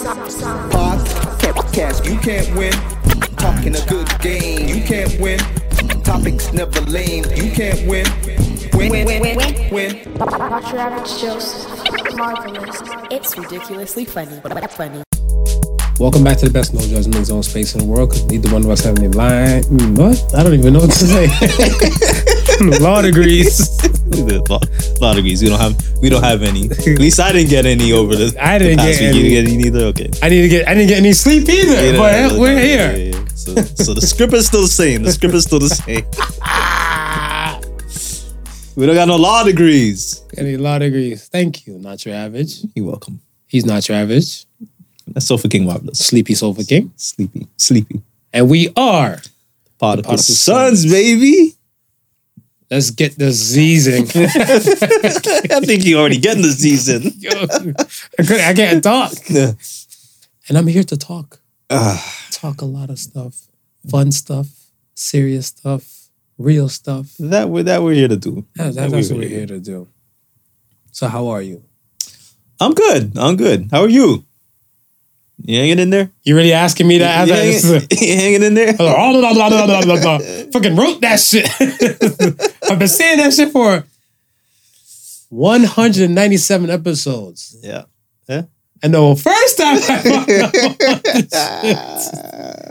Podcast, 0.00 2.08
you 2.10 2.18
can't 2.20 2.56
win. 2.56 2.72
Talking 3.36 3.76
a 3.76 3.84
good 3.86 4.08
game, 4.20 4.66
you 4.66 4.82
can't 4.82 5.20
win. 5.20 5.38
Topics 6.02 6.50
never 6.54 6.80
lame, 6.82 7.24
you 7.34 7.50
can't 7.52 7.86
win. 7.86 8.06
Win, 8.72 8.92
win, 8.92 9.04
win, 9.04 9.36
win, 9.36 9.70
win. 9.70 10.14
Watch 10.14 10.72
your 10.72 10.80
average 10.80 11.20
Joseph. 11.20 12.16
Marvelous. 12.16 12.80
It's 13.10 13.36
ridiculously 13.36 14.06
funny, 14.06 14.40
but 14.42 14.72
funny. 14.72 15.02
Welcome 16.00 16.24
back 16.24 16.38
to 16.38 16.46
the 16.46 16.50
best 16.52 16.72
no 16.72 16.80
judgment 16.80 17.26
zone 17.26 17.42
space 17.42 17.74
in 17.74 17.80
the 17.80 17.86
world. 17.86 18.08
Because 18.08 18.24
neither 18.26 18.48
one 18.50 18.64
of 18.64 18.70
us 18.70 18.82
have 18.84 18.96
any 18.98 19.08
line. 19.08 19.62
mm, 19.64 19.98
What? 19.98 20.34
I 20.34 20.42
don't 20.42 20.54
even 20.54 20.72
know 20.72 20.80
what 20.80 20.90
to 20.90 21.06
say. 21.06 21.28
Law 22.80 23.02
degrees. 23.02 23.68
law, 24.48 24.60
law 25.00 25.14
degrees. 25.14 25.42
We 25.42 25.48
don't 25.50 25.60
have 25.60 25.76
we 26.02 26.08
don't 26.10 26.22
have 26.22 26.42
any. 26.42 26.64
At 26.70 26.98
least 26.98 27.20
I 27.20 27.32
didn't 27.32 27.48
get 27.50 27.64
any 27.66 27.92
over 27.92 28.16
the. 28.16 28.34
I 28.40 28.58
didn't 28.58 28.78
the 28.78 28.84
get 28.84 29.00
week. 29.00 29.00
You 29.00 29.08
any. 29.08 29.22
didn't 29.22 29.30
get 29.30 29.46
any 29.52 29.56
neither. 29.62 29.84
Okay. 29.92 30.10
I 30.22 30.28
didn't 30.28 30.50
get. 30.50 30.68
I 30.68 30.74
didn't 30.74 30.88
get 30.88 30.98
any 30.98 31.12
sleep 31.14 31.48
either. 31.48 31.92
Yeah, 31.92 32.28
but 32.30 32.38
we're 32.38 32.58
here. 32.58 32.92
yeah, 32.96 33.16
yeah. 33.18 33.24
So, 33.34 33.54
so 33.54 33.94
the 33.94 34.00
script 34.02 34.32
is 34.34 34.46
still 34.46 34.60
the 34.62 34.68
same. 34.68 35.02
The 35.04 35.12
script 35.12 35.34
is 35.34 35.44
still 35.44 35.58
the 35.58 35.68
same. 35.70 36.04
we 38.76 38.84
don't 38.86 38.94
got 38.94 39.08
no 39.08 39.16
law 39.16 39.42
degrees. 39.44 40.22
Any 40.36 40.56
law 40.58 40.78
degrees? 40.78 41.28
Thank 41.28 41.66
you. 41.66 41.78
Not 41.78 42.04
your 42.04 42.14
average. 42.14 42.60
You're 42.74 42.86
welcome. 42.86 43.20
He's 43.46 43.64
not 43.64 43.88
your 43.88 43.96
average. 43.98 44.44
That's 45.12 45.26
Sofa 45.26 45.48
King 45.48 45.66
Marvelous. 45.66 45.98
Sleepy 45.98 46.34
Sofa 46.34 46.64
King. 46.64 46.92
Sleepy. 46.96 47.48
Sleepy. 47.56 48.02
And 48.32 48.48
we 48.48 48.68
are. 48.76 49.18
Particle 49.78 50.10
Particle 50.10 50.16
Sons, 50.18 50.84
baby. 50.86 51.54
Let's 52.70 52.90
get 52.90 53.18
the 53.18 53.32
season. 53.32 54.04
I 54.14 55.60
think 55.60 55.84
you 55.84 55.98
already 55.98 56.18
getting 56.18 56.42
the 56.42 56.52
season. 56.52 57.12
Yo, 57.18 57.30
I, 57.30 58.22
couldn't- 58.22 58.40
I 58.50 58.54
can't 58.54 58.82
talk. 58.82 59.12
Yeah. 59.28 59.52
And 60.48 60.58
I'm 60.58 60.66
here 60.66 60.82
to 60.84 60.96
talk. 60.96 61.40
Ah, 61.68 62.00
Talk 62.32 62.60
a 62.60 62.64
lot 62.64 62.90
of 62.90 62.98
stuff. 62.98 63.46
Fun 63.88 64.10
stuff. 64.12 64.48
Serious 64.94 65.46
stuff. 65.48 66.08
Real 66.38 66.68
stuff. 66.68 67.06
that 67.18 67.48
we're 67.48 67.62
that 67.64 67.82
we're 67.82 67.94
here 67.94 68.08
to 68.08 68.16
do. 68.16 68.46
That- 68.56 68.74
That 68.74 68.90
that's 68.90 69.08
what 69.10 69.18
we're 69.18 69.24
we're 69.24 69.28
here 69.28 69.46
to 69.46 69.60
do. 69.60 69.88
So 70.92 71.06
how 71.08 71.28
are 71.28 71.42
you? 71.42 71.62
I'm 72.60 72.74
good. 72.74 73.16
I'm 73.16 73.36
good. 73.36 73.68
How 73.70 73.82
are 73.82 73.88
you? 73.88 74.24
You 75.42 75.58
hanging 75.58 75.78
in 75.78 75.90
there? 75.90 76.10
You 76.22 76.36
really 76.36 76.52
asking 76.52 76.86
me 76.86 76.98
that? 76.98 77.26
You 77.26 77.34
after 77.34 77.44
hanging, 77.44 77.88
you 77.90 78.16
hanging 78.16 78.42
in 78.42 78.54
there? 78.54 78.72
Blah, 78.76 79.12
blah, 79.12 79.32
blah, 79.32 79.48
blah, 79.48 79.66
blah, 79.66 79.82
blah, 79.82 80.00
blah. 80.00 80.18
Fucking 80.52 80.76
wrote 80.76 81.00
that 81.00 81.20
shit. 81.20 81.48
I've 82.70 82.78
been 82.78 82.88
saying 82.88 83.18
that 83.18 83.32
shit 83.32 83.50
for 83.50 83.84
197 85.30 86.70
episodes. 86.70 87.56
Yeah. 87.62 87.84
Yeah. 88.28 88.42
And 88.82 88.94
the 88.94 89.16
first 89.16 89.58
time 89.58 89.76
I 89.76 89.80
found 89.80 90.30
out 90.30 91.02
this 91.02 92.10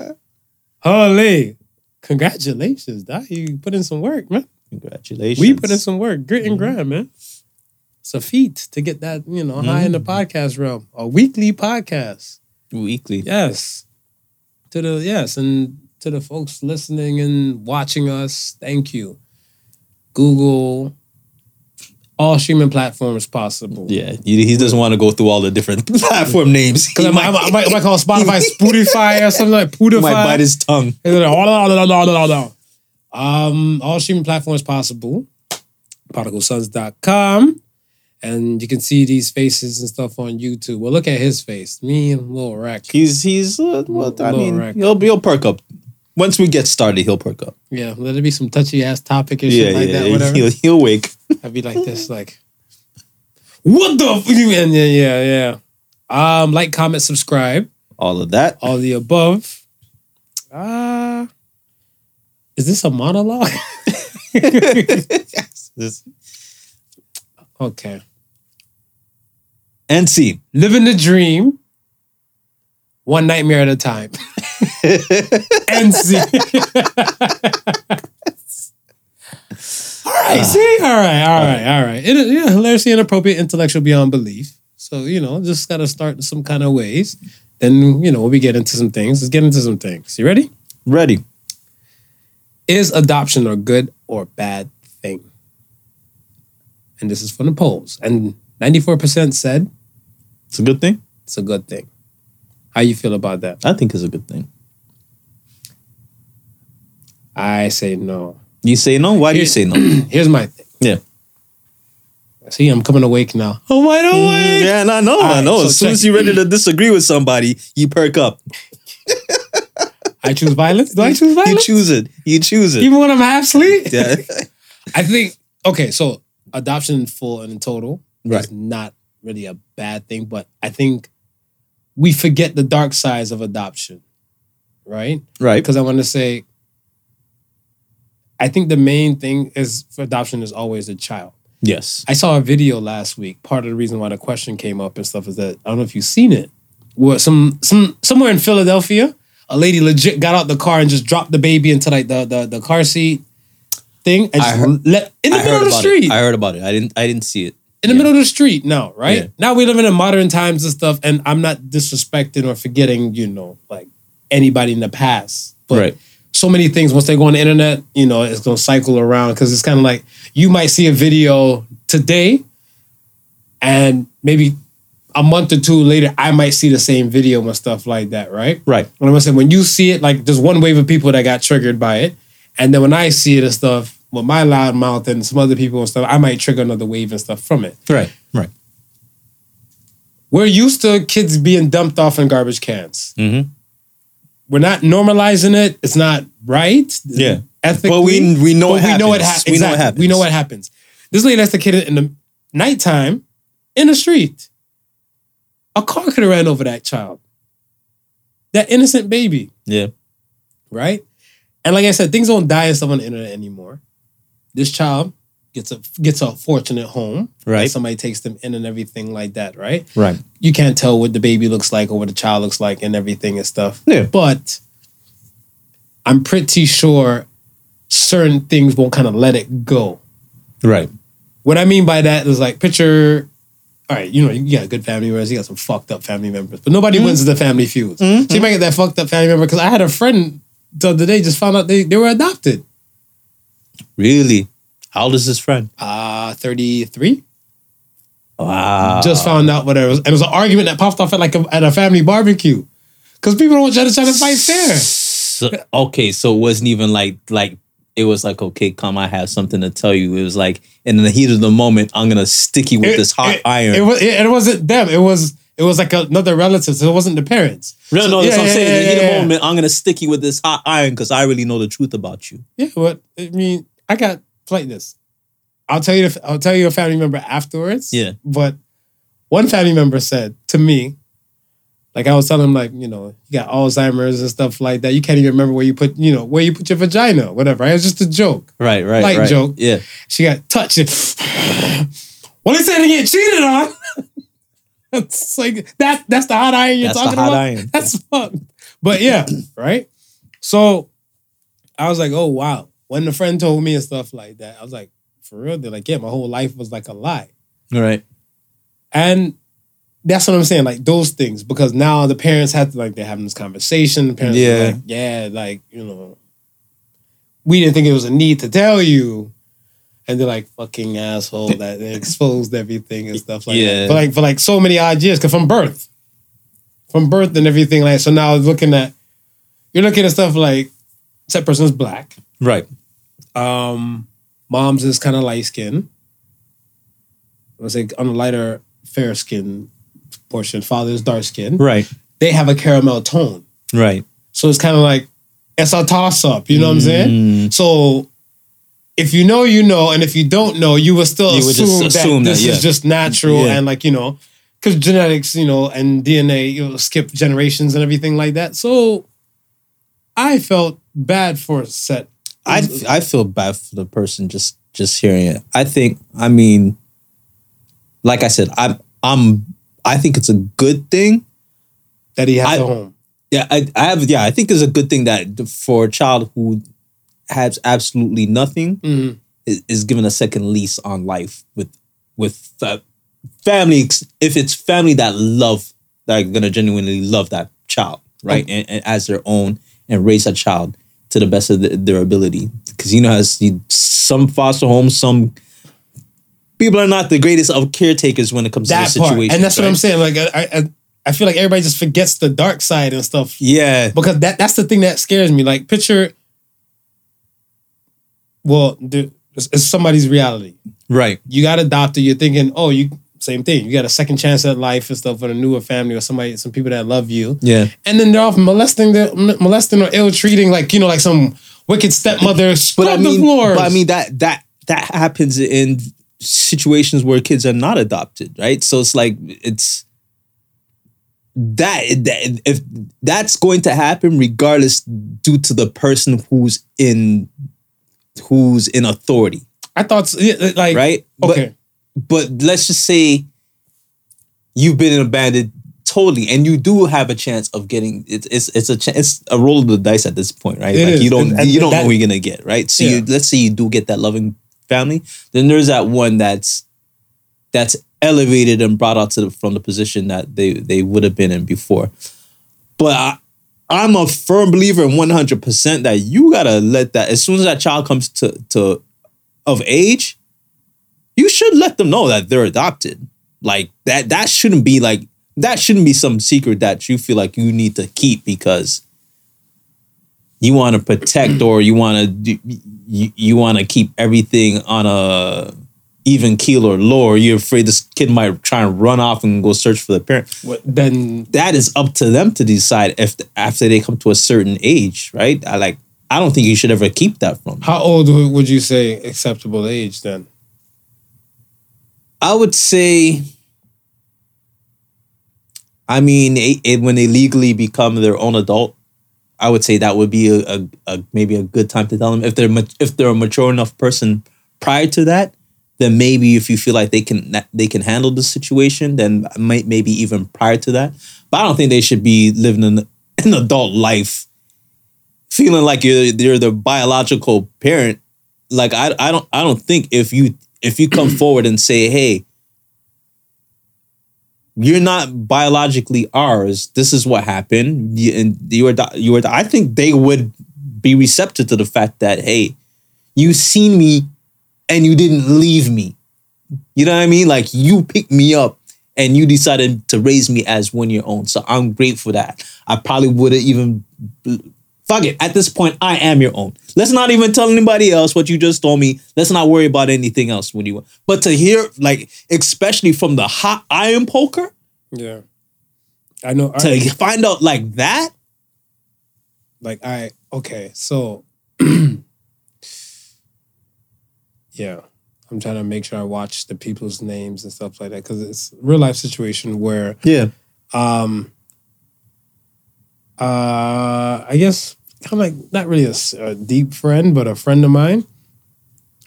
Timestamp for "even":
122.84-122.98, 256.70-256.94, 285.20-285.32, 486.06-486.38, 519.92-520.26, 553.42-553.86, 557.12-557.32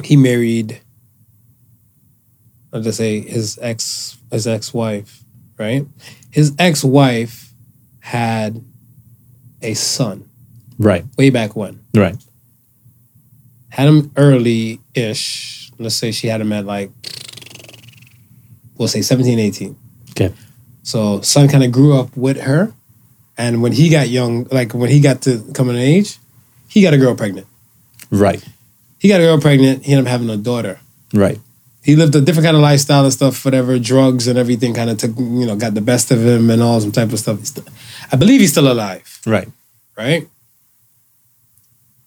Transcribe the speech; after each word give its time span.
He 0.03 0.17
married 0.17 0.81
I'll 2.73 2.81
just 2.81 2.97
say 2.99 3.21
his 3.21 3.59
ex 3.61 4.17
his 4.31 4.47
ex-wife, 4.47 5.23
right? 5.59 5.87
His 6.31 6.55
ex-wife 6.59 7.53
had 8.01 8.65
a 9.61 9.75
son 9.75 10.29
right, 10.79 11.05
way 11.19 11.29
back 11.31 11.55
when. 11.55 11.85
right, 11.95 12.17
Had 13.69 13.89
him 13.89 14.11
early 14.17 14.81
ish. 14.95 15.71
Let's 15.79 15.95
say 15.95 16.11
she 16.13 16.29
had 16.29 16.41
him 16.41 16.53
at 16.53 16.65
like 16.65 16.91
we'll 18.79 18.89
say 18.89 19.03
17, 19.03 19.39
18. 19.39 19.77
okay, 20.11 20.33
So 20.83 21.21
son 21.21 21.49
kind 21.49 21.63
of 21.63 21.71
grew 21.71 21.97
up 21.97 22.17
with 22.17 22.41
her. 22.41 22.73
And 23.39 23.63
when 23.63 23.73
he 23.73 23.89
got 23.89 24.09
young, 24.09 24.45
like 24.51 24.73
when 24.75 24.91
he 24.91 25.01
got 25.01 25.23
to 25.23 25.43
coming 25.55 25.77
of 25.77 25.81
age, 25.83 26.19
he 26.69 26.83
got 26.83 26.95
a 26.95 26.99
girl 26.99 27.15
pregnant. 27.15 27.47
right, 28.11 28.43
He 28.99 29.09
got 29.09 29.21
a 29.21 29.25
girl 29.25 29.41
pregnant. 29.41 29.85
He 29.85 29.93
ended 29.93 30.07
up 30.07 30.11
having 30.11 30.29
a 30.31 30.37
daughter. 30.37 30.81
right, 31.15 31.39
He 31.83 31.97
lived 31.97 32.15
a 32.15 32.21
different 32.21 32.45
kind 32.45 32.57
of 32.57 32.63
lifestyle 32.63 33.05
and 33.05 33.13
stuff, 33.13 33.45
whatever, 33.45 33.79
drugs 33.79 34.27
and 34.29 34.39
everything 34.39 34.75
kind 34.75 34.91
of 34.91 34.99
took, 34.99 35.17
you 35.19 35.47
know, 35.47 35.57
got 35.57 35.75
the 35.75 35.81
best 35.81 36.11
of 36.11 36.21
him 36.25 36.51
and 36.51 36.63
all 36.63 36.81
some 36.81 36.93
type 36.93 37.13
of 37.13 37.19
stuff. 37.19 37.45
Still- 37.45 37.65
I 38.13 38.17
believe 38.17 38.41
he's 38.41 38.53
still 38.53 38.71
alive, 38.71 39.21
right, 39.27 39.49
right? 39.97 40.29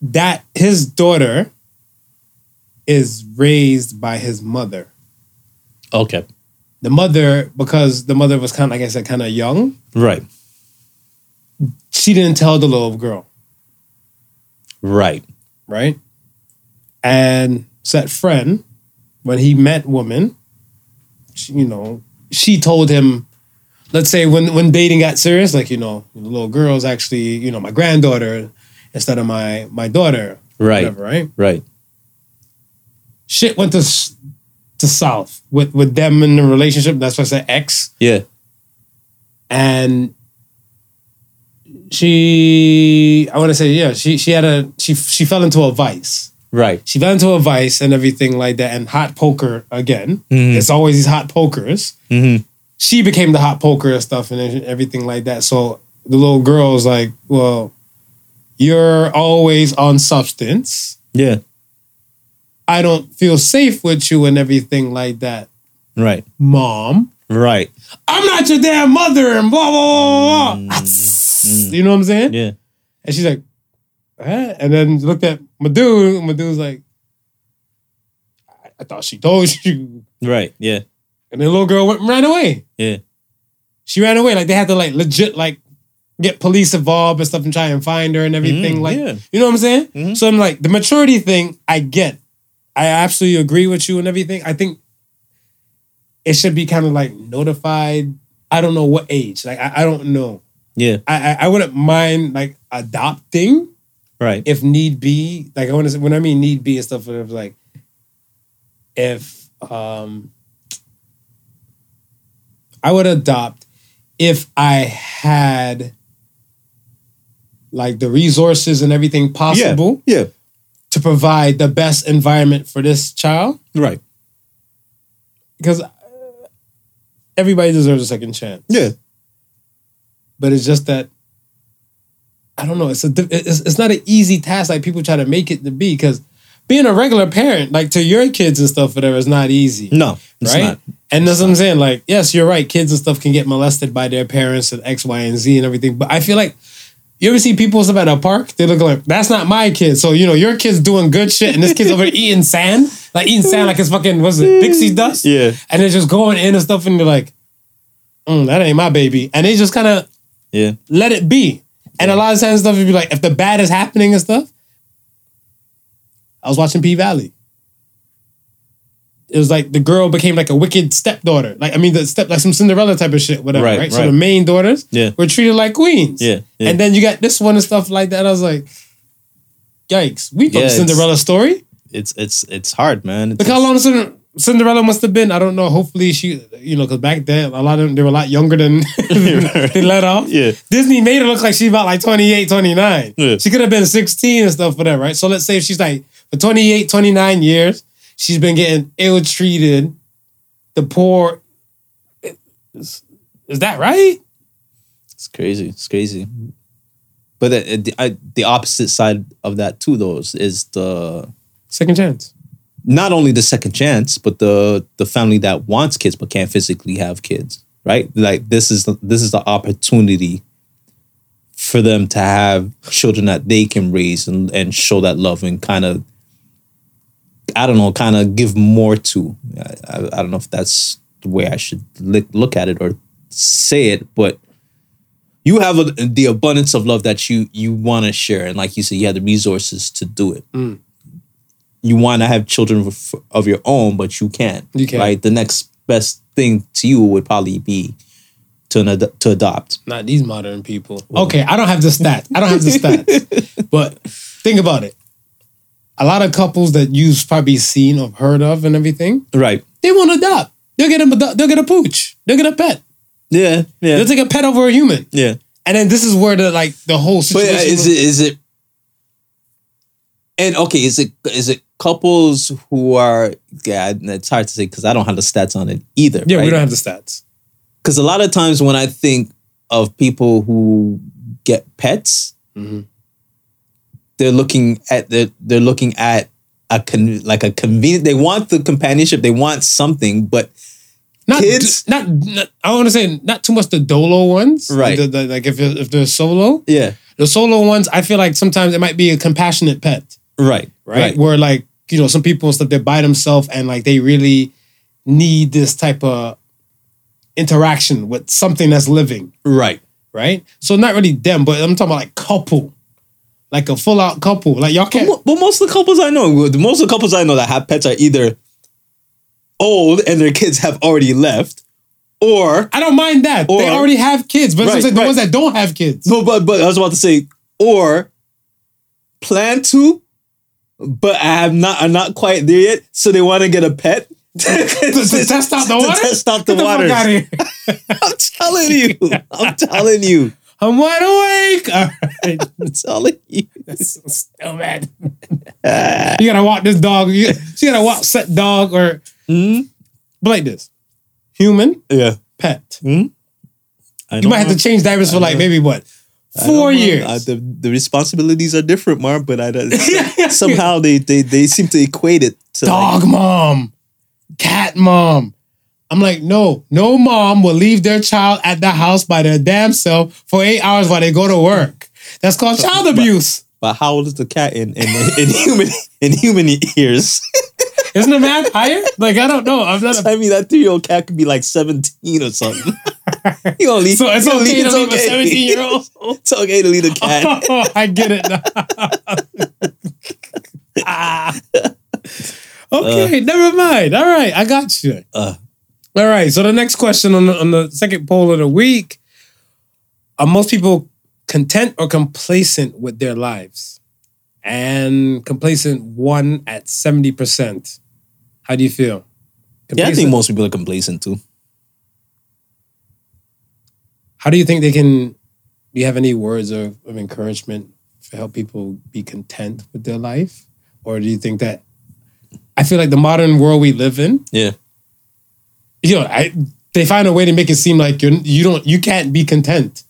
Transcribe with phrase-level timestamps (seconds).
[0.01, 1.49] That his daughter
[2.85, 4.87] is raised by his mother.
[5.91, 6.23] okay,
[6.81, 10.23] The mother, because the mother was kind of, like I said, kind of young, right,
[11.95, 13.25] she didn't tell the little girl.
[14.81, 15.23] right,
[15.67, 15.97] right?
[17.03, 18.63] And said friend,
[19.23, 20.35] when he met woman,
[21.33, 23.27] she, you know, she told him,
[23.93, 27.51] let's say when when dating got serious, like you know, the little girl's actually you
[27.51, 28.49] know my granddaughter
[28.93, 31.29] instead of my my daughter, right, whatever, right?
[31.37, 31.63] right,
[33.27, 34.15] Shit went to s-
[34.79, 36.97] to south with with them in the relationship.
[36.97, 38.21] That's why I said ex, yeah,
[39.49, 40.14] and
[41.91, 45.71] she, I want to say, yeah, she she had a she she fell into a
[45.71, 46.31] vice.
[46.51, 50.23] right, she fell into a vice and everything like that and hot poker again.
[50.31, 50.55] Mhm.
[50.55, 51.93] it's always these hot pokers.
[52.09, 52.43] Mm-hmm.
[52.77, 55.43] she became the hot poker and stuff and everything like that.
[55.43, 57.71] So the little girl was like well
[58.57, 60.97] you're always on substance.
[61.13, 61.37] Yeah,
[62.67, 65.47] i don't feel safe with you and everything like that
[65.97, 67.11] right, mom.
[67.29, 67.69] Right,
[68.07, 70.79] i'm not your damn mother and blah blah blah blah,
[71.45, 71.77] blah.
[71.77, 72.51] you know what i'm saying yeah,
[73.03, 73.41] and she's like
[74.19, 74.53] huh?
[74.59, 76.81] and then looked at Madhu Madhu's like
[78.49, 80.79] I- I thought she told you right, yeah,
[81.31, 82.65] And the little girl went and ran away.
[82.77, 82.97] yeah,
[83.85, 84.35] She ran away.
[84.35, 85.59] Like they had to like legit like
[86.21, 88.77] get police involved and stuff and try and find her and everything.
[88.77, 89.15] Mm, like yeah.
[89.31, 89.87] you know what I'm saying?
[89.87, 90.17] Mhm.
[90.17, 91.57] So I'm like the maturity thing.
[91.67, 92.17] I get.
[92.75, 94.41] I absolutely agree with you and everything.
[94.45, 94.79] I think
[96.25, 98.13] it should be kind of like notified.
[98.51, 99.45] I don't know what age.
[99.45, 100.41] Like I, I don't know.
[100.75, 103.69] Yeah, I, I I wouldn't mind like adopting
[104.19, 105.51] right, if need be.
[105.55, 107.07] Like I want to say when I mean need be and stuff.
[107.07, 107.55] Like
[108.95, 110.31] if um
[112.83, 113.65] I would adopt
[114.19, 115.93] if I had
[117.71, 120.25] like the resources and everything possible yeah,
[120.91, 123.99] to provide the best environment for this child right,
[125.57, 125.89] because uh,
[127.35, 128.63] everybody deserves a second chance.
[128.69, 128.89] yeah,
[130.39, 131.09] but it's just that
[132.57, 132.89] I don't know.
[132.89, 135.71] It's a it's, it's not an easy task like people try to make it to
[135.71, 136.21] be because
[136.67, 139.89] being a regular parent, like to your kids and stuff, whatever, is not easy.
[139.91, 140.63] no, it's right?
[140.63, 140.79] not.
[141.11, 141.77] And that's what I'm saying.
[141.77, 142.67] Like, yes, you're right.
[142.67, 145.65] Kids and stuff can get molested by their parents and X, Y, and Z and
[145.65, 145.97] everything.
[145.97, 146.55] But I feel like
[147.19, 148.49] you ever see people stuff at a park?
[148.53, 149.97] They look like that's not my kid.
[149.97, 153.27] So you know your kid's doing good shit, and this kid's over eating sand, like
[153.27, 155.25] eating sand like it's fucking what's it, Dixie dust?
[155.25, 157.33] Yeah, And they're just going in and stuff, and they're like,
[158.27, 160.09] mm, that ain't my baby, and they just kind of
[160.55, 161.61] yeah, let it be.
[161.99, 164.21] And a lot of times stuff would be like, if the bad is happening and
[164.21, 164.51] stuff.
[166.43, 167.31] I was watching P Valley.
[169.29, 171.55] it was like the girl became like a wicked stepdaughter.
[171.57, 173.65] Like I mean, the step like some Cinderella type of shit, whatever.
[173.65, 173.79] Right.
[173.79, 174.05] Right, So right.
[174.07, 175.11] the main daughters Yeah.
[175.17, 176.21] were treated like queens.
[176.21, 176.69] Yeah, yeah.
[176.69, 178.25] And then you got this one and stuff like that.
[178.27, 178.65] I was like,
[179.89, 180.31] yikes!
[180.33, 181.63] We Yeah, the Cinderella story.
[181.91, 183.31] It's it's it's hard, man.
[183.31, 185.31] It's, Look how long Cinder- Cinderella must have been.
[185.31, 185.69] I don't know.
[185.69, 188.29] Hopefully she, you know, because back then a lot of them they were a lot
[188.29, 190.27] younger than they let off.
[190.27, 190.51] Yeah.
[190.69, 193.13] Disney made her look like she's about like 28, 29.
[193.17, 193.37] Yeah.
[193.37, 195.15] She could have been 16 and stuff, for whatever, right?
[195.15, 197.83] So let's say if she's like for 28, 29 years,
[198.17, 199.95] she's been getting ill treated.
[200.73, 201.41] The poor.
[202.73, 203.03] Is,
[203.47, 204.17] is that right?
[205.13, 205.69] It's crazy.
[205.69, 206.27] It's crazy.
[207.39, 211.31] But the, the, the opposite side of that too, though, is the
[211.75, 212.33] Second chance.
[212.85, 216.97] Not only the second chance, but the the family that wants kids but can't physically
[216.97, 217.63] have kids.
[217.83, 218.09] Right?
[218.15, 220.41] Like this is the, this is the opportunity
[221.55, 225.61] for them to have children that they can raise and, and show that love and
[225.61, 226.03] kind of
[227.55, 229.35] I don't know, kind of give more to.
[229.57, 232.77] I, I, I don't know if that's the way I should look, look at it
[232.81, 232.97] or
[233.29, 234.39] say it, but
[235.43, 238.75] you have a, the abundance of love that you you want to share, and like
[238.77, 240.51] you said, you have the resources to do it.
[240.53, 240.79] Mm.
[241.85, 244.65] You want to have children of, of your own, but you can't.
[244.73, 245.01] You can't.
[245.01, 245.21] Right.
[245.21, 247.93] The next best thing to you would probably be
[248.69, 249.79] to ad- to adopt.
[249.85, 251.03] Not these modern people.
[251.15, 252.27] Okay, I don't have the stats.
[252.33, 253.67] I don't have the stats.
[253.75, 254.95] but think about it.
[255.97, 259.63] A lot of couples that you've probably seen or heard of and everything, Right.
[259.81, 260.51] they want to adopt.
[260.77, 262.17] They'll get a they'll get a pooch.
[262.25, 262.81] They'll get a pet.
[263.29, 263.63] Yeah.
[263.79, 263.95] Yeah.
[263.97, 265.05] They'll take a pet over a human.
[265.11, 265.35] yeah.
[265.67, 267.55] And then this is where the like the whole But situation.
[267.55, 268.37] uh, is it is it
[270.37, 273.33] and okay, is it is it couples who are
[273.65, 276.23] yeah, it's hard to say because I don't have the stats on it either.
[276.27, 277.23] yeah, we don't have the stats.
[277.83, 279.31] because a lot of times when I think
[279.69, 280.99] of people who
[281.43, 282.81] get pets, Mm-hmm.
[284.17, 286.29] they're looking at they're, they're looking at
[286.69, 288.05] a con, like a convenient.
[288.05, 289.21] They want the companionship.
[289.21, 290.49] They want something, but
[291.27, 291.85] Not Kids?
[291.87, 294.71] Not, not I want to say not too much the dolo ones.
[294.73, 294.97] Right.
[294.97, 298.73] The- the- like if if they're solo, yeah, the solo ones, I feel like sometimes
[298.73, 300.17] it might be a compassionate pet.
[300.39, 301.17] right, right?
[301.17, 304.51] Where like you know some people stuff they're by themselves and like they really
[305.05, 306.37] need this type of
[307.37, 309.81] interaction with something that's living, right.
[310.13, 310.43] right?
[310.59, 312.73] So not really them, but I'm talking about like couple,
[313.51, 314.53] like a full out couple.
[314.55, 315.07] Like y'all But, can't.
[315.07, 317.49] mo- but most of the couples I know, most of the couples I know that
[317.49, 318.37] have pets are either
[319.59, 321.61] old and their kids have already left,
[322.21, 325.05] or I don't mind that they already have kids, but Right, it's like the right.
[325.07, 326.07] ones that don't have kids.
[326.07, 327.27] No, but but I was about to say,
[327.59, 328.09] or
[329.21, 330.01] plan to,
[330.79, 331.81] but I have not.
[331.81, 332.79] I'm not quite there yet.
[332.91, 334.07] So they want to get a pet
[334.37, 336.91] to, to test out the to test out the Get waters.
[336.91, 337.29] fuck out of here.
[338.01, 338.97] I'm telling you.
[339.31, 340.33] I'm telling you.
[340.59, 341.69] I'm wide awake.
[341.73, 341.89] All
[342.23, 342.39] right.
[342.61, 343.47] I'm telling you.
[343.75, 344.89] Still mad.
[345.63, 346.15] Ah.
[346.19, 347.09] you gotta walk this dog.
[347.09, 349.61] You, you gotta walk set dog or hmm?
[350.21, 350.69] but like this.
[351.33, 352.15] Human, Yeah.
[352.37, 352.79] pet.
[352.81, 353.07] Hmm?
[354.09, 355.83] I You might have to change diapers for like maybe what?
[356.45, 357.05] Four years.
[357.05, 359.71] Uh, the, the responsibilities are different, Mark, but I don't,
[360.31, 363.73] somehow they, they they seem to equate it to like- Dog mom,
[364.37, 365.33] cat mom.
[365.91, 369.71] I'm like, no, no mom will leave their child at the house by their damn
[369.71, 371.89] self for eight hours while they go to work.
[372.21, 373.43] That's called child abuse.
[373.61, 374.87] but how old is the cat in in,
[375.19, 375.67] in human
[376.01, 377.21] in human ears?
[377.93, 378.81] Isn't the math higher?
[378.97, 379.63] Like, I don't know.
[379.63, 382.31] I'm not a I mean, that three year old cat could be like 17 or
[382.31, 382.73] something.
[383.59, 385.89] you gonna leave, So it's okay leave- to leave a 17 year old?
[386.19, 387.43] It's okay to leave the cat.
[387.49, 388.41] Oh, I get it now.
[390.85, 391.39] Ah.
[392.71, 393.93] Okay, never mind.
[393.95, 395.03] All right, I got you.
[395.13, 395.35] Uh.
[395.95, 398.99] All right, so the next question on the, on the second poll of the week
[400.19, 400.89] are most people
[401.27, 403.79] content or complacent with their lives?
[404.43, 407.79] And complacent one at 70%.
[408.43, 409.05] How do you feel?
[409.73, 411.19] yeah, I think most people are complacent too.
[414.25, 415.09] How do you think they can?
[415.11, 417.69] Do you have any words of, of encouragement
[418.09, 420.47] to help people be content with their life,
[420.83, 421.61] or do you think that?
[422.57, 424.51] I feel like the modern world we live in, Yeah.
[425.83, 426.33] you know, I
[426.73, 429.23] they find a way to make it seem like you're you don't you can't be
[429.25, 429.83] content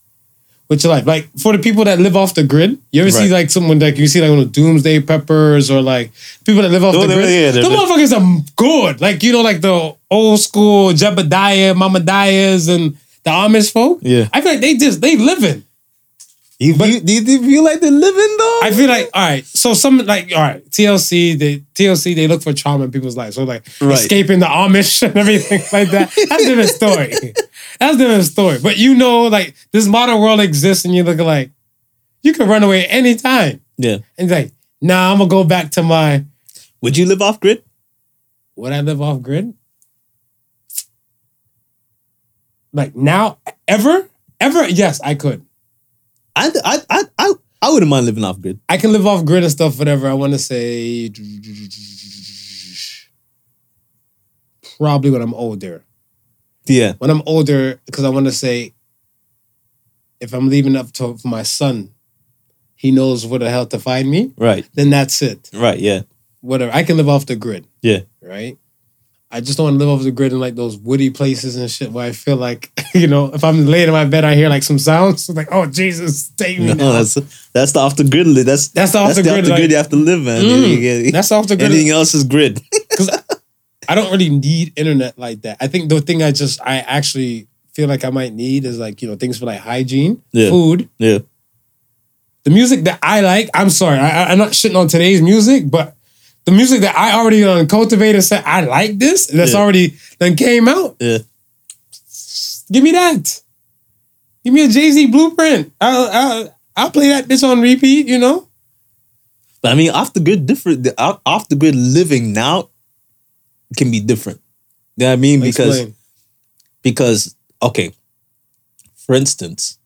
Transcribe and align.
with 0.68 0.84
your 0.84 0.92
life. 0.92 1.06
Like 1.06 1.30
for 1.40 1.56
the 1.56 1.60
people 1.64 1.86
that 1.86 2.00
live 2.00 2.18
off 2.18 2.34
the 2.34 2.44
grid, 2.44 2.78
you 2.92 3.02
ever 3.02 3.12
see 3.12 3.30
like 3.30 3.50
someone 3.52 3.80
like 3.80 3.98
you 3.98 4.08
see 4.08 4.20
like 4.20 4.32
one 4.32 4.40
of 4.40 4.52
doomsday 4.52 5.00
preppers 5.00 5.72
or 5.74 5.82
like 5.82 6.12
people 6.44 6.62
that 6.64 6.72
live 6.72 6.84
off 6.84 6.96
Oh, 6.96 7.08
the 7.08 7.14
grid. 7.14 7.30
yeah, 7.30 7.52
the 7.52 7.62
motherfuckers 7.70 8.12
are 8.12 8.44
good. 8.58 9.00
Like 9.00 9.24
you 9.24 9.32
know, 9.32 9.42
like 9.44 9.62
the 9.62 9.96
old 10.12 10.40
school 10.42 10.92
Jebediah, 10.92 11.74
Mamadiahs, 11.74 12.68
and 12.76 12.98
the 13.26 13.32
Amish 13.32 13.72
folk. 13.74 14.00
Yeah. 14.02 14.30
I 14.32 14.42
feel 14.42 14.52
like 14.54 14.62
they 14.62 14.78
just 14.78 15.02
they 15.02 15.18
living. 15.18 15.64
You, 16.58 16.74
you, 16.74 17.02
do 17.02 17.12
you 17.34 17.42
feel 17.44 17.64
like 17.66 17.82
they're 17.82 17.92
living 17.92 18.36
though? 18.38 18.60
I 18.64 18.72
feel 18.74 18.88
like 18.88 19.10
all 19.14 19.28
right. 19.28 19.46
So 19.46 19.74
some 19.74 19.98
like 20.06 20.32
all 20.34 20.42
right, 20.42 20.66
TLC 20.70 21.38
they 21.38 21.58
TLC 21.74 22.16
they 22.16 22.30
look 22.30 22.42
for 22.44 22.54
trauma 22.54 22.86
in 22.86 22.92
people's 22.92 23.18
lives. 23.18 23.36
So 23.36 23.44
like 23.44 23.66
Right. 23.82 23.94
escaping 24.00 24.40
the 24.40 24.46
Amish 24.46 25.02
and 25.06 25.18
everything 25.18 25.60
like 25.74 25.90
that. 25.92 26.14
That's 26.30 26.44
a 26.44 26.46
different 26.48 26.70
story. 26.70 27.08
That's 27.80 27.96
a 27.96 27.98
different 27.98 28.24
story. 28.24 28.60
But 28.64 28.78
you 28.78 28.96
know, 28.96 29.24
like 29.24 29.54
this 29.74 29.86
modern 29.86 30.22
world 30.22 30.40
exists, 30.40 30.86
and 30.86 30.96
you 30.96 31.04
look 31.04 31.20
like 31.20 31.52
you 32.24 32.32
can 32.32 32.48
run 32.48 32.64
away 32.64 32.86
anytime. 32.88 33.60
yeah. 33.78 33.98
And 34.18 34.32
like, 34.32 34.54
nah, 34.82 35.12
I'm 35.12 35.18
gonna 35.18 35.30
go 35.30 35.44
back 35.44 35.72
to 35.72 35.84
my. 35.84 36.24
Would 36.82 36.96
you 36.96 37.06
live 37.06 37.22
off 37.22 37.40
grid? 37.42 37.64
would 38.56 38.72
I 38.72 38.80
live 38.80 39.02
off 39.02 39.22
grid? 39.22 39.54
Like 42.76 42.94
now, 42.94 43.38
ever, 43.70 44.10
ever? 44.42 44.68
Yes, 44.68 45.00
I 45.02 45.16
could. 45.16 45.46
I 46.36 46.52
I 46.66 46.78
I 46.90 47.04
I, 47.18 47.34
I 47.62 47.72
wouldn't 47.72 47.90
mind 47.90 48.06
living 48.06 48.26
off 48.26 48.42
grid. 48.42 48.60
I 48.68 48.76
can 48.76 48.92
live 48.92 49.08
off 49.08 49.24
grid 49.24 49.44
and 49.44 49.52
stuff, 49.52 49.80
whatever. 49.80 50.10
I 50.10 50.14
want 50.14 50.34
to 50.34 50.40
say 50.40 51.10
probably 54.78 55.10
when 55.10 55.22
I'm 55.22 55.34
older. 55.34 55.86
Yeah. 56.66 56.94
When 56.98 57.10
I'm 57.10 57.22
older, 57.26 57.80
because 57.86 58.04
I 58.04 58.10
want 58.10 58.26
to 58.26 58.32
say 58.34 58.74
if 60.20 60.34
I'm 60.34 60.50
leaving 60.50 60.76
up 60.76 60.92
to 60.94 61.18
for 61.18 61.28
my 61.30 61.44
son, 61.44 61.92
he 62.76 62.92
knows 62.92 63.26
where 63.26 63.40
the 63.40 63.50
hell 63.50 63.66
to 63.68 63.80
find 63.80 64.10
me, 64.12 64.34
Right. 64.38 64.68
then 64.74 64.90
that's 64.90 65.22
it. 65.22 65.50
Right. 65.54 65.80
Yeah. 65.80 66.02
Whatever. 66.42 66.74
I 66.74 66.84
can 66.84 66.98
live 66.98 67.08
off 67.08 67.26
the 67.26 67.38
grid. 67.38 67.68
Yeah. 67.82 68.02
Right? 68.22 68.58
I 69.36 69.42
just 69.42 69.58
don't 69.58 69.66
want 69.66 69.76
to 69.80 69.86
live 69.86 69.90
off 70.00 70.04
the 70.04 70.12
grid 70.12 70.32
in 70.32 70.40
like 70.40 70.56
those 70.56 70.78
woody 70.78 71.10
places 71.10 71.56
and 71.58 71.70
shit 71.70 71.92
where 71.92 72.08
I 72.08 72.12
feel 72.14 72.38
like, 72.38 72.72
you 72.94 73.08
know, 73.08 73.34
if 73.34 73.44
I'm 73.44 73.66
laying 73.66 73.88
in 73.88 73.94
my 73.94 74.06
bed, 74.06 74.24
I 74.24 74.34
hear 74.36 74.48
like 74.50 74.64
some 74.64 74.80
sounds. 74.80 75.30
Like, 75.36 75.50
oh 75.52 75.66
Jesus, 75.66 76.30
take 76.30 76.58
me. 76.60 76.68
No, 76.68 76.74
now. 76.76 76.92
that's 76.94 77.16
that's 77.54 77.72
the 77.74 77.80
off 77.80 77.96
the 77.98 78.06
grid. 78.06 78.28
That's 78.46 78.70
That's 78.70 78.94
the 78.94 79.00
off 79.00 79.08
that's 79.08 79.18
the 79.18 79.24
the 79.24 79.30
grid, 79.30 79.40
off 79.40 79.46
the 79.46 79.50
like- 79.52 79.60
grid 79.60 79.72
you 79.72 79.78
have 79.78 79.90
to 79.90 79.96
live, 79.98 80.22
man. 80.22 80.42
Mm, 80.44 80.80
get- 80.82 81.12
that's 81.12 81.32
off 81.32 81.48
the 81.48 81.56
grid. 81.58 81.72
Anything 81.72 81.90
else 81.90 82.14
is 82.14 82.24
grid. 82.24 82.62
Because 82.90 83.10
I 83.90 83.94
don't 83.96 84.10
really 84.12 84.30
need 84.30 84.72
internet 84.78 85.20
like 85.20 85.42
that. 85.42 85.58
I 85.60 85.68
think 85.68 85.90
the 85.90 86.00
thing 86.02 86.24
I 86.24 86.32
just 86.32 86.62
I 86.62 86.78
actually 86.78 87.48
feel 87.74 87.90
like 87.90 88.06
I 88.06 88.10
might 88.10 88.32
need 88.34 88.64
is 88.64 88.80
like 88.80 89.02
you 89.02 89.08
know 89.10 89.16
things 89.18 89.38
for 89.38 89.46
like 89.46 89.60
hygiene, 89.60 90.22
Yeah. 90.32 90.50
food, 90.50 90.88
yeah. 90.98 91.20
the 92.44 92.52
music 92.52 92.84
that 92.86 93.00
I 93.04 93.22
like. 93.22 93.50
I'm 93.54 93.70
sorry, 93.70 94.00
I- 94.00 94.32
I'm 94.32 94.38
not 94.38 94.52
shitting 94.52 94.78
on 94.80 94.88
today's 94.88 95.22
music, 95.22 95.70
but 95.70 95.95
the 96.46 96.52
music 96.52 96.82
that 96.82 96.96
I 96.96 97.14
already 97.20 97.44
um, 97.44 97.68
cultivated 97.68 98.22
said 98.24 98.44
I 98.46 98.62
like 98.62 98.98
this. 99.00 99.28
That's 99.28 99.54
Yeah. 99.54 99.60
already 99.60 99.96
then 100.20 100.36
came 100.36 100.68
out. 100.68 100.96
Yeah. 101.00 101.20
Give 102.72 102.84
me 102.84 102.92
that. 102.92 103.42
Give 104.44 104.54
me 104.54 104.66
a 104.66 104.68
Jay 104.70 104.92
Z 104.92 105.08
blueprint. 105.08 105.74
I'll, 105.82 106.10
I'll 106.12 106.58
I'll 106.76 106.92
play 106.92 107.10
that 107.10 107.26
bitch 107.26 107.44
on 107.48 107.62
repeat. 107.62 108.08
You 108.08 108.20
know. 108.20 108.48
But 109.62 109.72
I 109.72 109.76
mean, 109.76 109.90
off 109.92 110.14
the 110.14 110.20
grid, 110.20 110.46
different. 110.46 110.88
Off, 110.98 111.20
off 111.26 111.48
the 111.50 111.56
grid 111.56 111.76
living 111.76 112.34
now 112.34 112.70
can 113.76 113.90
be 113.90 114.00
different. 114.00 114.40
You 114.98 115.06
know 115.06 115.10
what 115.10 115.14
I 115.14 115.16
mean? 115.18 115.42
Because 115.42 115.76
Explain. 115.80 115.96
because 116.84 117.36
okay, 117.62 117.92
for 118.96 119.16
instance, 119.16 119.78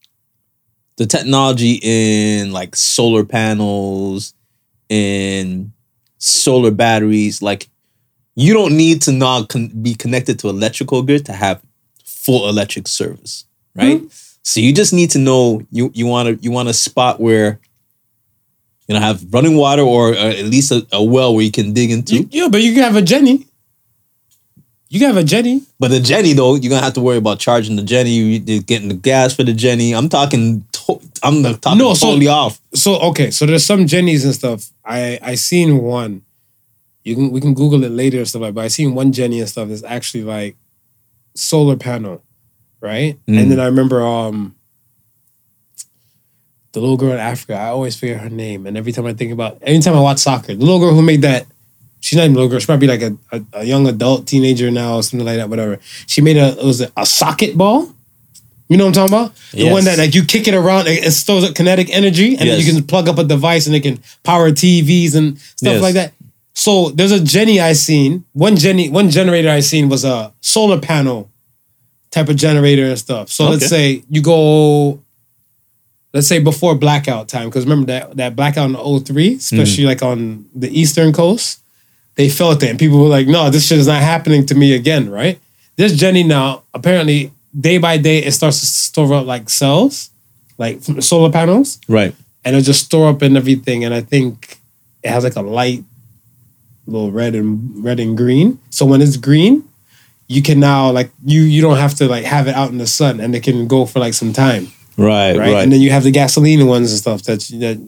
the 0.98 1.06
technology 1.06 1.80
in 1.82 2.52
like 2.52 2.76
solar 2.76 3.24
panels 3.24 4.34
and 4.90 5.72
solar 6.20 6.72
batteries, 6.72 7.42
like 7.42 7.68
you 8.36 8.54
don't 8.54 8.78
need 8.78 9.02
to 9.02 9.12
not 9.12 9.50
con- 9.50 9.68
be 9.82 9.96
connected 9.96 10.40
to 10.40 10.50
electrical 10.50 11.02
grid 11.02 11.26
to 11.26 11.34
have 11.34 11.62
full 12.06 12.48
electric 12.48 12.88
service, 12.88 13.46
right? 13.76 14.02
So 14.44 14.60
you 14.60 14.72
just 14.74 14.94
need 14.94 15.10
to 15.12 15.20
know 15.20 15.62
you 15.72 15.92
you 15.94 16.06
want 16.06 16.28
to 16.30 16.44
you 16.44 16.52
want 16.52 16.70
a 16.70 16.74
spot 16.74 17.20
where 17.20 17.60
you 18.88 18.96
know 18.96 19.02
have 19.02 19.24
running 19.34 19.56
water 19.58 19.82
or, 19.84 20.14
uh 20.14 20.30
at 20.30 20.46
least 20.46 20.72
a, 20.72 20.86
a 20.92 21.04
well 21.04 21.34
where 21.36 21.44
you 21.44 21.52
can 21.52 21.74
dig 21.74 21.92
into. 21.92 22.16
You- 22.16 22.30
yeah, 22.32 22.48
but 22.50 22.62
you 22.62 22.74
can 22.74 22.84
have 22.84 22.96
a 22.96 23.02
Jenny. 23.02 23.46
You 24.92 25.00
can 25.00 25.10
have 25.14 25.18
a 25.18 25.24
Jenny. 25.24 25.62
But 25.80 25.90
the 25.92 26.00
Jenny 26.00 26.34
though, 26.34 26.56
you're 26.56 26.70
gonna 26.70 26.84
have 26.84 26.94
to 26.96 27.02
worry 27.02 27.18
about 27.18 27.40
charging 27.40 27.76
the 27.76 27.84
Jenny, 27.84 28.40
getting 28.40 28.88
the 28.88 28.96
gas 28.96 29.36
for 29.36 29.44
the 29.44 29.54
Jenny. 29.54 29.94
I'm 29.94 30.10
talking, 30.10 30.66
I'm 31.24 31.42
the 31.42 31.54
talking 31.54 31.80
No, 31.80 31.94
so- 31.94 32.08
totally 32.08 32.28
off. 32.28 32.60
so 32.74 33.00
okay, 33.10 33.32
so 33.32 33.46
there's 33.46 33.66
some 33.66 33.88
Jennies 33.88 34.26
and 34.26 34.34
stuff. 34.34 34.70
I 34.86 35.20
I 35.22 35.36
seen 35.36 35.78
one. 35.84 36.24
You 37.04 37.16
can 37.16 37.32
we 37.32 37.42
can 37.42 37.54
Google 37.54 37.84
it 37.84 37.90
later 37.92 38.18
and 38.20 38.28
stuff 38.28 38.42
like. 38.42 38.54
But 38.54 38.66
I 38.66 38.68
seen 38.68 38.94
one 38.96 39.12
Jenny 39.12 39.40
and 39.40 39.50
stuff 39.50 39.70
that's 39.70 39.84
actually 39.84 40.24
like 40.24 40.56
solar 41.36 41.76
panel, 41.78 42.22
right? 42.82 43.18
Mm. 43.28 43.40
And 43.42 43.52
then 43.52 43.60
I 43.60 43.66
remember 43.66 44.02
um 44.06 44.56
the 46.72 46.80
little 46.80 46.98
girl 46.98 47.14
in 47.14 47.20
Africa. 47.20 47.54
I 47.56 47.68
always 47.70 47.96
forget 47.98 48.20
her 48.22 48.30
name, 48.30 48.68
and 48.68 48.78
every 48.78 48.92
time 48.92 49.06
I 49.06 49.14
think 49.14 49.32
about, 49.32 49.58
anytime 49.64 49.96
I 49.96 50.02
watch 50.02 50.20
soccer, 50.20 50.54
the 50.54 50.60
little 50.64 50.80
girl 50.80 50.94
who 50.94 51.02
made 51.02 51.22
that. 51.24 51.46
She's 52.02 52.16
not 52.16 52.24
even 52.24 52.36
a 52.36 52.40
little 52.40 52.50
girl. 52.50 52.60
She's 52.60 52.66
probably 52.66 52.88
like 52.88 53.02
a, 53.02 53.18
a, 53.34 53.42
a 53.60 53.64
young 53.66 53.86
adult 53.86 54.26
teenager 54.26 54.72
now, 54.72 54.96
or 54.96 55.04
something 55.04 55.26
like 55.26 55.36
that. 55.36 55.50
Whatever. 55.50 55.80
She 56.08 56.22
made 56.22 56.38
a 56.38 56.58
it 56.58 56.64
was 56.64 56.80
a, 56.80 56.86
a 56.96 57.02
Soccket 57.04 57.58
ball. 57.58 57.94
You 58.70 58.78
know 58.78 58.86
what 58.86 58.98
I'm 58.98 59.10
talking 59.10 59.14
about? 59.14 59.36
The 59.52 59.64
Yes. 59.64 59.74
one 59.74 59.84
that 59.86 59.98
like 59.98 60.14
you 60.14 60.24
kick 60.24 60.48
it 60.48 60.54
around, 60.54 60.88
it, 60.88 61.12
stores 61.12 61.44
up 61.44 61.56
kinetic 61.56 61.90
energy, 61.90 62.38
and 62.38 62.48
then 62.48 62.60
you 62.60 62.72
can 62.72 62.84
plug 62.84 63.10
up 63.10 63.18
a 63.18 63.24
device 63.24 63.66
and 63.66 63.76
it 63.76 63.82
can 63.82 64.00
power 64.24 64.52
TVs 64.52 65.16
and 65.16 65.40
stuff 65.40 65.74
Yes. 65.74 65.82
like 65.82 65.96
that. 65.96 66.14
So 66.54 66.90
there's 66.90 67.12
a 67.12 67.20
Jenny 67.20 67.60
I 67.60 67.74
seen. 67.74 68.26
One 68.34 68.56
Jenny, 68.56 68.90
one 68.90 69.10
generator 69.10 69.50
I 69.50 69.62
seen 69.62 69.90
was 69.90 70.06
a 70.06 70.34
solar 70.42 70.80
panel 70.80 71.32
type 72.12 72.30
of 72.30 72.36
generator 72.36 72.86
and 72.86 73.00
stuff. 73.00 73.30
So 73.30 73.50
let's 73.50 73.68
say 73.68 74.04
you 74.10 74.22
go, 74.22 75.00
let's 76.14 76.28
say 76.28 76.40
before 76.40 76.76
blackout 76.76 77.28
time, 77.28 77.50
because 77.50 77.66
remember 77.66 77.88
that 77.88 78.18
that 78.18 78.36
blackout 78.36 78.70
in 78.70 79.04
03, 79.04 79.36
especially 79.36 79.86
mm. 79.86 79.88
like 79.88 80.04
on 80.04 80.46
the 80.54 80.70
eastern 80.80 81.12
coast, 81.12 81.62
they 82.16 82.30
felt 82.30 82.62
it, 82.62 82.70
and 82.70 82.78
people 82.78 83.02
were 83.02 83.10
like, 83.10 83.28
"No, 83.28 83.50
this 83.50 83.66
shit 83.66 83.80
is 83.80 83.88
not 83.88 84.02
happening 84.02 84.46
to 84.48 84.54
me 84.54 84.74
again." 84.74 85.10
Right? 85.10 85.40
This 85.76 85.96
Jenny 85.96 86.24
now 86.24 86.64
apparently 86.74 87.32
day 87.58 87.78
by 87.78 87.98
day 87.98 88.20
it 88.20 88.32
starts 88.32 88.60
to 88.60 88.66
store 88.66 89.14
up 89.14 89.26
like 89.26 89.50
cells, 89.50 90.10
like 90.58 90.82
solar 91.00 91.32
panels 91.32 91.80
Right. 91.88 92.14
and 92.44 92.56
it'll 92.56 92.66
just 92.66 92.86
store 92.86 93.10
up 93.10 93.22
and 93.22 93.38
everything. 93.38 93.84
And 93.86 93.94
I 93.94 94.02
think 94.02 94.58
it 95.04 95.10
has 95.10 95.24
like 95.24 95.36
a 95.36 95.42
light, 95.42 95.84
little 96.88 97.12
red 97.12 97.36
and 97.36 97.84
red 97.84 98.00
and 98.00 98.18
green. 98.18 98.60
So 98.70 98.86
when 98.86 99.02
it's 99.02 99.18
green, 99.18 99.64
you 100.28 100.42
can 100.42 100.60
now 100.60 100.92
like 100.92 101.10
you 101.26 101.42
you 101.42 101.62
don't 101.62 101.78
have 101.78 101.96
to 101.96 102.08
like 102.08 102.24
have 102.26 102.48
it 102.48 102.56
out 102.56 102.70
in 102.72 102.78
the 102.78 102.88
sun, 102.88 103.20
and 103.20 103.34
it 103.36 103.42
can 103.44 103.68
go 103.68 103.86
for 103.86 104.00
like 104.00 104.14
some 104.14 104.32
time, 104.34 104.68
Right. 104.98 105.36
right? 105.38 105.54
Right. 105.54 105.64
And 105.64 105.72
then 105.72 105.82
you 105.82 105.90
have 105.92 106.04
the 106.04 106.12
gasoline 106.12 106.68
ones 106.68 106.92
and 106.92 107.00
stuff 107.00 107.24
that 107.24 107.40
that 107.60 107.80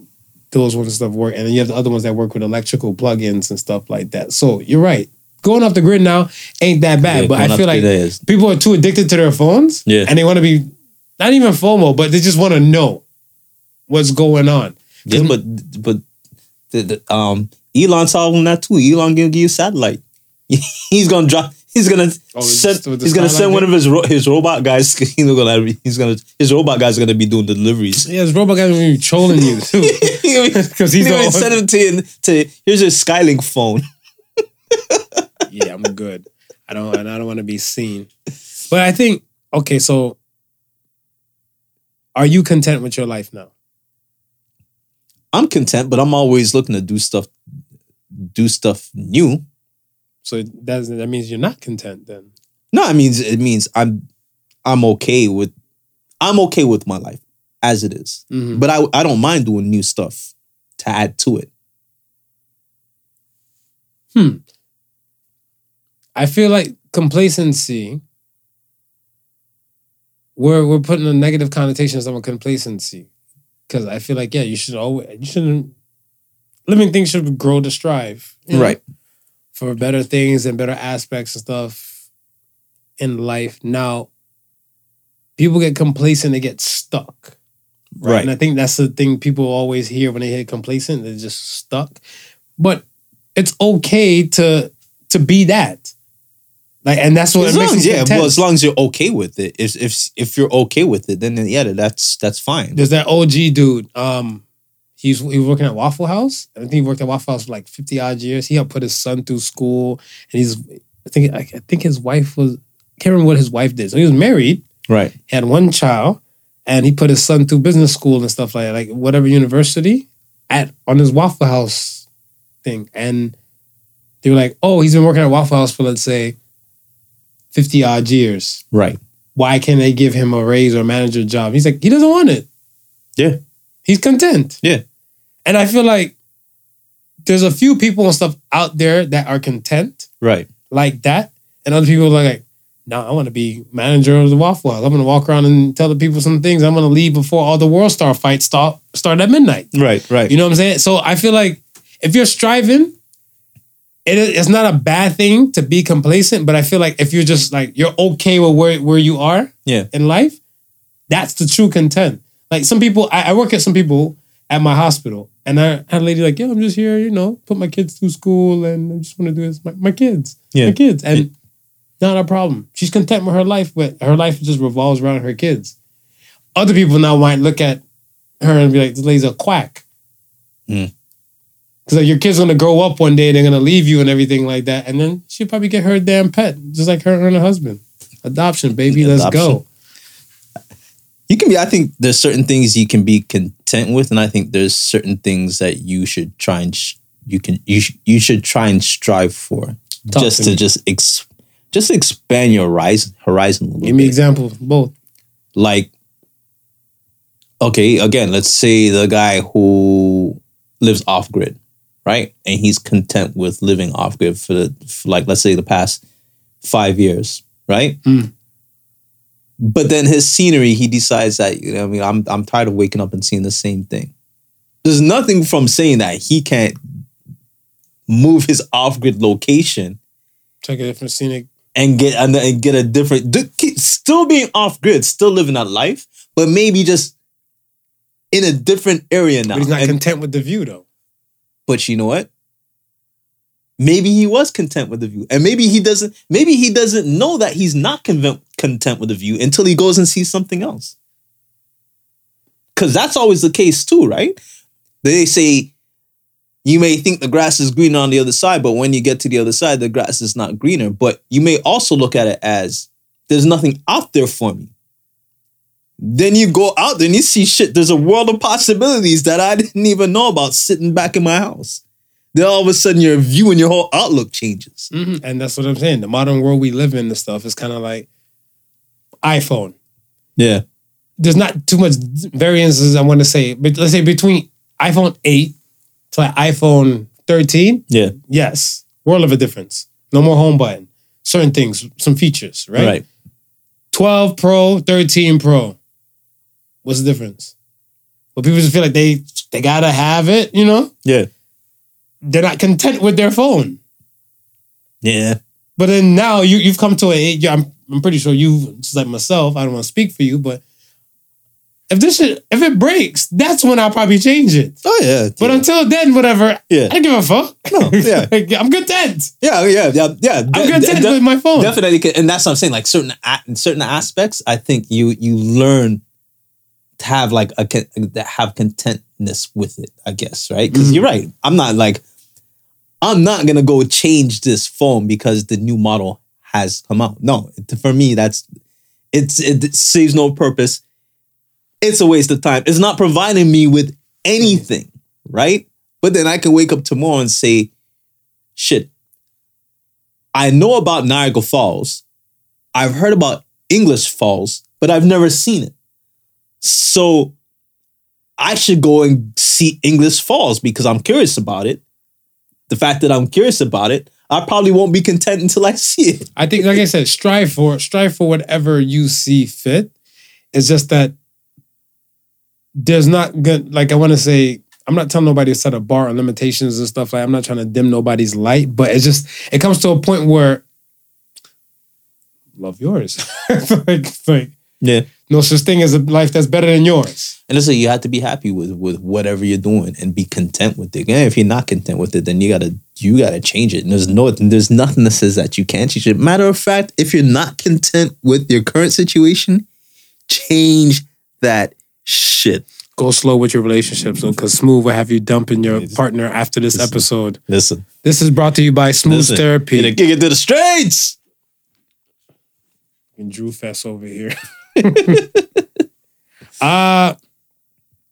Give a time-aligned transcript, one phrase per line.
[0.52, 2.42] those ones and stuff work, and then you have the other ones that work with
[2.44, 4.34] electrical plugins and stuff like that.
[4.34, 5.08] So you're right.
[5.42, 6.30] Going off the grid now
[6.62, 7.82] ain't that bad, Yeah, but I feel like
[8.28, 10.06] people are too addicted to their phones, Yeah.
[10.08, 10.70] and they want to be
[11.20, 13.04] not even FOMO, but they just want to know
[13.88, 14.76] what's going on.
[15.06, 15.42] yeah, but
[15.82, 15.98] but
[16.72, 18.76] the, the, um Elon solving that too.
[18.76, 20.02] Elon gonna give you satellite.
[20.90, 21.54] he's gonna drop.
[21.74, 23.02] He's gonna Oh, send.
[23.02, 23.70] He's gonna send one thing?
[23.70, 24.94] of his ro- his robot guys.
[24.98, 25.72] He's gonna.
[25.86, 26.18] He's gonna.
[26.38, 28.10] His robot guys are gonna be doing deliveries.
[28.10, 29.82] Yeah, this robot guy gonna be trolling you too.
[30.22, 33.82] Because he's gonna send him to to here's your Skylink phone.
[35.52, 36.28] Yeah, I'm good.
[36.68, 38.08] I don't and I don't want to be seen.
[38.70, 40.18] But I think okay, so
[42.16, 43.52] are you content with your life now?
[45.34, 47.28] I'm content, but I'm always looking to do stuff,
[48.34, 49.46] do stuff new.
[50.24, 52.32] So that that means you're not content then.
[52.74, 54.08] No, it means it means I'm
[54.66, 55.54] I'm okay with
[56.20, 57.22] I'm okay with my life
[57.64, 58.26] as it is.
[58.32, 58.60] Mhm.
[58.60, 60.34] But I I don't mind doing new stuff
[60.80, 61.52] to add to it.
[66.16, 68.02] I feel like complacency.
[70.36, 73.10] We're we're putting a negative connotation on complacency,
[73.68, 75.74] because I feel like yeah, you should always you shouldn't.
[76.68, 78.82] Living things should grow to strive, you know, Right.
[79.52, 82.10] for better things and better aspects and stuff
[82.98, 83.60] in life.
[83.64, 84.10] Now,
[85.38, 87.38] people get complacent; they get stuck.
[88.00, 88.22] Right.
[88.22, 91.46] And I think that's the thing people always hear when they hear complacent, they're just
[91.58, 92.00] stuck.
[92.58, 92.86] But
[93.36, 94.72] it's okay to
[95.10, 95.94] to be that.
[96.84, 98.18] Like, and that's what As it long makes as, yeah, content.
[98.20, 99.56] well, as long as you're okay with it.
[99.60, 102.76] If if if you're okay with it, then yeah, that's that's fine.
[102.76, 103.96] There's that OG dude.
[103.96, 104.44] Um,
[104.96, 106.48] He's he was working at Waffle House.
[106.56, 108.46] I think he worked at Waffle House for like fifty odd years.
[108.46, 110.00] He helped put his son through school,
[110.32, 110.58] and he's
[111.06, 113.90] I think I, I think his wife was I can't remember what his wife did.
[113.90, 115.12] So he was married, Right.
[115.12, 116.22] he had one child,
[116.68, 120.08] and he put his son through business school and stuff like that, like whatever university
[120.52, 122.08] at on his Waffle House
[122.64, 122.88] thing.
[122.94, 123.36] And
[124.22, 126.36] they were like, "Oh, he's been working at Waffle House for let's say
[127.52, 128.64] fifty odd years.
[128.72, 128.98] Right.
[129.34, 132.30] Why can't they give him a raise or manager job?" He's like, he doesn't want
[132.30, 132.48] it.
[133.18, 133.38] Yeah.
[133.84, 134.60] He's content.
[134.62, 134.82] Yeah.
[135.46, 136.16] And I feel like
[137.26, 140.48] there's a few people and stuff out there that are content Right.
[140.70, 141.32] like that,
[141.66, 142.44] and other people are like,
[142.88, 144.84] "No, I want to be manager of the Waffle House.
[144.84, 146.64] I'm going to walk around and tell the people some things.
[146.64, 150.04] I'm going to leave before all the World Star fights start start at midnight." Right.
[150.10, 150.30] Right.
[150.32, 150.80] You know what I'm saying?
[150.80, 151.60] So I feel like
[152.02, 152.94] if you're striving,
[154.06, 156.46] it, it's not a bad thing to be complacent.
[156.46, 159.52] But I feel like if you're just like you're okay with where where you are
[159.66, 159.86] Yeah.
[159.94, 160.40] in life,
[161.10, 162.22] that's the true content.
[162.50, 164.18] Like some people, I, I work at some people
[164.50, 167.40] at my hospital, and I had a lady like, "Yeah, I'm just here, you know,
[167.46, 169.64] put my kids through school, and I just want to do this.
[169.64, 170.66] My, my kids, Yeah.
[170.68, 171.32] my kids, and
[172.02, 172.68] not a problem.
[172.74, 175.78] She's content with her life, but her life just revolves around her kids.
[176.56, 177.82] Other people now might look at
[178.42, 179.86] her and be like, "This lady's a quack."
[180.68, 180.92] Mm.
[181.86, 184.10] Because like your kid's gonna grow up one day, and they're gonna leave you and
[184.10, 187.36] everything like that, and then she'll probably get her damn pet, just like her and
[187.36, 187.80] her husband.
[188.24, 189.66] Adoption, baby, let's go.
[191.30, 194.28] You can be i think there's certain things you can be content with and i
[194.28, 198.20] think there's certain things that you should try and sh- you can you, sh- you
[198.20, 199.68] should try and strive for
[200.12, 201.26] Talk just to to just ex-
[201.72, 204.92] just expand your horizon horizon a little Give me bit example both.
[205.56, 205.90] like
[207.62, 210.36] okay again let's say the guy who
[210.82, 211.58] lives off grid
[212.12, 215.64] right and he's content with living off grid for the for like let's say the
[215.76, 216.06] past
[216.76, 218.34] five years right Mm.
[219.60, 222.74] but then his scenery he decides that you know i mean i'm i'm tired of
[222.74, 224.14] waking up and seeing the same thing
[224.84, 226.76] there's nothing from saying that he can't
[228.08, 230.00] move his off grid location
[230.64, 231.46] take a different scenic.
[231.76, 233.34] and get and, and get a different
[233.78, 237.16] still being off grid, still living that life, but maybe just
[238.32, 239.56] in a different area now.
[239.56, 240.86] But he's not And- content with the view though.
[241.68, 242.30] But you know what?
[243.80, 246.16] Maybe he was content with the view, and maybe he doesn't.
[246.30, 250.08] Maybe he doesn't know that he's not content with the view until he goes and
[250.08, 250.98] sees something else.
[252.76, 254.40] Because that's always the case too, right?
[255.04, 255.74] They say
[256.64, 259.20] you may think the grass is greener on the other side, but when you get
[259.22, 260.92] to the other side, the grass is not greener.
[260.92, 262.90] But you may also look at it as
[263.30, 264.70] there's nothing out there for me.
[266.04, 267.76] Then you go out there and you see shit.
[267.76, 271.38] There's a world of possibilities that I didn't even know about sitting back in my
[271.38, 271.86] house.
[272.34, 274.90] Then all of a sudden your view and your whole outlook changes.
[274.92, 275.24] Mm-hmm.
[275.24, 276.02] And that's what I'm saying.
[276.02, 278.10] The modern world we live in, and stuff is kind of like
[279.22, 279.76] iPhone.
[280.38, 280.62] Yeah.
[281.18, 281.94] There's not too much
[282.34, 282.96] variances.
[282.96, 285.54] I want to say, but let's say between iPhone eight
[286.12, 287.86] to like iPhone 13.
[287.90, 288.10] Yeah.
[288.28, 289.88] Yes, world of a difference.
[290.12, 290.88] No more home button.
[291.24, 292.86] Certain things, some features, right?
[292.86, 293.06] Right.
[293.92, 295.78] 12 Pro, 13 Pro.
[296.84, 297.56] What's the difference?
[298.36, 300.92] Well, people just feel like they they gotta have it, you know?
[301.04, 301.26] Yeah.
[302.22, 303.80] They're not content with their phone.
[305.02, 305.36] Yeah.
[305.78, 308.96] But then now you you've come to a yeah, I'm I'm pretty sure you just
[308.96, 309.58] like myself.
[309.58, 310.62] I don't want to speak for you, but
[311.90, 314.80] if this shit if it breaks, that's when I'll probably change it.
[314.86, 315.30] Oh yeah.
[315.38, 316.62] But until then, whatever.
[316.70, 316.86] Yeah.
[316.86, 317.58] I don't give a fuck.
[317.72, 318.28] No, yeah.
[318.32, 319.24] Like, I'm content.
[319.42, 320.44] yeah, oh, yeah, yeah, yeah.
[320.54, 321.64] I'm content with my phone.
[321.64, 322.72] Definitely, and that's what I'm saying.
[322.72, 323.14] Like certain
[323.46, 326.02] in certain aspects, I think you you learn
[327.02, 329.92] have like a that have contentness with it.
[330.06, 331.26] I guess right because you're mm-hmm.
[331.28, 331.34] right.
[331.44, 332.02] I'm not like
[333.02, 337.22] I'm not gonna go change this phone because the new model has come out.
[337.22, 338.48] No, for me that's
[339.12, 340.82] it's it saves no purpose.
[341.82, 342.64] It's a waste of time.
[342.66, 344.92] It's not providing me with anything,
[345.28, 345.68] right?
[346.02, 347.72] But then I can wake up tomorrow and say,
[348.56, 348.90] shit,
[350.34, 352.04] I know about Niagara Falls.
[352.74, 355.74] I've heard about English Falls, but I've never seen it.
[356.62, 357.34] So
[358.38, 361.82] I should go and see English Falls because I'm curious about it.
[362.70, 366.12] The fact that I'm curious about it, I probably won't be content until I see
[366.12, 366.30] it.
[366.38, 369.92] I think, like I said, strive for strive for whatever you see fit.
[370.54, 371.14] It's just that
[372.74, 373.74] there's not good.
[373.74, 376.80] Like I want to say, I'm not telling nobody to set a bar on limitations
[376.80, 377.14] and stuff.
[377.14, 380.00] Like I'm not trying to dim nobody's light, but it's just it comes to a
[380.00, 380.64] point where
[382.58, 383.30] love yours.
[383.88, 385.02] like, like Yeah.
[385.32, 387.42] No such thing as a life that's better than yours.
[387.50, 390.78] And listen, you have to be happy with with whatever you're doing and be content
[390.78, 391.08] with it.
[391.10, 393.84] And if you're not content with it, then you gotta you gotta change it.
[393.84, 396.18] And there's no there's nothing that says that you can't change it.
[396.20, 399.68] Matter of fact, if you're not content with your current situation,
[400.28, 401.02] change
[401.42, 402.66] that shit.
[402.98, 406.60] Go slow with your relationships, though, because Smooth will have you dumping your partner after
[406.60, 407.40] this episode.
[407.48, 409.38] Listen, This is brought to you by Smooth listen.
[409.38, 409.78] Therapy.
[409.82, 411.18] Gonna kick it to the streets.
[413.18, 414.34] and Drew Fest over here.
[416.62, 417.16] uh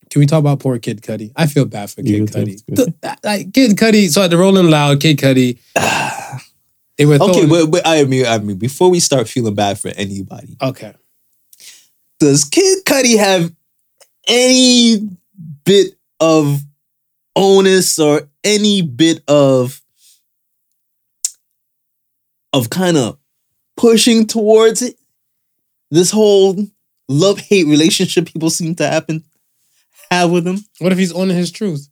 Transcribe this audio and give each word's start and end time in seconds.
can 0.09 0.19
we 0.21 0.25
talk 0.25 0.39
about 0.39 0.59
poor 0.59 0.79
Kid 0.79 1.01
Cudi? 1.01 1.31
I 1.35 1.45
feel 1.45 1.65
bad 1.65 1.91
for 1.91 2.01
Kid 2.01 2.27
Cudi. 2.29 2.65
The- 2.65 2.93
like 3.23 3.53
Kid 3.53 3.77
Cudi, 3.77 4.09
so 4.09 4.23
at 4.23 4.31
the 4.31 4.37
Rolling 4.37 4.69
Loud, 4.69 4.99
Kid 4.99 5.17
Cudi, 5.19 5.59
they 6.97 7.05
were 7.05 7.15
Okay, 7.21 7.45
but, 7.45 7.67
but 7.67 7.83
I 7.85 8.03
mean, 8.05 8.25
I 8.25 8.39
mean, 8.39 8.57
before 8.57 8.89
we 8.89 8.99
start 8.99 9.27
feeling 9.27 9.53
bad 9.53 9.79
for 9.79 9.89
anybody, 9.89 10.57
okay. 10.61 10.93
does 12.19 12.43
Kid 12.43 12.83
Cudi 12.85 13.17
have 13.17 13.53
any 14.27 15.07
bit 15.63 15.93
of 16.19 16.59
onus 17.35 17.99
or 17.99 18.27
any 18.43 18.81
bit 18.81 19.23
of 19.27 19.79
of 22.51 22.69
kind 22.71 22.97
of 22.97 23.17
pushing 23.77 24.25
towards 24.25 24.81
it? 24.81 24.98
This 25.91 26.11
whole 26.11 26.55
love 27.07 27.39
hate 27.39 27.67
relationship 27.67 28.27
people 28.27 28.49
seem 28.49 28.75
to 28.75 28.87
happen 28.87 29.23
have 30.11 30.31
with 30.31 30.47
him. 30.47 30.59
What 30.79 30.91
if 30.91 30.97
he's 30.97 31.13
owning 31.13 31.37
his 31.37 31.51
truth? 31.51 31.89